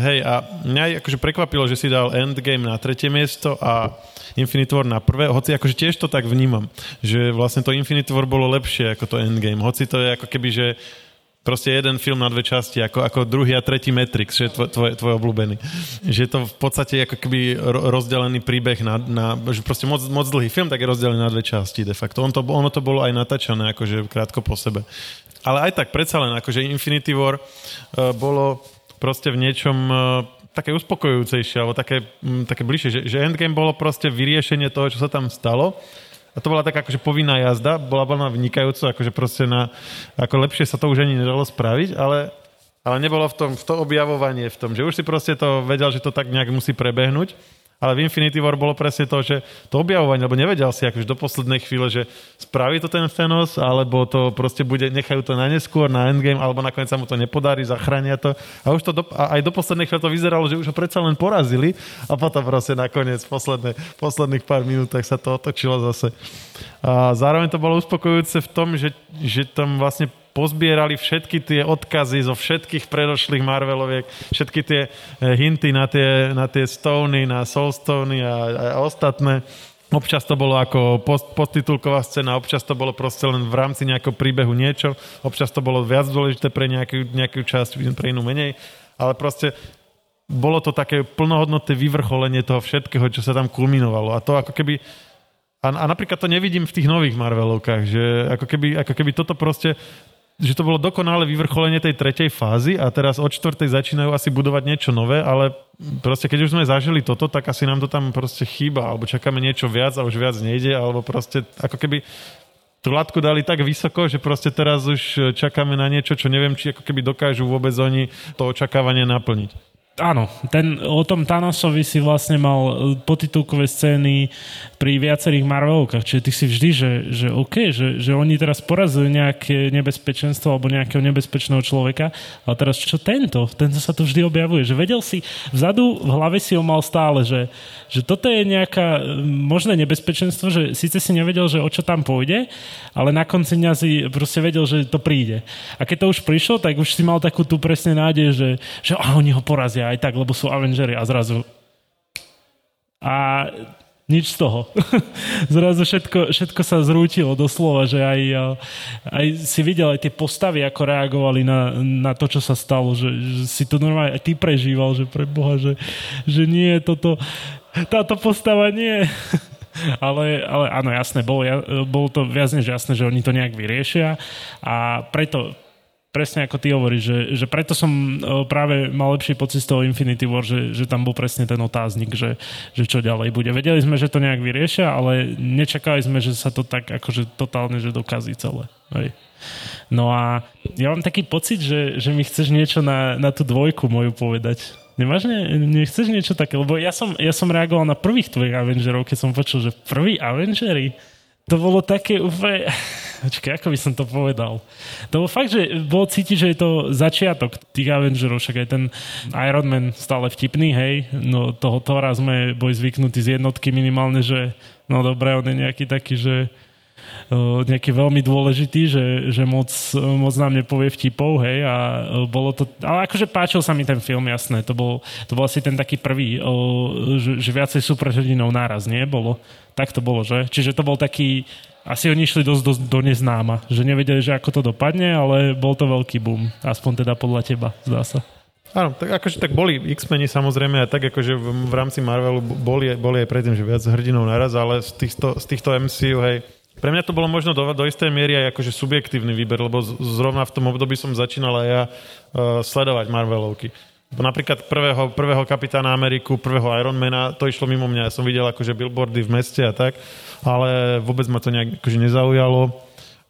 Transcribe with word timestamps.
hej, 0.00 0.24
a 0.24 0.40
mňa 0.64 1.04
akože 1.04 1.20
prekvapilo, 1.20 1.68
že 1.68 1.76
si 1.76 1.92
dal 1.92 2.16
Endgame 2.16 2.64
na 2.64 2.80
tretie 2.80 3.12
miesto 3.12 3.60
a 3.60 3.92
Infinity 4.40 4.72
War 4.72 4.88
na 4.88 5.04
prvé, 5.04 5.28
hoci 5.28 5.52
akože 5.52 5.76
tiež 5.76 6.00
to 6.00 6.08
tak 6.08 6.24
vnímam, 6.24 6.72
že 7.04 7.28
vlastne 7.28 7.60
to 7.60 7.76
Infinity 7.76 8.16
War 8.16 8.24
bolo 8.24 8.48
lepšie 8.56 8.96
ako 8.96 9.04
to 9.04 9.16
Endgame, 9.20 9.60
hoci 9.60 9.84
to 9.84 10.00
je 10.00 10.16
ako 10.16 10.26
keby, 10.26 10.48
že 10.48 10.66
proste 11.40 11.72
jeden 11.72 11.96
film 11.96 12.20
na 12.20 12.28
dve 12.28 12.44
časti, 12.44 12.84
ako, 12.84 13.00
ako 13.00 13.18
druhý 13.24 13.56
a 13.56 13.64
tretí 13.64 13.88
Matrix, 13.88 14.36
že 14.36 14.52
je 14.52 14.52
tvoj, 14.52 14.68
tvoj, 14.68 14.90
tvoj 15.00 15.12
obľúbený. 15.16 15.56
Že 16.04 16.20
je 16.20 16.30
to 16.30 16.38
v 16.44 16.54
podstate 16.60 16.94
ako 17.08 17.16
keby 17.16 17.56
rozdelený 17.88 18.44
príbeh 18.44 18.84
na, 18.84 19.00
na 19.00 19.26
že 19.48 19.64
proste 19.64 19.88
moc, 19.88 20.04
moc 20.12 20.28
dlhý 20.28 20.52
film, 20.52 20.68
tak 20.68 20.84
je 20.84 20.90
rozdelený 20.90 21.20
na 21.20 21.32
dve 21.32 21.40
časti 21.40 21.88
de 21.88 21.96
facto. 21.96 22.20
On 22.20 22.32
to, 22.32 22.44
ono 22.44 22.68
to 22.68 22.84
bolo 22.84 23.00
aj 23.00 23.16
natáčané 23.16 23.72
akože 23.72 24.04
krátko 24.12 24.44
po 24.44 24.52
sebe. 24.52 24.84
Ale 25.40 25.72
aj 25.72 25.80
tak 25.80 25.88
predsa 25.96 26.20
len, 26.20 26.36
akože 26.36 26.60
Infinity 26.60 27.16
War 27.16 27.40
uh, 27.40 28.12
bolo 28.12 28.60
proste 29.00 29.32
v 29.32 29.40
niečom 29.40 29.76
uh, 29.88 29.96
také 30.52 30.76
uspokojujúcejšie, 30.76 31.56
alebo 31.64 31.72
také, 31.72 32.04
um, 32.20 32.44
také 32.44 32.68
bližšie, 32.68 32.90
že, 32.92 33.00
že 33.08 33.24
Endgame 33.24 33.56
bolo 33.56 33.72
proste 33.72 34.12
vyriešenie 34.12 34.68
toho, 34.68 34.92
čo 34.92 35.00
sa 35.00 35.08
tam 35.08 35.32
stalo 35.32 35.80
a 36.30 36.38
to 36.38 36.46
bola 36.46 36.62
taká 36.62 36.86
akože 36.86 37.02
povinná 37.02 37.38
jazda, 37.42 37.78
bola 37.78 38.06
veľmi 38.06 38.30
vynikajúca, 38.30 38.94
akože 38.94 39.10
proste 39.10 39.44
na, 39.50 39.70
ako 40.14 40.46
lepšie 40.46 40.66
sa 40.66 40.78
to 40.78 40.86
už 40.86 41.02
ani 41.02 41.18
nedalo 41.18 41.42
spraviť, 41.42 41.98
ale, 41.98 42.30
ale 42.86 42.96
nebolo 43.02 43.26
v 43.26 43.34
tom, 43.34 43.50
v 43.58 43.64
to 43.66 43.74
objavovanie, 43.78 44.46
v 44.46 44.58
tom, 44.58 44.72
že 44.72 44.86
už 44.86 44.94
si 44.94 45.02
proste 45.02 45.34
to 45.34 45.66
vedel, 45.66 45.90
že 45.90 46.02
to 46.02 46.14
tak 46.14 46.30
nejak 46.30 46.54
musí 46.54 46.70
prebehnúť 46.70 47.59
ale 47.80 47.96
v 47.96 48.04
Infinity 48.04 48.44
War 48.44 48.60
bolo 48.60 48.76
presne 48.76 49.08
to, 49.08 49.24
že 49.24 49.40
to 49.72 49.80
objavovanie, 49.80 50.20
lebo 50.28 50.36
nevedel 50.36 50.68
si 50.68 50.84
akože 50.84 51.08
do 51.08 51.16
poslednej 51.16 51.64
chvíle, 51.64 51.88
že 51.88 52.04
spraví 52.36 52.76
to 52.76 52.92
ten 52.92 53.08
Thanos, 53.08 53.56
alebo 53.56 54.04
to 54.04 54.36
proste 54.36 54.68
bude, 54.68 54.92
nechajú 54.92 55.24
to 55.24 55.32
na 55.32 55.48
neskôr, 55.48 55.88
na 55.88 56.12
endgame, 56.12 56.36
alebo 56.36 56.60
nakoniec 56.60 56.92
sa 56.92 57.00
mu 57.00 57.08
to 57.08 57.16
nepodarí, 57.16 57.64
zachránia 57.64 58.20
to. 58.20 58.36
A 58.68 58.76
už 58.76 58.84
to 58.84 58.92
do, 58.92 59.02
a 59.16 59.40
aj 59.40 59.40
do 59.40 59.48
poslednej 59.48 59.88
chvíle 59.88 60.04
to 60.04 60.12
vyzeralo, 60.12 60.44
že 60.44 60.60
už 60.60 60.68
ho 60.68 60.76
predsa 60.76 61.00
len 61.00 61.16
porazili 61.16 61.72
a 62.04 62.20
potom 62.20 62.44
proste 62.44 62.76
nakoniec 62.76 63.24
posledné, 63.24 63.72
posledných 63.96 64.44
pár 64.44 64.60
minútach 64.68 65.02
sa 65.08 65.16
to 65.16 65.40
otočilo 65.40 65.80
zase. 65.88 66.12
A 66.84 67.16
zároveň 67.16 67.48
to 67.48 67.56
bolo 67.56 67.80
uspokojujúce 67.80 68.44
v 68.44 68.48
tom, 68.52 68.76
že, 68.76 68.92
že 69.24 69.48
tam 69.48 69.80
vlastne 69.80 70.12
pozbierali 70.30 70.94
všetky 70.94 71.38
tie 71.42 71.60
odkazy 71.66 72.22
zo 72.22 72.34
všetkých 72.38 72.86
predošlých 72.86 73.42
Marveloviek, 73.42 74.06
všetky 74.30 74.60
tie 74.62 74.80
eh, 74.86 74.90
hinty 75.34 75.74
na 75.74 75.90
tie, 75.90 76.30
na 76.34 76.46
tie 76.46 76.64
Stony, 76.66 77.26
na 77.26 77.42
Soulstony 77.42 78.22
a, 78.22 78.36
a 78.76 78.78
ostatné. 78.82 79.42
Občas 79.90 80.22
to 80.22 80.38
bolo 80.38 80.54
ako 80.54 81.02
post, 81.02 81.34
podtitulková 81.34 82.06
scéna, 82.06 82.38
občas 82.38 82.62
to 82.62 82.78
bolo 82.78 82.94
proste 82.94 83.26
len 83.26 83.50
v 83.50 83.54
rámci 83.58 83.82
nejakého 83.82 84.14
príbehu 84.14 84.54
niečo, 84.54 84.94
občas 85.26 85.50
to 85.50 85.58
bolo 85.58 85.82
viac 85.82 86.06
dôležité 86.06 86.46
pre 86.46 86.70
nejakú, 86.70 87.10
nejakú 87.10 87.42
časť, 87.42 87.74
pre 87.98 88.14
inú 88.14 88.22
menej, 88.22 88.54
ale 88.94 89.18
proste 89.18 89.50
bolo 90.30 90.62
to 90.62 90.70
také 90.70 91.02
plnohodnotné 91.02 91.74
vyvrcholenie 91.74 92.46
toho 92.46 92.62
všetkého, 92.62 93.10
čo 93.10 93.18
sa 93.18 93.34
tam 93.34 93.50
kulminovalo. 93.50 94.14
A 94.14 94.22
to 94.22 94.38
ako 94.38 94.54
keby 94.54 94.78
a, 95.60 95.68
a 95.68 95.84
napríklad 95.84 96.16
to 96.16 96.30
nevidím 96.30 96.64
v 96.64 96.72
tých 96.72 96.88
nových 96.88 97.18
Marvelovkách, 97.20 97.82
že 97.84 98.04
ako 98.32 98.46
keby, 98.48 98.68
ako 98.80 98.92
keby 98.96 99.10
toto 99.12 99.36
proste 99.36 99.76
že 100.40 100.56
to 100.56 100.64
bolo 100.64 100.80
dokonale 100.80 101.28
vyvrcholenie 101.28 101.84
tej 101.84 102.00
tretej 102.00 102.32
fázy 102.32 102.80
a 102.80 102.88
teraz 102.88 103.20
od 103.20 103.28
čtvrtej 103.28 103.76
začínajú 103.76 104.16
asi 104.16 104.32
budovať 104.32 104.62
niečo 104.64 104.90
nové, 104.90 105.20
ale 105.20 105.52
proste 106.00 106.32
keď 106.32 106.48
už 106.48 106.52
sme 106.56 106.64
zažili 106.64 107.04
toto, 107.04 107.28
tak 107.28 107.44
asi 107.52 107.68
nám 107.68 107.84
to 107.84 107.88
tam 107.92 108.08
proste 108.10 108.48
chýba, 108.48 108.88
alebo 108.88 109.04
čakáme 109.04 109.36
niečo 109.38 109.68
viac 109.68 110.00
a 110.00 110.06
už 110.08 110.16
viac 110.16 110.36
nejde, 110.40 110.72
alebo 110.72 111.04
proste 111.04 111.44
ako 111.60 111.76
keby 111.76 112.00
tú 112.80 112.88
latku 112.88 113.20
dali 113.20 113.44
tak 113.44 113.60
vysoko, 113.60 114.08
že 114.08 114.16
proste 114.16 114.48
teraz 114.48 114.88
už 114.88 115.36
čakáme 115.36 115.76
na 115.76 115.92
niečo, 115.92 116.16
čo 116.16 116.32
neviem, 116.32 116.56
či 116.56 116.72
ako 116.72 116.80
keby 116.80 117.04
dokážu 117.04 117.44
vôbec 117.44 117.76
oni 117.76 118.08
to 118.40 118.48
očakávanie 118.48 119.04
naplniť 119.04 119.69
áno, 120.00 120.26
ten, 120.48 120.80
o 120.80 121.04
tom 121.04 121.28
Thanosovi 121.28 121.84
si 121.84 122.00
vlastne 122.00 122.40
mal 122.40 122.60
e, 122.64 122.74
potitulkové 123.04 123.68
scény 123.68 124.32
pri 124.80 124.96
viacerých 124.96 125.44
Marvelovkách, 125.44 126.02
čiže 126.02 126.24
ty 126.24 126.32
si 126.32 126.44
vždy, 126.48 126.70
že, 126.72 126.90
že 127.12 127.26
OK, 127.28 127.70
že, 127.70 128.00
že 128.00 128.16
oni 128.16 128.40
teraz 128.40 128.64
porazili 128.64 129.12
nejaké 129.12 129.68
nebezpečenstvo 129.68 130.56
alebo 130.56 130.72
nejakého 130.72 131.04
nebezpečného 131.04 131.60
človeka, 131.60 132.10
ale 132.48 132.54
teraz 132.56 132.80
čo 132.80 132.96
tento? 132.96 133.44
Tento 133.52 133.76
sa 133.76 133.92
tu 133.92 134.08
vždy 134.08 134.24
objavuje, 134.24 134.64
že 134.64 134.74
vedel 134.74 135.04
si, 135.04 135.20
vzadu 135.52 136.00
v 136.00 136.10
hlave 136.10 136.40
si 136.40 136.56
ho 136.56 136.64
mal 136.64 136.80
stále, 136.80 137.22
že, 137.22 137.52
že 137.92 138.00
toto 138.00 138.32
je 138.32 138.46
nejaká 138.48 138.98
e, 138.98 139.20
možné 139.28 139.76
nebezpečenstvo, 139.84 140.48
že 140.48 140.62
síce 140.72 140.96
si 140.96 141.12
nevedel, 141.12 141.44
že 141.46 141.60
o 141.60 141.68
čo 141.68 141.84
tam 141.84 142.00
pôjde, 142.00 142.48
ale 142.96 143.12
na 143.12 143.28
konci 143.28 143.54
dňa 143.60 143.72
si 143.76 144.08
proste 144.08 144.40
vedel, 144.40 144.64
že 144.64 144.88
to 144.88 144.96
príde. 144.96 145.44
A 145.76 145.84
keď 145.84 146.08
to 146.08 146.12
už 146.16 146.20
prišlo, 146.24 146.56
tak 146.56 146.80
už 146.80 146.96
si 146.96 147.04
mal 147.04 147.20
takú 147.20 147.44
tú 147.44 147.60
presne 147.60 147.92
nádej, 147.92 148.32
že, 148.32 148.48
že 148.80 148.92
oh, 148.96 149.20
oni 149.20 149.36
ho 149.36 149.44
porazia 149.44 149.79
aj 149.82 149.98
tak, 150.00 150.14
lebo 150.16 150.32
sú 150.36 150.48
Avengery 150.52 150.94
a 150.94 151.02
zrazu 151.04 151.44
a 153.00 153.48
nič 154.10 154.34
z 154.34 154.42
toho. 154.42 154.66
Zrazu 155.54 155.86
všetko, 155.86 156.34
všetko 156.34 156.62
sa 156.66 156.82
zrútilo 156.82 157.38
doslova, 157.38 157.86
že 157.86 158.02
aj, 158.02 158.20
aj 159.06 159.26
si 159.46 159.60
videl 159.62 159.94
aj 159.94 160.02
tie 160.02 160.12
postavy, 160.12 160.66
ako 160.66 160.82
reagovali 160.82 161.46
na, 161.46 161.78
na 161.80 162.12
to, 162.18 162.26
čo 162.26 162.42
sa 162.42 162.58
stalo, 162.58 162.90
že, 162.98 163.06
že 163.06 163.44
si 163.46 163.64
to 163.64 163.78
normálne 163.78 164.18
aj 164.18 164.22
ty 164.26 164.34
prežíval, 164.34 164.98
že 164.98 165.06
pre 165.06 165.22
Boha, 165.30 165.56
že, 165.62 165.78
že 166.26 166.42
nie, 166.50 166.82
toto, 166.82 167.22
táto 167.86 168.18
postava 168.18 168.74
nie. 168.74 169.06
ale, 170.06 170.42
ale 170.42 170.66
áno, 170.74 170.90
jasné, 170.90 171.22
bolo, 171.22 171.46
bolo 171.86 172.10
to 172.10 172.26
viac 172.26 172.50
než 172.50 172.66
jasné, 172.66 172.98
že 172.98 173.06
oni 173.06 173.22
to 173.22 173.30
nejak 173.30 173.54
vyriešia 173.54 174.18
a 174.58 175.06
preto 175.14 175.54
presne 176.10 176.46
ako 176.46 176.58
ty 176.58 176.74
hovoríš, 176.74 177.02
že, 177.06 177.18
že 177.38 177.46
preto 177.46 177.70
som 177.70 178.18
práve 178.50 178.90
mal 178.90 179.14
lepší 179.14 179.38
pocit 179.38 179.62
z 179.62 179.70
toho 179.70 179.86
Infinity 179.86 180.26
War, 180.26 180.42
že, 180.42 180.74
že 180.74 180.84
tam 180.90 181.06
bol 181.06 181.14
presne 181.14 181.46
ten 181.46 181.58
otáznik, 181.62 182.18
že, 182.18 182.34
že 182.74 182.84
čo 182.84 182.98
ďalej 182.98 183.30
bude. 183.30 183.54
Vedeli 183.54 183.78
sme, 183.78 183.94
že 183.94 184.10
to 184.10 184.18
nejak 184.18 184.42
vyriešia, 184.42 184.90
ale 184.90 185.38
nečakali 185.38 186.02
sme, 186.02 186.18
že 186.18 186.34
sa 186.34 186.50
to 186.50 186.66
tak 186.66 186.90
akože 186.90 187.38
totálne, 187.38 187.78
že 187.78 187.94
dokazí 187.94 188.34
celé. 188.34 188.66
Hej. 188.90 189.14
No 189.88 190.10
a 190.10 190.42
ja 190.76 190.90
mám 190.90 191.00
taký 191.00 191.22
pocit, 191.22 191.62
že, 191.62 192.02
že 192.02 192.10
mi 192.10 192.26
chceš 192.26 192.50
niečo 192.50 192.82
na, 192.82 193.16
na 193.16 193.30
tú 193.30 193.46
dvojku 193.46 193.86
moju 193.86 194.10
povedať. 194.10 194.60
Nemáš, 194.98 195.30
ne, 195.30 195.56
nechceš 195.56 196.12
niečo 196.12 196.36
také? 196.36 196.60
Lebo 196.60 196.76
ja 196.76 196.92
som, 196.92 197.16
ja 197.16 197.32
som 197.32 197.48
reagoval 197.48 197.88
na 197.88 197.96
prvých 197.96 198.34
tvojich 198.34 198.52
Avengerov, 198.52 199.08
keď 199.08 199.16
som 199.16 199.30
počul, 199.32 199.64
že 199.64 199.72
prvý 199.88 200.20
Avengery, 200.20 200.92
to 201.50 201.58
bolo 201.58 201.82
také 201.82 202.22
úplne 202.22 202.70
Počkej, 203.20 203.60
ako 203.60 203.68
by 203.68 203.78
som 203.78 203.92
to 203.92 204.08
povedal? 204.08 204.64
To 205.12 205.14
bol 205.24 205.28
fakt, 205.28 205.52
že 205.52 205.76
bolo 205.84 206.08
cítiť, 206.08 206.36
že 206.40 206.50
je 206.52 206.58
to 206.58 206.70
začiatok 206.96 207.60
tých 207.76 207.92
Avengerov, 207.92 208.40
však 208.40 208.64
aj 208.64 208.68
ten 208.72 208.82
Iron 209.36 209.68
Man 209.68 209.92
stále 209.92 210.32
vtipný, 210.32 210.72
hej, 210.72 210.94
no 211.12 211.52
toho 211.52 211.84
Thora 211.84 212.16
sme 212.16 212.56
boli 212.56 212.72
zvyknutí 212.72 213.20
z 213.20 213.36
jednotky 213.36 213.76
minimálne, 213.76 214.24
že 214.24 214.56
no 214.88 215.04
dobre, 215.04 215.36
on 215.36 215.44
je 215.44 215.52
nejaký 215.52 215.84
taký, 215.84 216.16
že 216.16 216.48
nejaký 217.66 217.94
veľmi 217.94 218.20
dôležitý, 218.26 218.82
že, 218.90 219.04
že 219.30 219.42
moc, 219.46 219.70
moc 219.94 220.34
nám 220.34 220.50
nepovie 220.50 220.90
vtipov, 220.90 221.38
hej, 221.46 221.62
a 221.62 221.74
bolo 222.26 222.50
to, 222.50 222.66
ale 222.82 223.06
akože 223.06 223.30
páčil 223.30 223.62
sa 223.62 223.70
mi 223.70 223.86
ten 223.86 224.02
film, 224.02 224.26
jasné, 224.26 224.66
to 224.66 224.74
bol, 224.74 224.98
to 225.30 225.38
bol 225.38 225.46
asi 225.46 225.62
ten 225.62 225.78
taký 225.78 225.94
prvý, 225.94 226.42
že, 227.22 227.38
že 227.38 227.50
viacej 227.54 227.80
superhrdinov 227.86 228.50
náraz, 228.50 228.90
nie? 228.90 229.06
Bolo, 229.06 229.38
tak 229.78 229.94
to 229.94 230.02
bolo, 230.02 230.26
že? 230.26 230.50
Čiže 230.50 230.74
to 230.74 230.82
bol 230.82 230.98
taký, 230.98 231.46
asi 231.86 232.10
oni 232.10 232.26
išli 232.26 232.42
dosť, 232.42 232.62
dosť 232.66 232.80
do 232.90 233.00
neznáma, 233.06 233.62
že 233.70 233.86
nevedeli, 233.86 234.18
že 234.18 234.34
ako 234.34 234.50
to 234.50 234.60
dopadne, 234.74 235.14
ale 235.14 235.54
bol 235.54 235.78
to 235.78 235.86
veľký 235.86 236.18
boom, 236.18 236.50
aspoň 236.66 237.06
teda 237.06 237.14
podľa 237.14 237.40
teba, 237.46 237.68
zdá 237.86 238.02
sa. 238.02 238.20
Áno, 238.70 238.94
tak 238.94 239.10
akože 239.18 239.42
tak 239.42 239.50
boli 239.50 239.82
X-meni 239.98 240.30
samozrejme 240.30 240.78
a 240.78 240.86
tak 240.86 241.10
akože 241.10 241.34
v, 241.34 241.46
v 241.66 241.74
rámci 241.74 241.98
Marvelu 241.98 242.38
boli, 242.38 242.94
boli 242.94 243.26
aj 243.26 243.28
predtým, 243.30 243.58
že 243.58 243.66
viac 243.66 243.82
hrdinov 243.82 244.30
naraz, 244.30 244.54
ale 244.54 244.78
z 244.78 244.94
týchto, 244.94 245.34
z 245.42 245.44
týchto 245.50 245.74
MCU, 245.74 246.22
hej, 246.22 246.46
pre 246.80 246.90
mňa 246.90 247.06
to 247.06 247.12
bolo 247.12 247.28
možno 247.28 247.52
do, 247.52 247.76
do 247.76 247.84
istej 247.84 248.08
miery 248.08 248.34
aj 248.40 248.56
akože 248.56 248.72
subjektívny 248.72 249.36
výber, 249.36 249.60
lebo 249.60 249.84
z, 249.84 249.94
zrovna 250.00 250.42
v 250.48 250.54
tom 250.56 250.66
období 250.72 250.96
som 250.96 251.12
začínal 251.12 251.54
aj 251.60 251.68
ja 251.68 251.82
uh, 251.86 251.90
sledovať 252.64 253.06
Marvelovky. 253.12 253.68
Napríklad 254.10 254.66
prvého, 254.66 255.14
prvého 255.14 255.46
kapitána 255.46 255.94
Ameriku, 255.94 256.34
prvého 256.34 256.66
Ironmana, 256.74 257.30
to 257.30 257.46
išlo 257.46 257.70
mimo 257.70 257.86
mňa. 257.86 258.10
Ja 258.10 258.12
som 258.12 258.26
videl 258.26 258.42
akože 258.42 258.74
billboardy 258.74 259.22
v 259.22 259.30
meste 259.30 259.62
a 259.62 259.70
tak, 259.70 259.94
ale 260.42 260.98
vôbec 260.98 261.30
ma 261.30 261.38
to 261.38 261.54
nejak 261.54 261.78
akože 261.78 261.98
nezaujalo. 262.10 262.74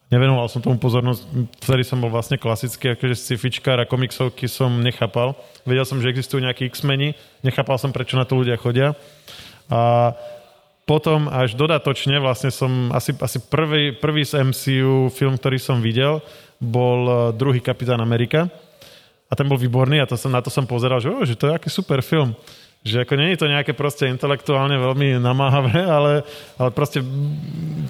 Nevenoval 0.08 0.48
som 0.48 0.64
tomu 0.64 0.80
pozornosť, 0.80 1.22
vtedy 1.60 1.84
som 1.84 2.00
bol 2.00 2.08
vlastne 2.08 2.40
klasický, 2.40 2.96
akože 2.96 3.12
sci-fičkár 3.12 3.78
a 3.78 3.86
komiksovky 3.86 4.48
som 4.48 4.80
nechápal. 4.80 5.36
Vedel 5.68 5.84
som, 5.84 6.00
že 6.00 6.08
existujú 6.08 6.40
nejakí 6.42 6.66
X-meni, 6.72 7.12
nechápal 7.44 7.76
som, 7.76 7.92
prečo 7.92 8.16
na 8.16 8.24
to 8.24 8.40
ľudia 8.40 8.56
chodia. 8.56 8.96
A 9.68 10.10
potom 10.88 11.30
až 11.30 11.54
dodatočne 11.54 12.18
vlastne 12.18 12.50
som 12.50 12.90
asi, 12.90 13.14
asi 13.14 13.38
prvý, 13.46 13.94
prvý 13.94 14.26
z 14.26 14.42
MCU 14.42 15.12
film, 15.14 15.38
ktorý 15.38 15.58
som 15.60 15.78
videl, 15.78 16.18
bol 16.58 17.00
eh, 17.06 17.16
druhý 17.34 17.62
Kapitán 17.62 18.02
Amerika. 18.02 18.50
A 19.30 19.38
ten 19.38 19.46
bol 19.46 19.54
výborný 19.54 20.02
a 20.02 20.10
to 20.10 20.18
som, 20.18 20.34
na 20.34 20.42
to 20.42 20.50
som 20.50 20.66
pozeral, 20.66 20.98
že, 20.98 21.06
oh, 21.06 21.22
že 21.22 21.38
to 21.38 21.46
je 21.46 21.54
aký 21.54 21.70
super 21.70 22.02
film. 22.02 22.34
Že 22.80 23.04
ako 23.04 23.14
nie 23.20 23.36
je 23.36 23.40
to 23.44 23.52
nejaké 23.52 23.76
proste 23.76 24.08
intelektuálne 24.08 24.72
veľmi 24.80 25.20
namáhavé, 25.20 25.84
ale, 25.84 26.24
ale 26.56 26.70
proste 26.72 27.04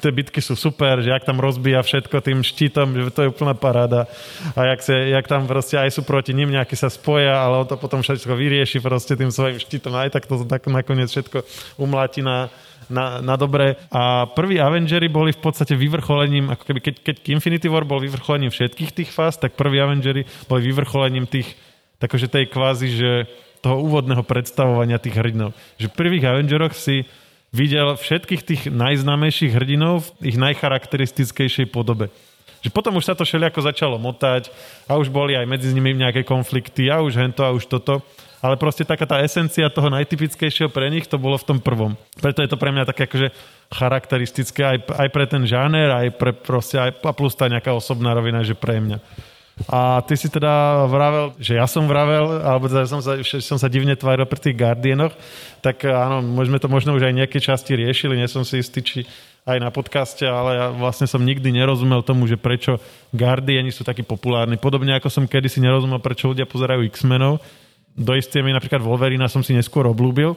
tie 0.03 0.11
bitky 0.11 0.43
sú 0.43 0.59
super, 0.59 0.99
že 0.99 1.14
jak 1.14 1.22
tam 1.22 1.38
rozbíja 1.38 1.78
všetko 1.78 2.18
tým 2.18 2.43
štítom, 2.43 2.99
že 2.99 3.14
to 3.14 3.22
je 3.22 3.30
úplná 3.30 3.55
paráda. 3.55 4.11
A 4.59 4.66
jak, 4.74 4.82
sa, 4.82 4.99
jak 4.99 5.30
tam 5.30 5.47
proste 5.47 5.78
aj 5.78 5.95
sú 5.95 6.03
proti 6.03 6.34
ním 6.34 6.51
nejaké 6.51 6.74
sa 6.74 6.91
spoja, 6.91 7.38
ale 7.38 7.62
on 7.62 7.70
to 7.70 7.78
potom 7.78 8.03
všetko 8.03 8.34
vyrieši 8.34 8.82
proste 8.82 9.14
tým 9.14 9.30
svojim 9.30 9.62
štítom. 9.62 9.95
Aj 9.95 10.11
tak 10.11 10.26
to 10.26 10.43
tak 10.43 10.66
nakoniec 10.66 11.07
všetko 11.07 11.47
umláti 11.78 12.26
na, 12.26 12.51
na, 12.91 13.22
na 13.22 13.38
dobré. 13.38 13.78
A 13.95 14.26
prví 14.26 14.59
Avengery 14.59 15.07
boli 15.07 15.30
v 15.30 15.38
podstate 15.38 15.78
vyvrcholením, 15.78 16.51
ako 16.51 16.66
keby 16.66 16.80
keď, 16.82 16.95
keď 17.07 17.16
Infinity 17.30 17.70
War 17.70 17.86
bol 17.86 18.03
vyvrcholením 18.03 18.51
všetkých 18.51 18.91
tých 18.91 19.11
fáz, 19.14 19.38
tak 19.38 19.55
prví 19.55 19.78
Avengery 19.78 20.26
boli 20.51 20.66
vyvrcholením 20.66 21.30
tých, 21.30 21.47
takže 22.03 22.26
tej 22.26 22.51
kvázi, 22.51 22.91
že 22.91 23.11
toho 23.61 23.84
úvodného 23.84 24.24
predstavovania 24.24 25.00
tých 25.00 25.16
hrdinov. 25.16 25.56
Že 25.76 25.92
v 25.92 25.96
prvých 25.96 26.24
Avengeroch 26.28 26.74
si 26.76 27.04
videl 27.52 27.96
všetkých 27.96 28.42
tých 28.42 28.62
najznámejších 28.72 29.52
hrdinov 29.52 30.08
v 30.20 30.34
ich 30.34 30.36
najcharakteristickejšej 30.40 31.68
podobe. 31.70 32.08
Že 32.61 32.70
potom 32.72 32.96
už 32.96 33.08
sa 33.08 33.14
to 33.16 33.24
všelijako 33.24 33.64
začalo 33.64 33.96
motať 33.96 34.52
a 34.84 35.00
už 35.00 35.08
boli 35.08 35.32
aj 35.32 35.48
medzi 35.48 35.72
nimi 35.72 35.96
nejaké 35.96 36.24
konflikty 36.24 36.92
a 36.92 37.00
už 37.00 37.16
hento 37.16 37.40
a 37.40 37.52
už 37.52 37.68
toto 37.68 38.04
ale 38.40 38.56
proste 38.56 38.88
taká 38.88 39.04
tá 39.04 39.20
esencia 39.20 39.68
toho 39.68 39.92
najtypickejšieho 39.92 40.72
pre 40.72 40.88
nich 40.88 41.04
to 41.04 41.20
bolo 41.20 41.36
v 41.36 41.44
tom 41.44 41.58
prvom. 41.61 41.92
Preto 42.16 42.40
je 42.40 42.48
to 42.48 42.56
pre 42.56 42.72
mňa 42.72 42.88
také 42.88 43.04
akože 43.04 43.28
charakteristické 43.68 44.64
aj, 44.64 44.78
aj 44.96 45.08
pre 45.12 45.24
ten 45.28 45.44
žáner, 45.44 45.92
aj 45.92 46.16
pre 46.16 46.32
proste, 46.32 46.80
aj 46.80 47.04
plus 47.14 47.36
tá 47.36 47.52
nejaká 47.52 47.76
osobná 47.76 48.16
rovina, 48.16 48.40
že 48.40 48.56
pre 48.56 48.80
mňa. 48.80 48.98
A 49.68 50.00
ty 50.08 50.16
si 50.16 50.32
teda 50.32 50.86
vravel, 50.88 51.36
že 51.36 51.61
ja 51.61 51.68
som 51.68 51.84
vravel, 51.84 52.40
alebo 52.40 52.64
teda 52.64 52.88
som 52.88 53.04
sa, 53.04 53.20
som 53.20 53.61
sa 53.61 53.68
divne 53.68 53.92
tváril 53.92 54.24
pri 54.24 54.40
tých 54.40 54.56
Guardianoch, 54.56 55.12
tak 55.61 55.84
áno, 55.84 56.24
môžeme 56.24 56.56
to 56.56 56.70
možno 56.72 56.96
už 56.96 57.04
aj 57.04 57.12
nejaké 57.12 57.38
časti 57.44 57.76
riešili, 57.76 58.16
nie 58.16 58.24
som 58.24 58.40
si 58.40 58.64
istý, 58.64 58.80
či 58.80 58.98
aj 59.44 59.58
na 59.61 59.68
podcaste, 59.72 60.24
ale 60.24 60.50
ja 60.56 60.66
vlastne 60.72 61.08
som 61.08 61.20
nikdy 61.20 61.52
nerozumel 61.52 62.04
tomu, 62.04 62.28
že 62.28 62.40
prečo 62.40 62.80
Guardiani 63.12 63.72
sú 63.72 63.84
takí 63.84 64.04
populárni. 64.04 64.61
Podobne 64.61 64.96
ako 64.96 65.08
som 65.12 65.24
kedysi 65.28 65.61
nerozumel, 65.61 66.00
prečo 66.00 66.32
ľudia 66.32 66.48
pozerajú 66.48 66.84
X-menov. 66.92 67.40
Do 67.96 68.12
isté 68.16 68.44
mi 68.44 68.52
napríklad 68.52 68.80
Wolverina 68.84 69.28
som 69.28 69.44
si 69.44 69.56
neskôr 69.56 69.88
oblúbil. 69.88 70.36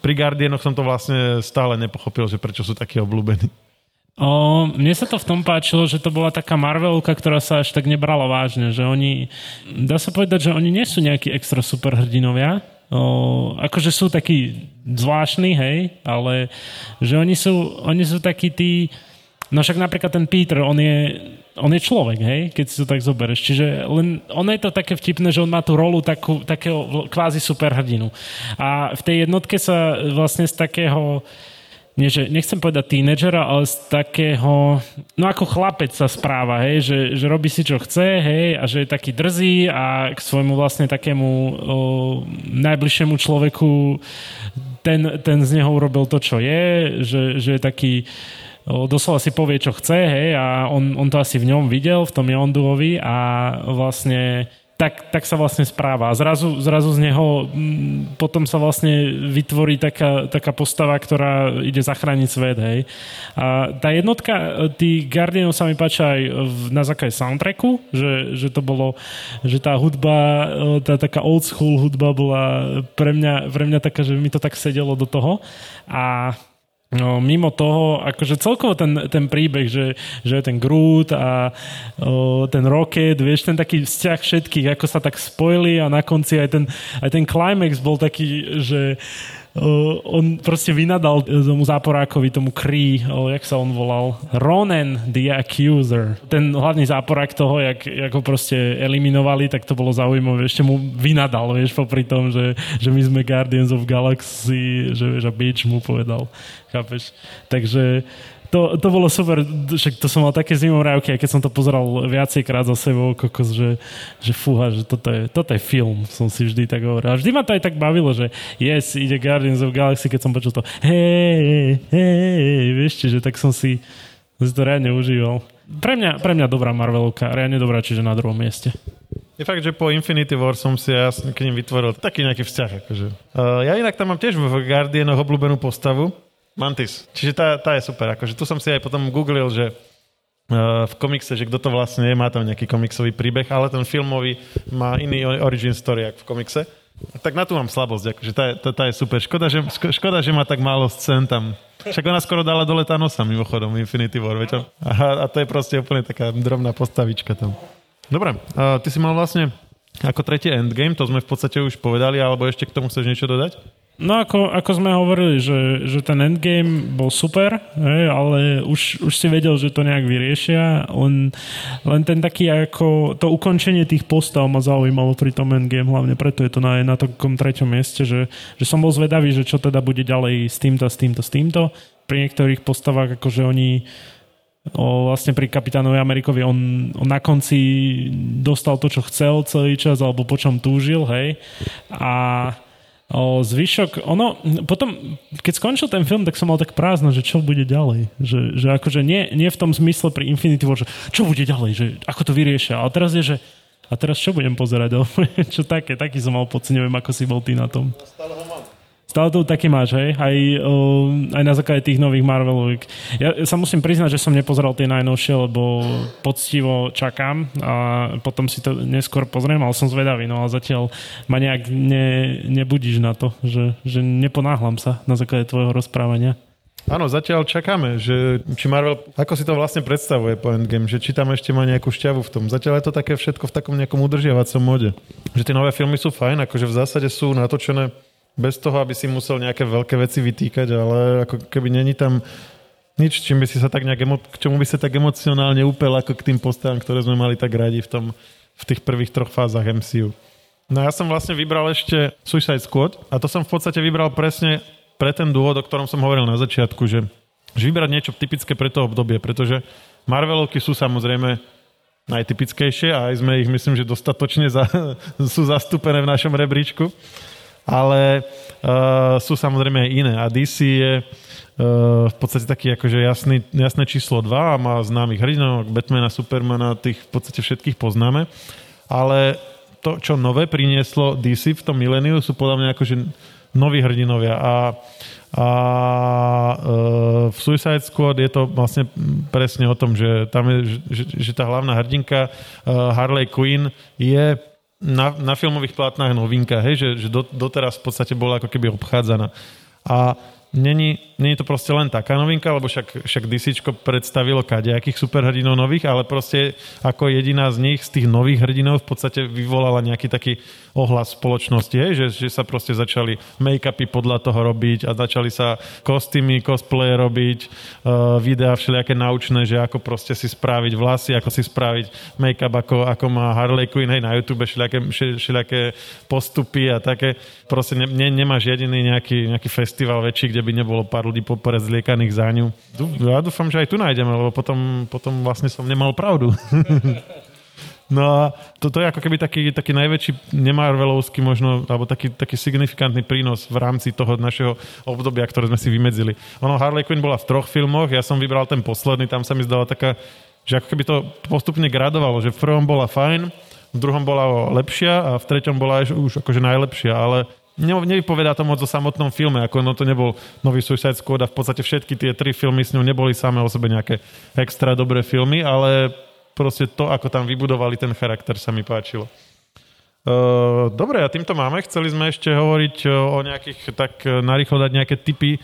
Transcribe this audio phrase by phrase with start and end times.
[0.00, 3.69] Pri Guardianoch som to vlastne stále nepochopil, že prečo sú takí obľúbení.
[4.18, 7.70] O, mne sa to v tom páčilo, že to bola taká Marvelka, ktorá sa až
[7.72, 9.30] tak nebrala vážne, že oni,
[9.64, 15.56] dá sa povedať, že oni nie sú nejakí extra superhrdinovia, o, akože sú takí zvláštni,
[15.56, 16.52] hej, ale
[17.00, 18.92] že oni sú, oni sú takí tí,
[19.48, 21.16] no však napríklad ten Peter, on je,
[21.56, 23.40] on je človek, hej, keď si to tak zoberieš.
[23.40, 27.40] Čiže len, on je to také vtipné, že on má tú rolu takú, takého kvázi
[27.40, 28.12] superhrdinu.
[28.60, 31.24] A v tej jednotke sa vlastne z takého
[31.98, 34.78] nie, že nechcem povedať tínedžera, ale z takého,
[35.18, 38.86] no ako chlapec sa správa, hej, že, že robí si čo chce, hej, a že
[38.86, 41.50] je taký drzý a k svojmu vlastne takému o,
[42.46, 43.98] najbližšiemu človeku
[44.86, 47.92] ten, ten z neho urobil to, čo je, že, že je taký
[48.70, 52.06] o, doslova si povie, čo chce, hej, a on, on to asi v ňom videl,
[52.06, 53.16] v tom Jonduovi a
[53.66, 54.46] vlastne
[54.80, 56.08] tak, tak sa vlastne správa.
[56.08, 61.84] A zrazu, zrazu z neho m, potom sa vlastne vytvorí taká, taká postava, ktorá ide
[61.84, 62.80] zachrániť svet, hej.
[63.36, 64.32] A tá jednotka,
[64.80, 66.22] tí Guardianov sa mi páčia aj
[66.72, 68.96] na základe soundtracku, že, že to bolo,
[69.44, 70.48] že tá hudba,
[70.80, 72.44] tá taká old school hudba bola
[72.96, 75.44] pre mňa, pre mňa taká, že mi to tak sedelo do toho.
[75.84, 76.32] A
[76.90, 79.94] No, mimo toho, akože celkovo ten, ten príbeh, že,
[80.26, 81.54] že ten Groot a
[82.02, 86.42] o, ten Rocket, vieš, ten taký vzťah všetkých, ako sa tak spojili a na konci
[86.42, 86.64] aj ten,
[86.98, 88.98] aj ten climax bol taký, že
[90.06, 96.14] on proste vynadal tomu záporákovi, tomu Kree, uh, jak sa on volal, Ronan the Accuser.
[96.30, 100.46] Ten hlavný záporák toho, jak, jak ho proste eliminovali, tak to bolo zaujímavé.
[100.46, 105.30] Ešte mu vynadal, vieš, popri tom, že, že my sme Guardians of Galaxy, že, že
[105.34, 106.30] bitch mu povedal.
[106.70, 107.10] Chápeš?
[107.50, 108.06] Takže
[108.50, 112.04] to, to bolo super, však to som mal také zimomrávky, aj keď som to pozeral
[112.10, 113.78] viacej krát za sebou, kokos, že,
[114.18, 117.14] že fúha, že toto je, toto je film, som si vždy tak hovoril.
[117.14, 120.34] A vždy ma to aj tak bavilo, že yes, ide Guardians of Galaxy, keď som
[120.34, 123.78] počul to hej, hej, vieš, čiže tak som si,
[124.42, 125.46] si to reálne užíval.
[125.70, 128.74] Pre mňa, pre mňa dobrá Marvelovka, reálne dobrá, čiže na druhom mieste.
[129.38, 132.70] Je fakt, že po Infinity War som si ja k ním vytvoril taký nejaký vzťah.
[132.84, 133.06] Akože.
[133.32, 136.12] Uh, ja inak tam mám tiež v Guardianoch obľúbenú postavu,
[136.60, 137.08] Mantis.
[137.16, 138.12] Čiže tá, tá je super.
[138.12, 142.04] Akože tu som si aj potom googlil, že uh, v komikse, že kto to vlastne
[142.04, 144.36] je, má tam nejaký komiksový príbeh, ale ten filmový
[144.68, 146.62] má iný origin story, ako v komikse.
[147.24, 149.16] Tak na tu mám slabosť, akože tá, tá, tá je super.
[149.24, 151.56] Škoda že, škoda, že má tak málo scén tam.
[151.80, 154.60] Však ona skoro dala dole Thanosa mimochodom, Infinity War, viete?
[154.84, 157.56] A, a to je proste úplne taká drobná postavička tam.
[158.12, 159.48] Dobre, uh, ty si mal vlastne
[160.04, 163.24] ako tretie Endgame, to sme v podstate už povedali, alebo ešte k tomu chceš niečo
[163.24, 163.56] dodať?
[164.00, 169.12] No ako, ako sme hovorili, že, že ten endgame bol super, hej, ale už, už
[169.12, 171.28] si vedel, že to nejak vyriešia, len,
[171.84, 176.40] len ten taký ako to ukončenie tých postav ma zaujímalo pri tom endgame, hlavne preto
[176.40, 179.84] je to na, na takom treťom mieste, že, že som bol zvedavý, že čo teda
[179.84, 181.68] bude ďalej s týmto, s týmto, s týmto.
[182.08, 183.84] Pri niektorých postavách akože oni
[184.80, 187.60] o, vlastne pri kapitánovi Amerikovi on, on na konci
[188.40, 191.36] dostal to, čo chcel celý čas, alebo po čom túžil, hej.
[191.92, 192.12] A
[193.10, 194.38] O, zvyšok, ono,
[194.70, 198.06] potom, keď skončil ten film, tak som mal tak prázdno, že čo bude ďalej.
[198.22, 201.70] Že, že akože nie, nie v tom zmysle pri Infinity War, že čo bude ďalej,
[201.74, 202.78] že ako to vyriešia.
[202.78, 203.36] Ale teraz je, že
[203.90, 205.02] a teraz čo budem pozerať?
[205.54, 207.90] čo také, taký som mal pocit, neviem, ako si bol ty na tom.
[208.06, 208.62] Stále ho mám.
[209.10, 210.14] Stále to taký máš, hej?
[210.14, 210.30] Aj,
[210.62, 212.86] uh, aj na základe tých nových Marveloviek.
[213.18, 215.82] Ja sa musím priznať, že som nepozeral tie najnovšie, lebo
[216.22, 217.74] poctivo čakám a
[218.22, 220.94] potom si to neskôr pozriem, ale som zvedavý, no a zatiaľ
[221.26, 226.38] ma nejak ne, nebudíš na to, že, že neponáhlam sa na základe tvojho rozprávania.
[226.86, 231.10] Áno, zatiaľ čakáme, že či Marvel, ako si to vlastne predstavuje po Endgame, že či
[231.10, 232.44] tam ešte má nejakú šťavu v tom.
[232.46, 234.90] Zatiaľ je to také všetko v takom nejakom udržiavacom mode.
[235.34, 237.92] Že tie nové filmy sú fajn, akože v zásade sú natočené
[238.36, 242.22] bez toho, aby si musel nejaké veľké veci vytýkať, ale ako keby není tam
[243.00, 245.92] nič, čím by si sa tak nejak emo- k čomu by sa tak emocionálne upel
[245.96, 248.04] ako k tým postavám, ktoré sme mali tak radi v, tom,
[248.56, 250.12] v tých prvých troch fázach MCU.
[250.70, 254.62] No ja som vlastne vybral ešte Suicide Squad a to som v podstate vybral presne
[255.00, 257.08] pre ten dôvod, o ktorom som hovoril na začiatku, že,
[257.56, 259.64] že vybrať niečo typické pre to obdobie, pretože
[260.04, 261.40] Marvelovky sú samozrejme
[262.06, 264.68] najtypickejšie a aj sme ich myslím, že dostatočne za,
[265.34, 266.92] sú zastúpené v našom rebríčku.
[267.70, 270.12] Ale uh, sú samozrejme aj iné.
[270.18, 271.04] A DC je uh,
[272.10, 276.98] v podstate taký akože jasný, jasné číslo 2 a má známych hrdinov, Batmana, Supermana, tých
[276.98, 278.26] v podstate všetkých poznáme.
[278.90, 279.38] Ale
[279.80, 282.94] to, čo nové prinieslo DC v tom miléniu, sú podľa mňa akože
[283.54, 284.34] noví hrdinovia.
[284.34, 284.54] A
[285.30, 285.48] a
[286.50, 286.70] e,
[287.30, 288.90] v Suicide Squad je to vlastne
[289.30, 292.30] presne o tom, že tam je, že, že tá hlavná hrdinka e,
[292.66, 294.34] Harley Quinn je
[294.80, 298.72] na, na filmových plátnach novinka, hej, že, že do, doteraz v podstate bola ako keby
[298.72, 299.28] obchádzaná.
[299.84, 300.16] A
[300.52, 305.86] není, není to proste len taká novinka, lebo však, však DC predstavilo kadejakých superhrdinov nových,
[305.86, 310.42] ale proste ako jediná z nich, z tých nových hrdinov v podstate vyvolala nejaký taký
[310.74, 311.92] ohlas spoločnosti, hej?
[311.98, 317.38] Že, že sa proste začali make-upy podľa toho robiť a začali sa kostýmy, cosplay robiť,
[317.46, 322.86] uh, videá všelijaké naučné, že ako proste si spraviť vlasy, ako si spraviť make-up, ako,
[322.86, 324.78] ako má Harley Quinn, hej, na YouTube všelijaké,
[325.18, 325.60] všelijaké
[326.06, 327.18] postupy a také.
[327.50, 332.12] Proste ne, ne, nemáš jediný nejaký, nejaký festival väčší, kde by nebolo pár ľudí zliekaných
[332.12, 332.52] za ňu.
[333.00, 336.32] Ja dúfam, že aj tu nájdeme, lebo potom, potom vlastne som nemal pravdu.
[337.90, 338.20] No a
[338.62, 343.50] to, to je ako keby taký, taký najväčší nemarvelovský možno, alebo taký, taký signifikantný prínos
[343.50, 344.54] v rámci toho našeho
[344.86, 346.14] obdobia, ktoré sme si vymedzili.
[346.38, 349.42] Ono Harley Quinn bola v troch filmoch, ja som vybral ten posledný, tam sa mi
[349.42, 349.98] zdala taká,
[350.46, 353.26] že ako keby to postupne gradovalo, že v prvom bola fajn,
[353.74, 357.26] v druhom bola lepšia a v treťom bola už akože najlepšia, ale
[357.60, 361.36] nevypovedá to moc o samotnom filme, ako no to nebol nový Suicide Squad a v
[361.36, 364.00] podstate všetky tie tri filmy s ňou neboli samé o sebe nejaké
[364.34, 365.92] extra dobré filmy, ale
[366.32, 369.04] proste to, ako tam vybudovali ten charakter, sa mi páčilo.
[370.00, 371.60] Uh, dobre, a týmto máme.
[371.60, 375.36] Chceli sme ešte hovoriť o nejakých, tak narýchlo dať nejaké typy,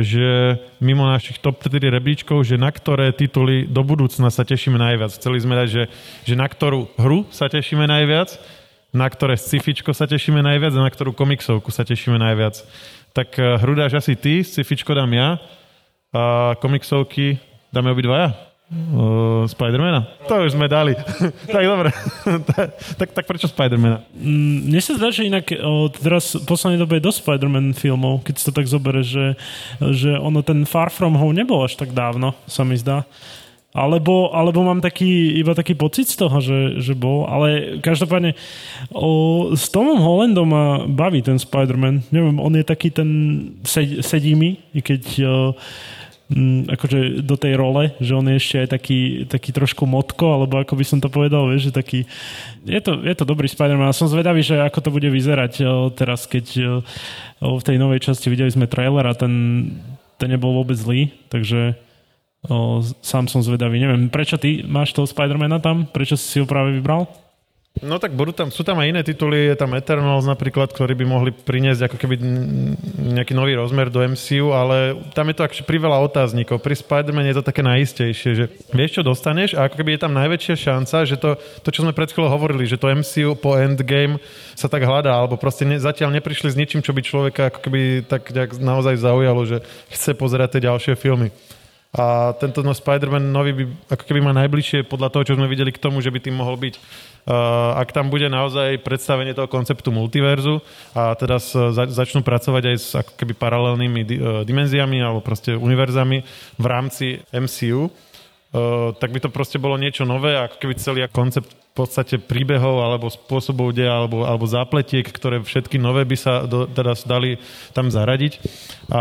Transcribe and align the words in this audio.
že 0.00 0.56
mimo 0.80 1.04
našich 1.04 1.36
top 1.42 1.60
3 1.60 1.76
rebríčkov, 1.92 2.48
že 2.48 2.56
na 2.56 2.72
ktoré 2.72 3.12
tituly 3.12 3.68
do 3.68 3.84
budúcna 3.84 4.32
sa 4.32 4.46
tešíme 4.46 4.80
najviac. 4.80 5.12
Chceli 5.12 5.44
sme 5.44 5.58
dať, 5.58 5.68
že, 5.68 5.84
že 6.24 6.34
na 6.38 6.48
ktorú 6.48 6.88
hru 6.96 7.28
sa 7.28 7.52
tešíme 7.52 7.84
najviac, 7.84 8.40
na 8.92 9.08
ktoré 9.08 9.40
scifičko 9.40 9.96
sa 9.96 10.04
tešíme 10.04 10.44
najviac 10.44 10.76
a 10.76 10.84
na 10.84 10.92
ktorú 10.92 11.16
komiksovku 11.16 11.72
sa 11.72 11.82
tešíme 11.82 12.20
najviac. 12.20 12.60
Tak 13.16 13.36
hru 13.36 13.72
dáš 13.76 13.96
asi 13.96 14.16
ty, 14.16 14.44
scifičko 14.44 14.92
dám 14.92 15.12
ja 15.16 15.40
a 16.12 16.54
komiksovky 16.60 17.40
dáme 17.72 17.88
obidvaja. 17.92 18.52
Uh, 18.72 19.44
Spidermana? 19.44 20.08
To 20.24 20.48
už 20.48 20.56
sme 20.56 20.64
dali. 20.64 20.96
tak 21.54 21.60
dobre. 21.60 21.92
tak, 22.96 23.08
tak 23.12 23.24
prečo 23.28 23.44
Spidermana? 23.44 24.00
Mm, 24.16 24.72
mne 24.72 24.80
sa 24.80 24.96
zdá, 24.96 25.12
že 25.12 25.28
inak 25.28 25.44
o, 25.60 25.92
teraz 25.92 26.32
v 26.32 26.44
poslednej 26.48 26.80
dobe 26.80 26.96
je 26.96 27.04
dosť 27.04 27.20
Spider-Man 27.20 27.76
filmov, 27.76 28.24
keď 28.24 28.34
si 28.40 28.44
to 28.48 28.52
tak 28.56 28.64
zoberie, 28.64 29.04
že, 29.04 29.36
že 29.76 30.16
ono 30.16 30.40
ten 30.40 30.64
Far 30.64 30.88
From 30.88 31.20
Home 31.20 31.36
nebol 31.36 31.60
až 31.60 31.76
tak 31.76 31.92
dávno, 31.92 32.32
sa 32.48 32.64
mi 32.64 32.80
zdá. 32.80 33.04
Alebo, 33.72 34.28
alebo 34.36 34.60
mám 34.60 34.84
taký, 34.84 35.32
iba 35.40 35.56
taký 35.56 35.72
pocit 35.72 36.04
z 36.04 36.20
toho, 36.20 36.44
že, 36.44 36.84
že 36.84 36.92
bol. 36.92 37.24
Ale 37.24 37.80
každopádne 37.80 38.36
o, 38.92 39.52
s 39.56 39.72
Tomom 39.72 39.96
Hollandom 39.96 40.44
ma 40.44 40.84
baví 40.84 41.24
ten 41.24 41.40
Spider-Man. 41.40 42.04
Neviem, 42.12 42.36
on 42.36 42.52
je 42.52 42.64
taký 42.68 42.92
ten 42.92 43.08
sed, 43.64 44.04
sedí 44.04 44.36
mi, 44.36 44.60
keď 44.76 45.02
o, 45.24 45.34
Mm, 46.32 46.64
akože 46.64 47.20
do 47.28 47.36
tej 47.36 47.60
role, 47.60 47.92
že 48.00 48.16
on 48.16 48.24
je 48.24 48.40
ešte 48.40 48.56
aj 48.64 48.68
taký, 48.72 49.00
taký 49.28 49.52
trošku 49.52 49.84
motko, 49.84 50.40
alebo 50.40 50.64
ako 50.64 50.80
by 50.80 50.84
som 50.86 50.96
to 50.96 51.12
povedal, 51.12 51.44
vieš, 51.44 51.68
že 51.68 51.72
taký... 51.76 52.00
Je 52.64 52.80
to, 52.80 53.04
je 53.04 53.12
to 53.12 53.28
dobrý 53.28 53.44
Spider-Man 53.52 53.92
a 53.92 53.96
som 53.96 54.08
zvedavý, 54.08 54.40
že 54.40 54.56
ako 54.56 54.80
to 54.80 54.90
bude 54.94 55.08
vyzerať 55.12 55.52
o, 55.60 55.92
teraz, 55.92 56.24
keď 56.24 56.46
o, 56.56 57.60
v 57.60 57.62
tej 57.66 57.76
novej 57.76 58.00
časti 58.00 58.32
videli 58.32 58.48
sme 58.48 58.64
trailer 58.64 59.04
a 59.04 59.18
ten, 59.18 59.34
ten 60.16 60.32
nebol 60.32 60.56
vôbec 60.56 60.78
zlý, 60.78 61.12
takže 61.28 61.76
o, 62.48 62.82
sám 63.02 63.28
som 63.30 63.42
zvedavý. 63.42 63.78
Neviem, 63.78 64.10
prečo 64.10 64.38
ty 64.38 64.62
máš 64.66 64.94
toho 64.94 65.06
Spider-Mana 65.06 65.62
tam? 65.62 65.86
Prečo 65.86 66.18
si 66.18 66.42
ho 66.42 66.46
práve 66.46 66.74
vybral? 66.74 67.06
No 67.80 67.96
tak 67.96 68.12
budú 68.12 68.36
tam, 68.36 68.52
sú 68.52 68.60
tam 68.60 68.84
aj 68.84 68.92
iné 68.92 69.00
tituly, 69.00 69.48
je 69.48 69.56
tam 69.56 69.72
Eternals 69.72 70.28
napríklad, 70.28 70.68
ktorí 70.76 70.92
by 70.92 71.08
mohli 71.08 71.32
priniesť 71.32 71.88
ako 71.88 71.96
keby 71.96 72.20
nejaký 73.16 73.32
nový 73.32 73.56
rozmer 73.56 73.88
do 73.88 74.04
MCU, 74.04 74.52
ale 74.52 75.00
tam 75.16 75.32
je 75.32 75.40
to 75.40 75.46
akože 75.48 75.64
priveľa 75.64 76.04
otáznikov. 76.04 76.60
Pri 76.60 76.76
Spider-Man 76.76 77.32
je 77.32 77.36
to 77.40 77.48
také 77.48 77.64
najistejšie, 77.64 78.30
že 78.36 78.44
vieš, 78.76 79.00
čo 79.00 79.08
dostaneš 79.08 79.56
a 79.56 79.72
ako 79.72 79.80
keby 79.80 79.96
je 79.96 80.02
tam 80.04 80.12
najväčšia 80.12 80.54
šanca, 80.68 80.96
že 81.08 81.16
to, 81.16 81.40
to 81.64 81.68
čo 81.72 81.88
sme 81.88 81.96
pred 81.96 82.12
chvíľou 82.12 82.36
hovorili, 82.36 82.68
že 82.68 82.76
to 82.76 82.92
MCU 82.92 83.40
po 83.40 83.56
Endgame 83.56 84.20
sa 84.52 84.68
tak 84.68 84.84
hľadá, 84.84 85.16
alebo 85.16 85.40
proste 85.40 85.64
ne, 85.64 85.80
zatiaľ 85.80 86.12
neprišli 86.12 86.52
s 86.52 86.60
ničím, 86.60 86.84
čo 86.84 86.92
by 86.92 87.00
človeka 87.00 87.48
ako 87.48 87.58
keby 87.64 88.04
tak 88.04 88.28
naozaj 88.60 89.00
zaujalo, 89.00 89.48
že 89.48 89.64
chce 89.88 90.12
pozerať 90.12 90.60
tie 90.60 90.68
ďalšie 90.68 90.92
filmy. 90.92 91.32
A 91.92 92.32
tento 92.40 92.64
no, 92.64 92.72
Spider-Man 92.72 93.36
nový 93.36 93.52
by 93.52 93.64
ako 93.92 94.04
keby 94.08 94.24
má 94.24 94.32
najbližšie 94.32 94.88
podľa 94.88 95.12
toho, 95.12 95.28
čo 95.28 95.36
sme 95.36 95.44
videli 95.44 95.68
k 95.68 95.82
tomu, 95.82 96.00
že 96.00 96.08
by 96.08 96.24
tým 96.24 96.40
mohol 96.40 96.56
byť. 96.56 96.74
Uh, 97.22 97.76
ak 97.76 97.92
tam 97.92 98.08
bude 98.08 98.32
naozaj 98.32 98.80
predstavenie 98.80 99.36
toho 99.36 99.44
konceptu 99.44 99.92
multiverzu 99.92 100.58
a 100.96 101.12
teraz 101.14 101.52
uh, 101.52 101.68
začnú 101.70 102.24
pracovať 102.24 102.62
aj 102.64 102.76
s 102.80 102.88
ako 102.96 103.12
keby 103.14 103.36
paralelnými 103.36 104.00
di- 104.08 104.18
uh, 104.18 104.40
dimenziami 104.42 105.04
alebo 105.04 105.20
proste 105.20 105.52
univerzami 105.52 106.24
v 106.56 106.66
rámci 106.66 107.20
MCU, 107.28 107.92
uh, 108.52 108.92
tak 108.96 109.10
by 109.10 109.20
to 109.24 109.28
proste 109.32 109.56
bolo 109.58 109.80
niečo 109.80 110.04
nové, 110.04 110.36
ako 110.36 110.56
keby 110.60 110.74
celý 110.78 111.00
koncept 111.10 111.52
v 111.72 111.74
podstate 111.74 112.20
príbehov 112.20 112.84
alebo 112.84 113.08
spôsobov 113.08 113.72
deja 113.72 114.04
alebo, 114.04 114.28
alebo 114.28 114.44
zápletiek, 114.44 115.08
ktoré 115.08 115.40
všetky 115.40 115.80
nové 115.80 116.04
by 116.04 116.16
sa 116.20 116.44
do, 116.44 116.68
teda 116.68 116.92
dali 117.08 117.40
tam 117.72 117.88
zaradiť 117.88 118.44
a 118.92 119.00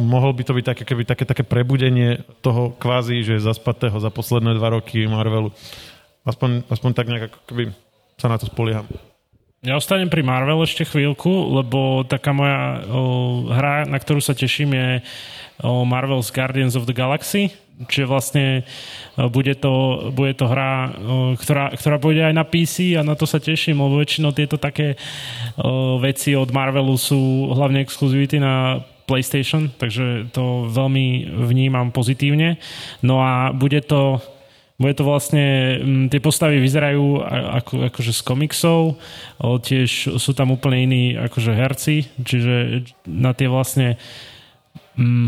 mohol 0.00 0.32
by 0.32 0.42
to 0.48 0.56
byť 0.56 0.64
také, 0.64 0.82
keby, 0.88 1.02
také, 1.04 1.24
také 1.28 1.44
prebudenie 1.44 2.24
toho 2.40 2.72
kvázi, 2.80 3.20
že 3.20 3.44
zaspatého 3.44 4.00
za 4.00 4.08
posledné 4.08 4.56
dva 4.56 4.80
roky 4.80 5.04
Marvelu. 5.04 5.52
Aspoň, 6.24 6.64
aspoň 6.72 6.90
tak 6.96 7.06
nejak 7.12 7.36
keby 7.44 7.76
sa 8.16 8.32
na 8.32 8.40
to 8.40 8.48
spolieham. 8.48 8.88
Ja 9.60 9.76
ostanem 9.76 10.08
pri 10.08 10.24
Marvel 10.24 10.62
ešte 10.64 10.88
chvíľku, 10.88 11.28
lebo 11.28 12.00
taká 12.08 12.32
moja 12.32 12.86
o, 12.86 13.50
hra, 13.52 13.84
na 13.84 14.00
ktorú 14.00 14.24
sa 14.24 14.32
teším, 14.32 14.72
je 14.72 14.88
o 15.60 15.84
Marvel's 15.84 16.32
Guardians 16.32 16.76
of 16.76 16.88
the 16.88 16.96
Galaxy 16.96 17.52
Čiže 17.76 18.08
vlastne 18.08 18.44
e, 18.56 18.62
bude 19.28 19.52
to, 19.52 20.08
bude 20.16 20.32
to 20.40 20.48
hra, 20.48 20.72
e, 20.72 20.90
ktorá, 21.36 21.76
ktorá 21.76 22.00
pôjde 22.00 22.32
aj 22.32 22.34
na 22.34 22.44
PC 22.48 22.96
a 22.96 23.04
na 23.04 23.12
to 23.12 23.28
sa 23.28 23.36
teším, 23.36 23.84
lebo 23.84 24.00
väčšinou 24.00 24.32
tieto 24.32 24.56
také 24.56 24.96
e, 24.96 24.98
veci 26.00 26.32
od 26.32 26.48
Marvelu 26.56 26.96
sú 26.96 27.52
hlavne 27.52 27.84
exkluzivity 27.84 28.40
na 28.40 28.80
PlayStation, 29.04 29.68
takže 29.76 30.32
to 30.32 30.72
veľmi 30.72 31.28
vnímam 31.46 31.92
pozitívne. 31.92 32.56
No 33.04 33.20
a 33.20 33.52
bude 33.52 33.84
to 33.84 34.24
bude 34.76 34.92
to 34.92 35.08
vlastne, 35.08 35.44
tie 36.12 36.20
postavy 36.20 36.60
vyzerajú 36.60 37.24
ako, 37.64 37.88
akože 37.88 38.12
z 38.12 38.20
komiksov, 38.20 39.00
tiež 39.40 40.20
sú 40.20 40.30
tam 40.36 40.52
úplne 40.52 40.84
iní 40.84 41.02
akože 41.16 41.52
herci, 41.56 42.04
čiže 42.20 42.84
na 43.08 43.32
tie 43.32 43.48
vlastne 43.48 43.96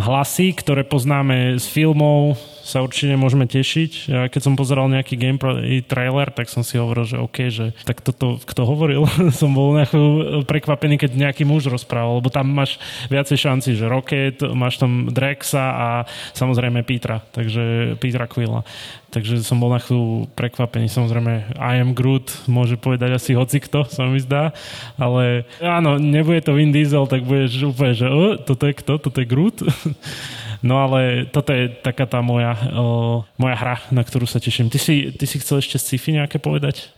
hlasy, 0.01 0.57
ktoré 0.57 0.85
poznáme 0.85 1.61
z 1.61 1.67
filmov, 1.69 2.41
sa 2.69 2.85
určite 2.85 3.17
môžeme 3.17 3.49
tešiť. 3.49 3.91
Ja 4.13 4.23
keď 4.29 4.41
som 4.45 4.61
pozeral 4.61 4.93
nejaký 4.93 5.17
gameplay 5.17 5.81
trailer, 5.81 6.29
tak 6.29 6.53
som 6.53 6.61
si 6.61 6.77
hovoril, 6.77 7.09
že 7.09 7.17
OK, 7.17 7.49
že 7.49 7.73
tak 7.89 8.05
toto 8.05 8.37
kto 8.45 8.69
hovoril, 8.69 9.09
som 9.41 9.57
bol 9.57 9.73
nejakú 9.73 10.45
prekvapený, 10.45 11.01
keď 11.01 11.17
nejaký 11.17 11.49
muž 11.49 11.73
rozprával, 11.73 12.21
lebo 12.21 12.29
tam 12.29 12.53
máš 12.53 12.77
viacej 13.09 13.41
šanci, 13.41 13.81
že 13.81 13.89
Rocket, 13.89 14.45
máš 14.53 14.77
tam 14.77 15.09
Drexa 15.09 15.65
a 15.73 15.89
samozrejme 16.37 16.85
Petra, 16.85 17.25
takže 17.33 17.97
Petra 17.97 18.29
Quilla. 18.29 18.61
Takže 19.09 19.41
som 19.41 19.57
bol 19.57 19.73
na 19.73 19.81
chvíľu 19.81 20.29
prekvapený. 20.37 20.93
Samozrejme, 20.93 21.57
I 21.57 21.81
am 21.81 21.97
Groot 21.97 22.45
môže 22.45 22.77
povedať 22.77 23.17
asi 23.17 23.33
hocikto, 23.33 23.89
sa 23.89 24.05
mi 24.05 24.21
zdá. 24.21 24.53
Ale 25.01 25.49
áno, 25.65 25.97
nebude 25.97 26.45
to 26.45 26.53
Vin 26.53 26.77
Diesel, 26.77 27.09
tak 27.09 27.25
budeš 27.25 27.73
úplne, 27.73 27.97
že 27.97 28.05
uh, 28.05 28.37
toto 28.37 28.69
je 28.69 28.77
kto? 28.77 29.01
Toto 29.01 29.17
je 29.17 29.25
Groot? 29.25 29.65
No 30.63 30.83
ale 30.83 31.31
toto 31.31 31.55
je 31.55 31.71
taká 31.71 32.07
tá 32.07 32.19
moja, 32.19 32.59
uh, 32.75 33.23
moja 33.39 33.57
hra, 33.57 33.77
na 33.95 34.03
ktorú 34.03 34.27
sa 34.27 34.43
teším. 34.43 34.71
Ty 34.71 34.79
si, 34.79 35.15
ty 35.15 35.25
si 35.25 35.39
chcel 35.39 35.63
ešte 35.63 35.79
sci-fi 35.79 36.19
nejaké 36.19 36.43
povedať? 36.43 36.91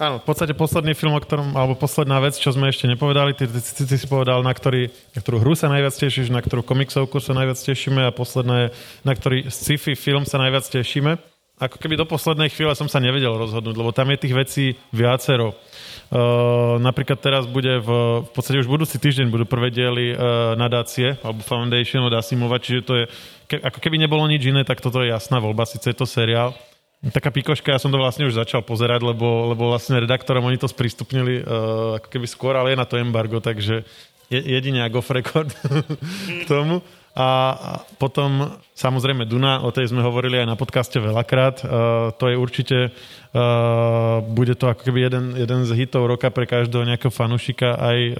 Áno, 0.00 0.16
v 0.16 0.24
podstate 0.24 0.56
posledný 0.56 0.96
film, 0.96 1.12
o 1.12 1.20
ktorom, 1.20 1.52
alebo 1.54 1.76
posledná 1.76 2.16
vec, 2.16 2.40
čo 2.40 2.48
sme 2.50 2.72
ešte 2.72 2.88
nepovedali, 2.88 3.36
ty, 3.36 3.44
ty, 3.44 3.60
ty, 3.60 3.82
ty 3.84 3.96
si 4.00 4.06
povedal, 4.08 4.40
na, 4.40 4.50
ktorý, 4.56 4.88
na 5.12 5.18
ktorú 5.20 5.44
hru 5.44 5.52
sa 5.52 5.68
najviac 5.68 5.92
tešíš, 5.92 6.32
na 6.32 6.40
ktorú 6.40 6.64
komiksovku 6.64 7.20
sa 7.20 7.36
najviac 7.36 7.60
tešíme 7.60 8.00
a 8.08 8.16
posledné, 8.16 8.72
na 9.04 9.12
ktorý 9.12 9.52
sci-fi 9.52 9.92
film 9.92 10.24
sa 10.24 10.40
najviac 10.40 10.64
tešíme 10.64 11.34
ako 11.54 11.78
keby 11.78 11.94
do 11.94 12.06
poslednej 12.06 12.50
chvíle 12.50 12.74
som 12.74 12.90
sa 12.90 12.98
nevedel 12.98 13.30
rozhodnúť, 13.30 13.76
lebo 13.78 13.94
tam 13.94 14.10
je 14.10 14.18
tých 14.18 14.34
vecí 14.34 14.64
viacero. 14.90 15.54
Uh, 16.12 16.76
napríklad 16.84 17.16
teraz 17.16 17.48
bude 17.48 17.80
v, 17.80 17.88
v 18.22 18.30
podstate 18.30 18.60
už 18.60 18.68
budúci 18.68 19.00
týždeň 19.00 19.32
budú 19.32 19.48
prvé 19.48 19.72
diely 19.72 20.12
uh, 20.12 20.52
nadácie 20.54 21.16
alebo 21.24 21.40
Foundation 21.40 22.04
od 22.04 22.12
Asimova, 22.12 22.60
čiže 22.60 22.80
to 22.84 22.92
je, 22.92 23.04
ke, 23.48 23.56
ako 23.58 23.80
keby 23.80 23.96
nebolo 23.98 24.22
nič 24.28 24.44
iné, 24.44 24.62
tak 24.68 24.84
toto 24.84 25.00
je 25.00 25.10
jasná 25.10 25.40
voľba, 25.40 25.64
síce 25.64 25.90
je 25.90 25.96
to 25.96 26.04
seriál. 26.04 26.52
Taká 27.04 27.28
pikoška, 27.28 27.72
ja 27.72 27.80
som 27.80 27.92
to 27.92 28.00
vlastne 28.00 28.24
už 28.24 28.36
začal 28.36 28.64
pozerať, 28.64 29.04
lebo, 29.04 29.52
lebo 29.52 29.68
vlastne 29.68 30.00
redaktorom 30.00 30.44
oni 30.44 30.56
to 30.56 30.68
sprístupnili 30.68 31.40
uh, 31.40 32.00
ako 32.00 32.08
keby 32.08 32.26
skôr, 32.28 32.56
ale 32.56 32.72
je 32.72 32.80
na 32.80 32.86
to 32.88 33.00
embargo, 33.00 33.40
takže 33.40 33.84
je, 34.32 34.40
jedine 34.40 34.84
ako 34.84 35.04
record 35.12 35.50
k 36.40 36.44
tomu. 36.48 36.80
A 37.14 37.28
potom 38.02 38.58
samozrejme 38.74 39.22
Duna, 39.22 39.62
o 39.62 39.70
tej 39.70 39.94
sme 39.94 40.02
hovorili 40.02 40.42
aj 40.42 40.50
na 40.50 40.58
podcaste 40.58 40.98
veľakrát. 40.98 41.62
Uh, 41.62 42.10
to 42.18 42.26
je 42.26 42.34
určite, 42.34 42.78
uh, 42.90 44.18
bude 44.34 44.58
to 44.58 44.66
ako 44.66 44.90
keby 44.90 45.06
jeden, 45.06 45.38
jeden 45.38 45.62
z 45.62 45.78
hitov 45.78 46.10
roka 46.10 46.26
pre 46.34 46.42
každého 46.42 46.82
nejakého 46.82 47.14
fanušika 47.14 47.78
aj 47.78 47.98
uh, 47.98 48.14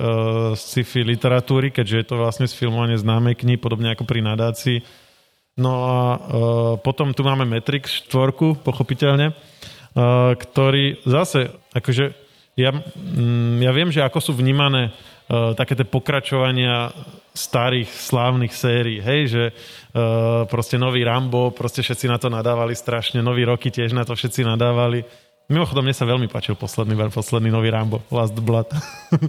sci-fi 0.55 1.03
literatúry, 1.03 1.75
keďže 1.75 1.97
je 1.99 2.07
to 2.07 2.23
vlastne 2.23 2.47
sfilmovanie 2.47 2.95
známej 2.95 3.35
knihy, 3.35 3.59
podobne 3.59 3.91
ako 3.91 4.07
pri 4.07 4.23
nadácii. 4.23 4.79
No 5.59 5.75
a 5.91 5.99
uh, 6.15 6.19
potom 6.79 7.11
tu 7.19 7.27
máme 7.27 7.43
Matrix 7.51 8.07
4, 8.07 8.63
pochopiteľne, 8.63 9.35
uh, 9.35 10.39
ktorý 10.39 11.03
zase, 11.03 11.51
akože 11.75 12.15
ja, 12.55 12.71
mm, 12.71 13.59
ja 13.59 13.75
viem, 13.75 13.91
že 13.91 14.07
ako 14.07 14.19
sú 14.23 14.33
vnímané 14.39 14.95
uh, 15.29 15.53
také 15.57 15.79
tie 15.79 15.87
pokračovania 15.87 16.93
starých 17.35 17.91
slávnych 17.91 18.55
sérií, 18.55 19.03
hej, 19.03 19.23
že 19.27 19.45
uh, 19.51 20.47
proste 20.47 20.79
nový 20.79 21.03
Rambo, 21.03 21.51
proste 21.51 21.83
všetci 21.83 22.07
na 22.07 22.19
to 22.19 22.31
nadávali 22.31 22.79
strašne, 22.79 23.21
nový 23.21 23.43
Roky 23.43 23.75
tiež 23.75 23.91
na 23.91 24.07
to 24.07 24.15
všetci 24.15 24.47
nadávali. 24.47 25.03
Mimochodom, 25.45 25.85
mne 25.85 25.93
sa 25.93 26.09
veľmi 26.09 26.25
páčil 26.25 26.57
posledný, 26.57 26.97
posledný 27.13 27.53
nový 27.53 27.69
Rambo, 27.69 28.01
Last 28.09 28.33
Blood. 28.33 28.73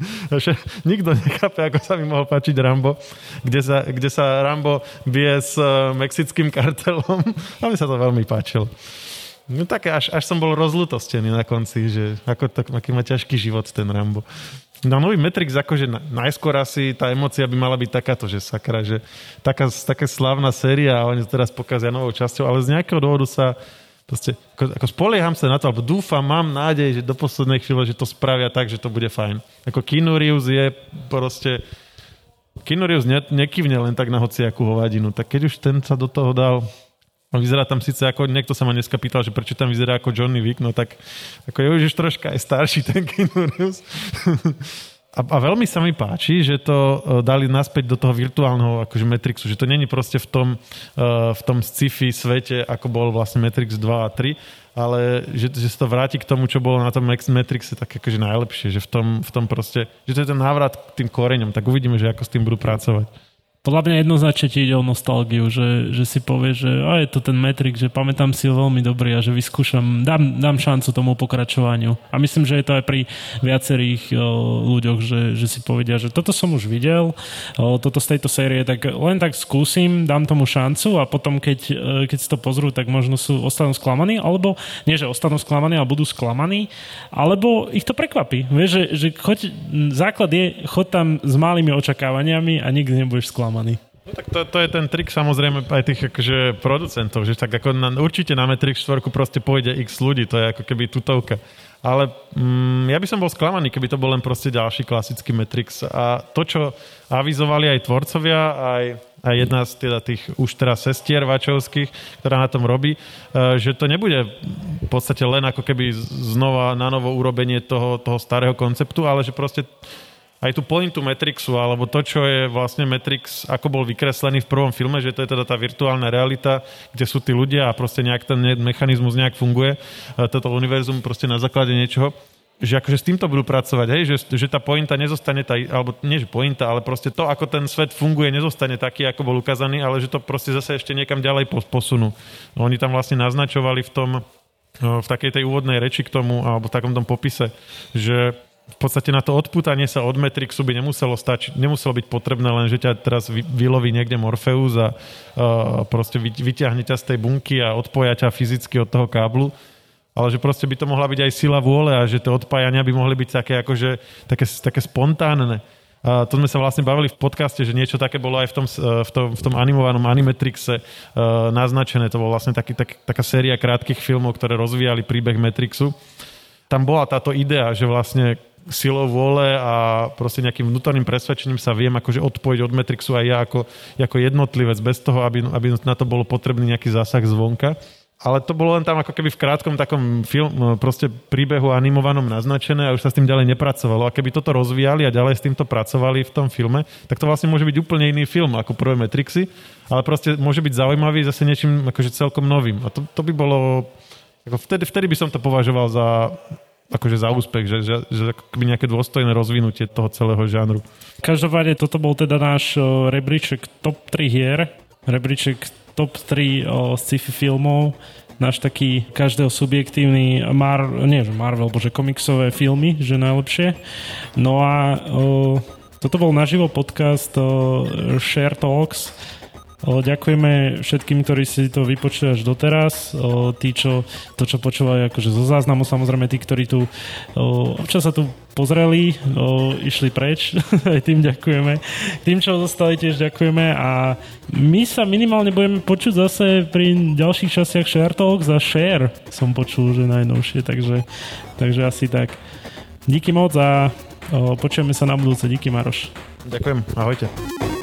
Nikto 0.88 1.12
nechápe, 1.12 1.60
ako 1.60 1.80
sa 1.84 2.00
mi 2.00 2.08
mohol 2.08 2.24
páčiť 2.24 2.56
Rambo, 2.56 2.96
kde 3.44 3.60
sa, 3.60 3.84
kde 3.84 4.08
sa 4.08 4.40
Rambo 4.40 4.80
bije 5.04 5.44
s 5.44 5.60
uh, 5.60 5.92
mexickým 5.92 6.48
kartelom. 6.48 7.20
A 7.60 7.68
mi 7.68 7.76
sa 7.76 7.84
to 7.84 8.00
veľmi 8.00 8.24
páčilo. 8.24 8.72
No 9.52 9.68
také, 9.68 9.92
až, 9.92 10.08
až 10.10 10.24
som 10.24 10.40
bol 10.40 10.56
rozlutostený 10.56 11.36
na 11.36 11.44
konci, 11.44 11.92
že 11.92 12.04
ako 12.24 12.48
to, 12.48 12.60
aký 12.72 12.96
má 12.96 13.04
ťažký 13.04 13.36
život 13.36 13.68
ten 13.68 13.86
Rambo. 13.86 14.24
No 14.86 15.02
nový 15.02 15.18
Matrix, 15.18 15.58
akože 15.58 15.90
najskôr 16.14 16.54
asi 16.62 16.94
tá 16.94 17.10
emocia 17.10 17.50
by 17.50 17.58
mala 17.58 17.74
byť 17.76 17.90
takáto, 17.90 18.30
že 18.30 18.38
sakra, 18.38 18.86
že 18.86 19.02
taká, 19.42 19.68
taká 19.68 20.06
slavná 20.06 20.54
séria 20.54 21.02
a 21.02 21.10
oni 21.10 21.26
teraz 21.26 21.50
pokazia 21.50 21.90
novou 21.90 22.14
časťou, 22.14 22.46
ale 22.46 22.62
z 22.62 22.78
nejakého 22.78 23.02
dôvodu 23.02 23.26
sa 23.26 23.58
proste, 24.06 24.38
ako, 24.54 24.78
ako 24.78 24.86
spolieham 24.86 25.34
sa 25.34 25.50
na 25.50 25.58
to, 25.58 25.66
alebo 25.66 25.82
dúfam, 25.82 26.22
mám 26.22 26.54
nádej, 26.54 27.02
že 27.02 27.02
do 27.02 27.18
poslednej 27.18 27.58
chvíle, 27.66 27.90
že 27.90 27.98
to 27.98 28.06
spravia 28.06 28.54
tak, 28.54 28.70
že 28.70 28.78
to 28.78 28.94
bude 28.94 29.10
fajn. 29.10 29.42
Ako 29.66 29.82
Keanu 29.82 30.22
Reeves 30.22 30.46
je 30.46 30.70
proste 31.10 31.66
Keanu 32.64 32.88
Reeves 32.88 33.10
ne, 33.10 33.20
nekývne 33.34 33.76
len 33.76 33.98
tak 33.98 34.08
na 34.14 34.22
hociakú 34.22 34.64
hovadinu, 34.64 35.12
tak 35.12 35.28
keď 35.34 35.42
už 35.50 35.60
ten 35.60 35.82
sa 35.82 35.98
do 35.98 36.08
toho 36.08 36.32
dal, 36.32 36.64
Vyzerá 37.40 37.64
tam 37.66 37.80
síce 37.80 38.06
ako, 38.06 38.28
niekto 38.28 38.54
sa 38.54 38.64
ma 38.64 38.76
dneska 38.76 38.96
pýtal, 39.00 39.24
že 39.26 39.34
prečo 39.34 39.58
tam 39.58 39.72
vyzerá 39.72 39.98
ako 39.98 40.14
Johnny 40.14 40.42
Wick, 40.44 40.60
no 40.60 40.72
tak 40.76 40.96
ako 41.50 41.58
je 41.62 41.70
už 41.88 41.96
troška 41.96 42.32
aj 42.32 42.40
starší 42.40 42.80
ten 42.86 43.04
Keanu 43.04 43.50
Reeves. 43.56 43.80
A, 45.16 45.24
a 45.24 45.38
veľmi 45.40 45.64
sa 45.64 45.80
mi 45.80 45.96
páči, 45.96 46.44
že 46.44 46.60
to 46.60 46.76
uh, 46.76 47.24
dali 47.24 47.48
naspäť 47.48 47.88
do 47.88 47.96
toho 47.96 48.12
virtuálneho 48.12 48.84
akože 48.84 49.08
Matrixu, 49.08 49.48
že 49.48 49.56
to 49.56 49.64
není 49.64 49.88
proste 49.88 50.20
v 50.20 50.28
tom, 50.28 50.48
uh, 50.60 51.32
v 51.32 51.42
tom 51.48 51.64
sci-fi 51.64 52.12
svete, 52.12 52.68
ako 52.68 52.92
bol 52.92 53.08
vlastne 53.16 53.40
Matrix 53.40 53.80
2 53.80 53.88
a 53.88 54.12
3, 54.12 54.36
ale 54.76 55.24
že, 55.32 55.48
že 55.56 55.72
sa 55.72 55.88
to 55.88 55.92
vráti 55.92 56.20
k 56.20 56.28
tomu, 56.28 56.52
čo 56.52 56.60
bolo 56.60 56.84
na 56.84 56.92
tom 56.92 57.08
Matrixe 57.08 57.80
tak 57.80 57.96
akože 57.96 58.20
najlepšie, 58.20 58.76
že 58.76 58.84
v 58.84 58.90
tom, 58.92 59.08
v 59.24 59.32
tom 59.32 59.48
proste, 59.48 59.88
že 60.04 60.20
to 60.20 60.22
je 60.28 60.30
ten 60.36 60.40
návrat 60.40 60.76
k 60.76 61.04
tým 61.04 61.08
koreňom, 61.08 61.56
tak 61.56 61.64
uvidíme, 61.64 61.96
že 61.96 62.12
ako 62.12 62.28
s 62.28 62.32
tým 62.36 62.44
budú 62.44 62.60
pracovať 62.60 63.08
podľa 63.66 63.82
mňa 63.82 63.96
jednoznačne 64.06 64.48
ti 64.54 64.60
ide 64.62 64.78
o 64.78 64.86
nostalgiu, 64.86 65.50
že, 65.50 65.90
že 65.90 66.06
si 66.06 66.22
povie, 66.22 66.54
že 66.54 66.70
a 66.70 67.02
je 67.02 67.10
to 67.10 67.18
ten 67.18 67.34
Matrix, 67.34 67.82
že 67.82 67.90
pamätám 67.90 68.30
si 68.30 68.46
ho 68.46 68.54
veľmi 68.54 68.86
dobrý 68.86 69.18
a 69.18 69.26
že 69.26 69.34
vyskúšam, 69.34 70.06
dám, 70.06 70.38
dám 70.38 70.62
šancu 70.62 70.94
tomu 70.94 71.18
pokračovaniu. 71.18 71.98
A 72.14 72.22
myslím, 72.22 72.46
že 72.46 72.62
je 72.62 72.66
to 72.70 72.78
aj 72.78 72.86
pri 72.86 73.10
viacerých 73.42 74.14
o, 74.14 74.22
ľuďoch, 74.78 75.00
že, 75.02 75.22
že 75.34 75.50
si 75.50 75.66
povedia, 75.66 75.98
že 75.98 76.14
toto 76.14 76.30
som 76.30 76.54
už 76.54 76.70
videl, 76.70 77.18
o, 77.58 77.82
toto 77.82 77.98
z 77.98 78.14
tejto 78.14 78.30
série, 78.30 78.62
tak 78.62 78.86
len 78.86 79.18
tak 79.18 79.34
skúsim, 79.34 80.06
dám 80.06 80.30
tomu 80.30 80.46
šancu 80.46 81.02
a 81.02 81.10
potom, 81.10 81.42
keď, 81.42 81.60
e, 81.74 82.06
keď 82.06 82.18
si 82.22 82.30
to 82.30 82.38
pozrú, 82.38 82.70
tak 82.70 82.86
možno 82.86 83.18
sú, 83.18 83.42
ostanú 83.42 83.74
sklamaní, 83.74 84.22
alebo 84.22 84.62
nie, 84.86 84.94
že 84.94 85.10
ostanú 85.10 85.42
sklamaní, 85.42 85.82
ale 85.82 85.90
budú 85.90 86.06
sklamaní, 86.06 86.70
alebo 87.10 87.74
ich 87.74 87.82
to 87.82 87.98
prekvapí. 87.98 88.46
Vieš, 88.46 88.70
že, 88.70 88.84
že 88.94 89.08
choď, 89.18 89.50
základ 89.90 90.30
je, 90.30 90.46
chod 90.70 90.94
tam 90.94 91.18
s 91.26 91.34
malými 91.34 91.74
očakávaniami 91.74 92.62
a 92.62 92.70
nikdy 92.70 93.02
nebudeš 93.02 93.34
sklamaný 93.34 93.55
sklamaný. 93.56 93.80
No 94.06 94.14
tak 94.14 94.30
to, 94.30 94.46
to 94.46 94.58
je 94.62 94.70
ten 94.70 94.86
trik 94.86 95.10
samozrejme 95.10 95.66
aj 95.66 95.84
tých 95.90 96.02
akože 96.14 96.62
producentov, 96.62 97.26
že 97.26 97.34
tak 97.34 97.58
ako 97.58 97.74
na, 97.74 97.90
určite 97.98 98.38
na 98.38 98.46
Matrix 98.46 98.86
4 98.86 99.02
proste 99.10 99.42
pôjde 99.42 99.74
x 99.82 99.98
ľudí, 99.98 100.30
to 100.30 100.38
je 100.38 100.46
ako 100.54 100.62
keby 100.62 100.86
tutovka. 100.86 101.42
Ale 101.82 102.14
mm, 102.38 102.86
ja 102.94 103.02
by 103.02 103.08
som 103.10 103.18
bol 103.18 103.34
sklamaný, 103.34 103.74
keby 103.74 103.90
to 103.90 103.98
bol 103.98 104.14
len 104.14 104.22
proste 104.22 104.54
ďalší 104.54 104.86
klasický 104.86 105.34
Matrix. 105.34 105.82
A 105.90 106.22
to, 106.22 106.46
čo 106.46 106.62
avizovali 107.10 107.66
aj 107.66 107.90
tvorcovia, 107.90 108.42
aj, 108.54 108.86
aj 109.26 109.36
jedna 109.42 109.62
z 109.66 109.72
teda 109.82 109.98
tých 110.06 110.22
už 110.38 110.54
teraz 110.54 110.86
sestier 110.86 111.26
Vačovských, 111.26 111.90
ktorá 112.22 112.46
na 112.46 112.50
tom 112.50 112.62
robí, 112.62 112.94
e, 112.94 112.98
že 113.58 113.74
to 113.74 113.90
nebude 113.90 114.22
v 114.86 114.90
podstate 114.90 115.26
len 115.26 115.50
ako 115.50 115.66
keby 115.66 115.94
znova 116.38 116.78
na 116.78 116.94
novo 116.94 117.10
urobenie 117.10 117.58
toho, 117.58 117.98
toho 117.98 118.22
starého 118.22 118.54
konceptu, 118.54 119.10
ale 119.10 119.26
že 119.26 119.34
proste 119.34 119.66
aj 120.46 120.54
tú 120.54 120.62
pointu 120.62 121.02
Matrixu, 121.02 121.58
alebo 121.58 121.90
to, 121.90 122.06
čo 122.06 122.22
je 122.22 122.46
vlastne 122.46 122.86
Matrix, 122.86 123.50
ako 123.50 123.66
bol 123.74 123.82
vykreslený 123.82 124.46
v 124.46 124.52
prvom 124.52 124.70
filme, 124.70 125.02
že 125.02 125.10
to 125.10 125.26
je 125.26 125.34
teda 125.34 125.42
tá 125.42 125.58
virtuálna 125.58 126.14
realita, 126.14 126.62
kde 126.94 127.06
sú 127.10 127.18
tí 127.18 127.34
ľudia 127.34 127.66
a 127.66 127.74
proste 127.74 128.06
nejak 128.06 128.30
ten 128.30 128.38
mechanizmus 128.62 129.18
nejak 129.18 129.34
funguje, 129.34 129.82
toto 130.30 130.54
univerzum 130.54 131.02
proste 131.02 131.26
na 131.26 131.42
základe 131.42 131.74
niečoho, 131.74 132.14
že 132.62 132.80
akože 132.80 132.98
s 133.02 133.08
týmto 133.12 133.28
budú 133.28 133.44
pracovať, 133.44 133.88
hej, 133.92 134.04
že, 134.08 134.16
že 134.32 134.48
tá 134.48 134.64
pointa 134.64 134.96
nezostane, 134.96 135.44
tá, 135.44 135.60
alebo 135.60 135.98
nie 136.08 136.24
že 136.24 136.30
pointa, 136.30 136.72
ale 136.72 136.80
proste 136.80 137.12
to, 137.12 137.28
ako 137.28 137.52
ten 137.52 137.68
svet 137.68 137.92
funguje, 137.92 138.32
nezostane 138.32 138.80
taký, 138.80 139.04
ako 139.12 139.28
bol 139.28 139.36
ukázaný, 139.44 139.84
ale 139.84 140.00
že 140.00 140.08
to 140.08 140.24
proste 140.24 140.56
zase 140.56 140.80
ešte 140.80 140.96
niekam 140.96 141.20
ďalej 141.20 141.52
posunú. 141.68 142.16
No, 142.56 142.60
oni 142.64 142.80
tam 142.80 142.96
vlastne 142.96 143.20
naznačovali 143.20 143.84
v 143.84 143.92
tom, 143.92 144.10
v 144.80 145.08
takej 145.08 145.36
tej 145.36 145.44
úvodnej 145.44 145.84
reči 145.84 146.08
k 146.08 146.14
tomu, 146.16 146.48
alebo 146.48 146.72
v 146.72 146.76
takom 146.76 146.96
tom 146.96 147.04
popise, 147.04 147.52
že 147.92 148.36
v 148.66 148.78
podstate 148.82 149.14
na 149.14 149.22
to 149.22 149.38
odputanie 149.38 149.86
sa 149.86 150.02
od 150.02 150.18
Matrixu 150.18 150.66
by 150.66 150.74
nemuselo, 150.82 151.14
stať, 151.14 151.54
nemuselo 151.54 152.02
byť 152.02 152.06
potrebné 152.10 152.50
len, 152.50 152.66
že 152.66 152.82
ťa 152.82 152.98
teraz 152.98 153.30
vyloví 153.30 153.94
niekde 153.94 154.18
Morpheus 154.18 154.74
a 154.74 154.88
uh, 154.90 155.86
proste 155.86 156.18
vyťahne 156.18 156.82
ťa 156.82 156.98
z 156.98 157.14
tej 157.14 157.18
bunky 157.22 157.62
a 157.62 157.78
odpoja 157.78 158.26
ťa 158.26 158.34
fyzicky 158.34 158.82
od 158.82 158.90
toho 158.90 159.06
káblu, 159.06 159.54
ale 160.18 160.28
že 160.34 160.42
proste 160.42 160.66
by 160.66 160.82
to 160.82 160.90
mohla 160.90 161.06
byť 161.06 161.30
aj 161.30 161.32
sila 161.38 161.62
vôle 161.62 161.94
a 161.94 162.10
že 162.10 162.18
tie 162.18 162.34
odpájania 162.34 162.82
by 162.82 162.90
mohli 162.90 163.14
byť 163.14 163.30
také, 163.30 163.54
akože, 163.62 164.02
také, 164.26 164.46
také 164.50 164.82
spontánne. 164.82 165.62
A 166.06 166.26
to 166.30 166.38
sme 166.38 166.46
sa 166.46 166.62
vlastne 166.62 166.86
bavili 166.86 167.10
v 167.10 167.18
podcaste, 167.18 167.66
že 167.66 167.74
niečo 167.74 167.98
také 167.98 168.22
bolo 168.22 168.38
aj 168.38 168.54
v 168.54 168.54
tom, 168.54 168.66
v 168.70 169.10
tom, 169.10 169.26
v 169.34 169.42
tom 169.42 169.54
animovanom 169.58 170.06
Animatrixe 170.06 170.78
uh, 170.78 171.50
naznačené. 171.50 172.10
To 172.14 172.22
bol 172.22 172.30
vlastne 172.30 172.54
taký, 172.54 172.78
tak, 172.78 173.02
taká 173.06 173.26
séria 173.26 173.58
krátkých 173.58 173.98
filmov, 173.98 174.38
ktoré 174.38 174.54
rozvíjali 174.58 175.02
príbeh 175.02 175.38
Matrixu. 175.38 175.94
Tam 176.70 176.82
bola 176.86 177.06
táto 177.10 177.30
idea, 177.34 177.74
že 177.74 177.90
vlastne 177.90 178.38
silou 178.70 179.06
vôle 179.06 179.46
a 179.54 180.08
proste 180.18 180.42
nejakým 180.42 180.66
vnútorným 180.66 181.06
presvedčením 181.06 181.62
sa 181.62 181.78
viem 181.78 181.94
akože 181.94 182.18
odpojiť 182.18 182.60
od 182.66 182.72
Matrixu 182.74 183.14
aj 183.14 183.26
ja 183.26 183.38
ako, 183.46 183.70
ako 184.02 184.18
jednotlivec 184.18 184.80
bez 184.82 184.98
toho, 185.06 185.22
aby, 185.22 185.46
aby 185.46 185.78
na 185.86 185.94
to 185.94 186.06
bolo 186.06 186.26
potrebný 186.26 186.74
nejaký 186.74 186.90
zásah 186.90 187.22
zvonka. 187.22 187.78
Ale 188.16 188.40
to 188.40 188.56
bolo 188.56 188.80
len 188.80 188.88
tam 188.88 188.96
ako 188.96 189.12
keby 189.12 189.28
v 189.28 189.38
krátkom 189.38 189.76
takom 189.76 190.24
film, 190.24 190.80
proste 190.80 191.12
príbehu 191.12 191.76
animovanom 191.76 192.24
naznačené 192.24 192.88
a 192.88 192.96
už 192.96 193.04
sa 193.04 193.12
s 193.12 193.18
tým 193.20 193.28
ďalej 193.28 193.44
nepracovalo. 193.54 194.08
A 194.08 194.16
keby 194.16 194.32
toto 194.32 194.56
rozvíjali 194.56 195.04
a 195.04 195.12
ďalej 195.12 195.36
s 195.36 195.44
týmto 195.44 195.68
pracovali 195.68 196.24
v 196.24 196.32
tom 196.32 196.48
filme, 196.48 196.88
tak 197.12 197.20
to 197.20 197.28
vlastne 197.28 197.52
môže 197.52 197.68
byť 197.68 197.76
úplne 197.76 198.08
iný 198.08 198.24
film 198.24 198.56
ako 198.56 198.72
prvé 198.72 198.96
Matrixy, 198.96 199.52
ale 199.92 200.02
proste 200.08 200.40
môže 200.40 200.64
byť 200.64 200.74
zaujímavý 200.74 201.28
zase 201.28 201.44
niečím 201.44 201.92
akože 201.92 202.16
celkom 202.16 202.48
novým. 202.48 202.82
A 202.88 202.90
to, 202.90 203.04
to 203.04 203.22
by 203.22 203.36
bolo... 203.36 203.84
Ako 204.46 204.62
vtedy, 204.62 204.86
vtedy 204.86 205.06
by 205.10 205.18
som 205.18 205.30
to 205.34 205.42
považoval 205.42 205.90
za 205.90 206.30
akože 206.94 207.18
za 207.18 207.34
úspech, 207.34 207.66
že, 207.66 207.78
že, 207.82 207.96
že 208.14 208.24
nejaké 208.54 208.86
dôstojné 208.86 209.34
rozvinutie 209.34 209.90
toho 209.90 210.10
celého 210.14 210.44
žánru. 210.46 210.80
Každopádne 211.26 211.74
toto 211.74 211.98
bol 211.98 212.14
teda 212.14 212.38
náš 212.38 212.78
rebríček 213.10 213.66
top 213.82 213.98
3 214.14 214.30
hier, 214.30 214.60
rebríček 215.10 215.66
top 215.98 216.14
3 216.20 216.68
o 216.70 216.94
sci-fi 216.94 217.32
filmov, 217.32 217.98
náš 218.38 218.60
taký 218.60 219.08
každého 219.16 219.48
subjektívny 219.48 220.44
Mar, 220.52 220.86
nie 221.08 221.24
že 221.24 221.32
Marvel, 221.32 221.72
bože 221.72 221.90
komiksové 221.90 222.52
filmy, 222.52 223.00
že 223.00 223.16
najlepšie. 223.16 223.80
No 224.36 224.60
a 224.60 225.00
o, 225.08 225.58
toto 226.04 226.20
bol 226.20 226.36
naživo 226.36 226.68
podcast 226.68 227.32
o, 227.40 227.88
Share 228.20 228.60
Talks, 228.60 229.16
ďakujeme 229.84 230.80
všetkým, 230.80 231.28
ktorí 231.28 231.44
si 231.44 231.68
to 231.68 231.84
vypočuli 231.84 232.32
až 232.32 232.48
doteraz. 232.48 233.12
Tí, 233.60 233.70
čo 233.76 234.08
to, 234.40 234.48
čo 234.48 234.58
počúvajú 234.58 235.12
akože 235.12 235.30
zo 235.30 235.44
záznamu, 235.44 235.84
samozrejme 235.84 236.32
tí, 236.32 236.40
ktorí 236.40 236.64
tu 236.64 236.88
občas 237.80 238.08
sa 238.08 238.16
tu 238.16 238.30
pozreli, 238.56 239.12
išli 239.84 240.10
preč, 240.16 240.56
aj 240.96 241.04
tým 241.04 241.20
ďakujeme. 241.20 241.76
Tým, 242.24 242.40
čo 242.40 242.56
zostali, 242.56 242.96
tiež 242.96 243.20
ďakujeme 243.20 243.76
a 243.76 244.16
my 244.56 244.88
sa 244.88 245.04
minimálne 245.04 245.52
budeme 245.52 245.84
počuť 245.84 246.14
zase 246.16 246.46
pri 246.72 247.18
ďalších 247.20 247.52
častiach 247.52 247.88
Share 247.88 248.16
Talk 248.16 248.48
za 248.48 248.56
Share 248.64 249.12
som 249.28 249.52
počul, 249.52 249.92
že 249.92 250.08
najnovšie, 250.08 250.64
takže, 250.64 251.04
takže 251.60 251.82
asi 251.84 252.08
tak. 252.08 252.32
Díky 253.06 253.36
moc 253.36 253.52
a 253.60 253.92
počujeme 254.58 254.96
sa 254.96 255.06
na 255.06 255.20
budúce. 255.20 255.46
Díky 255.46 255.70
Maroš. 255.70 256.10
Ďakujem, 256.48 256.80
ahojte. 256.96 257.75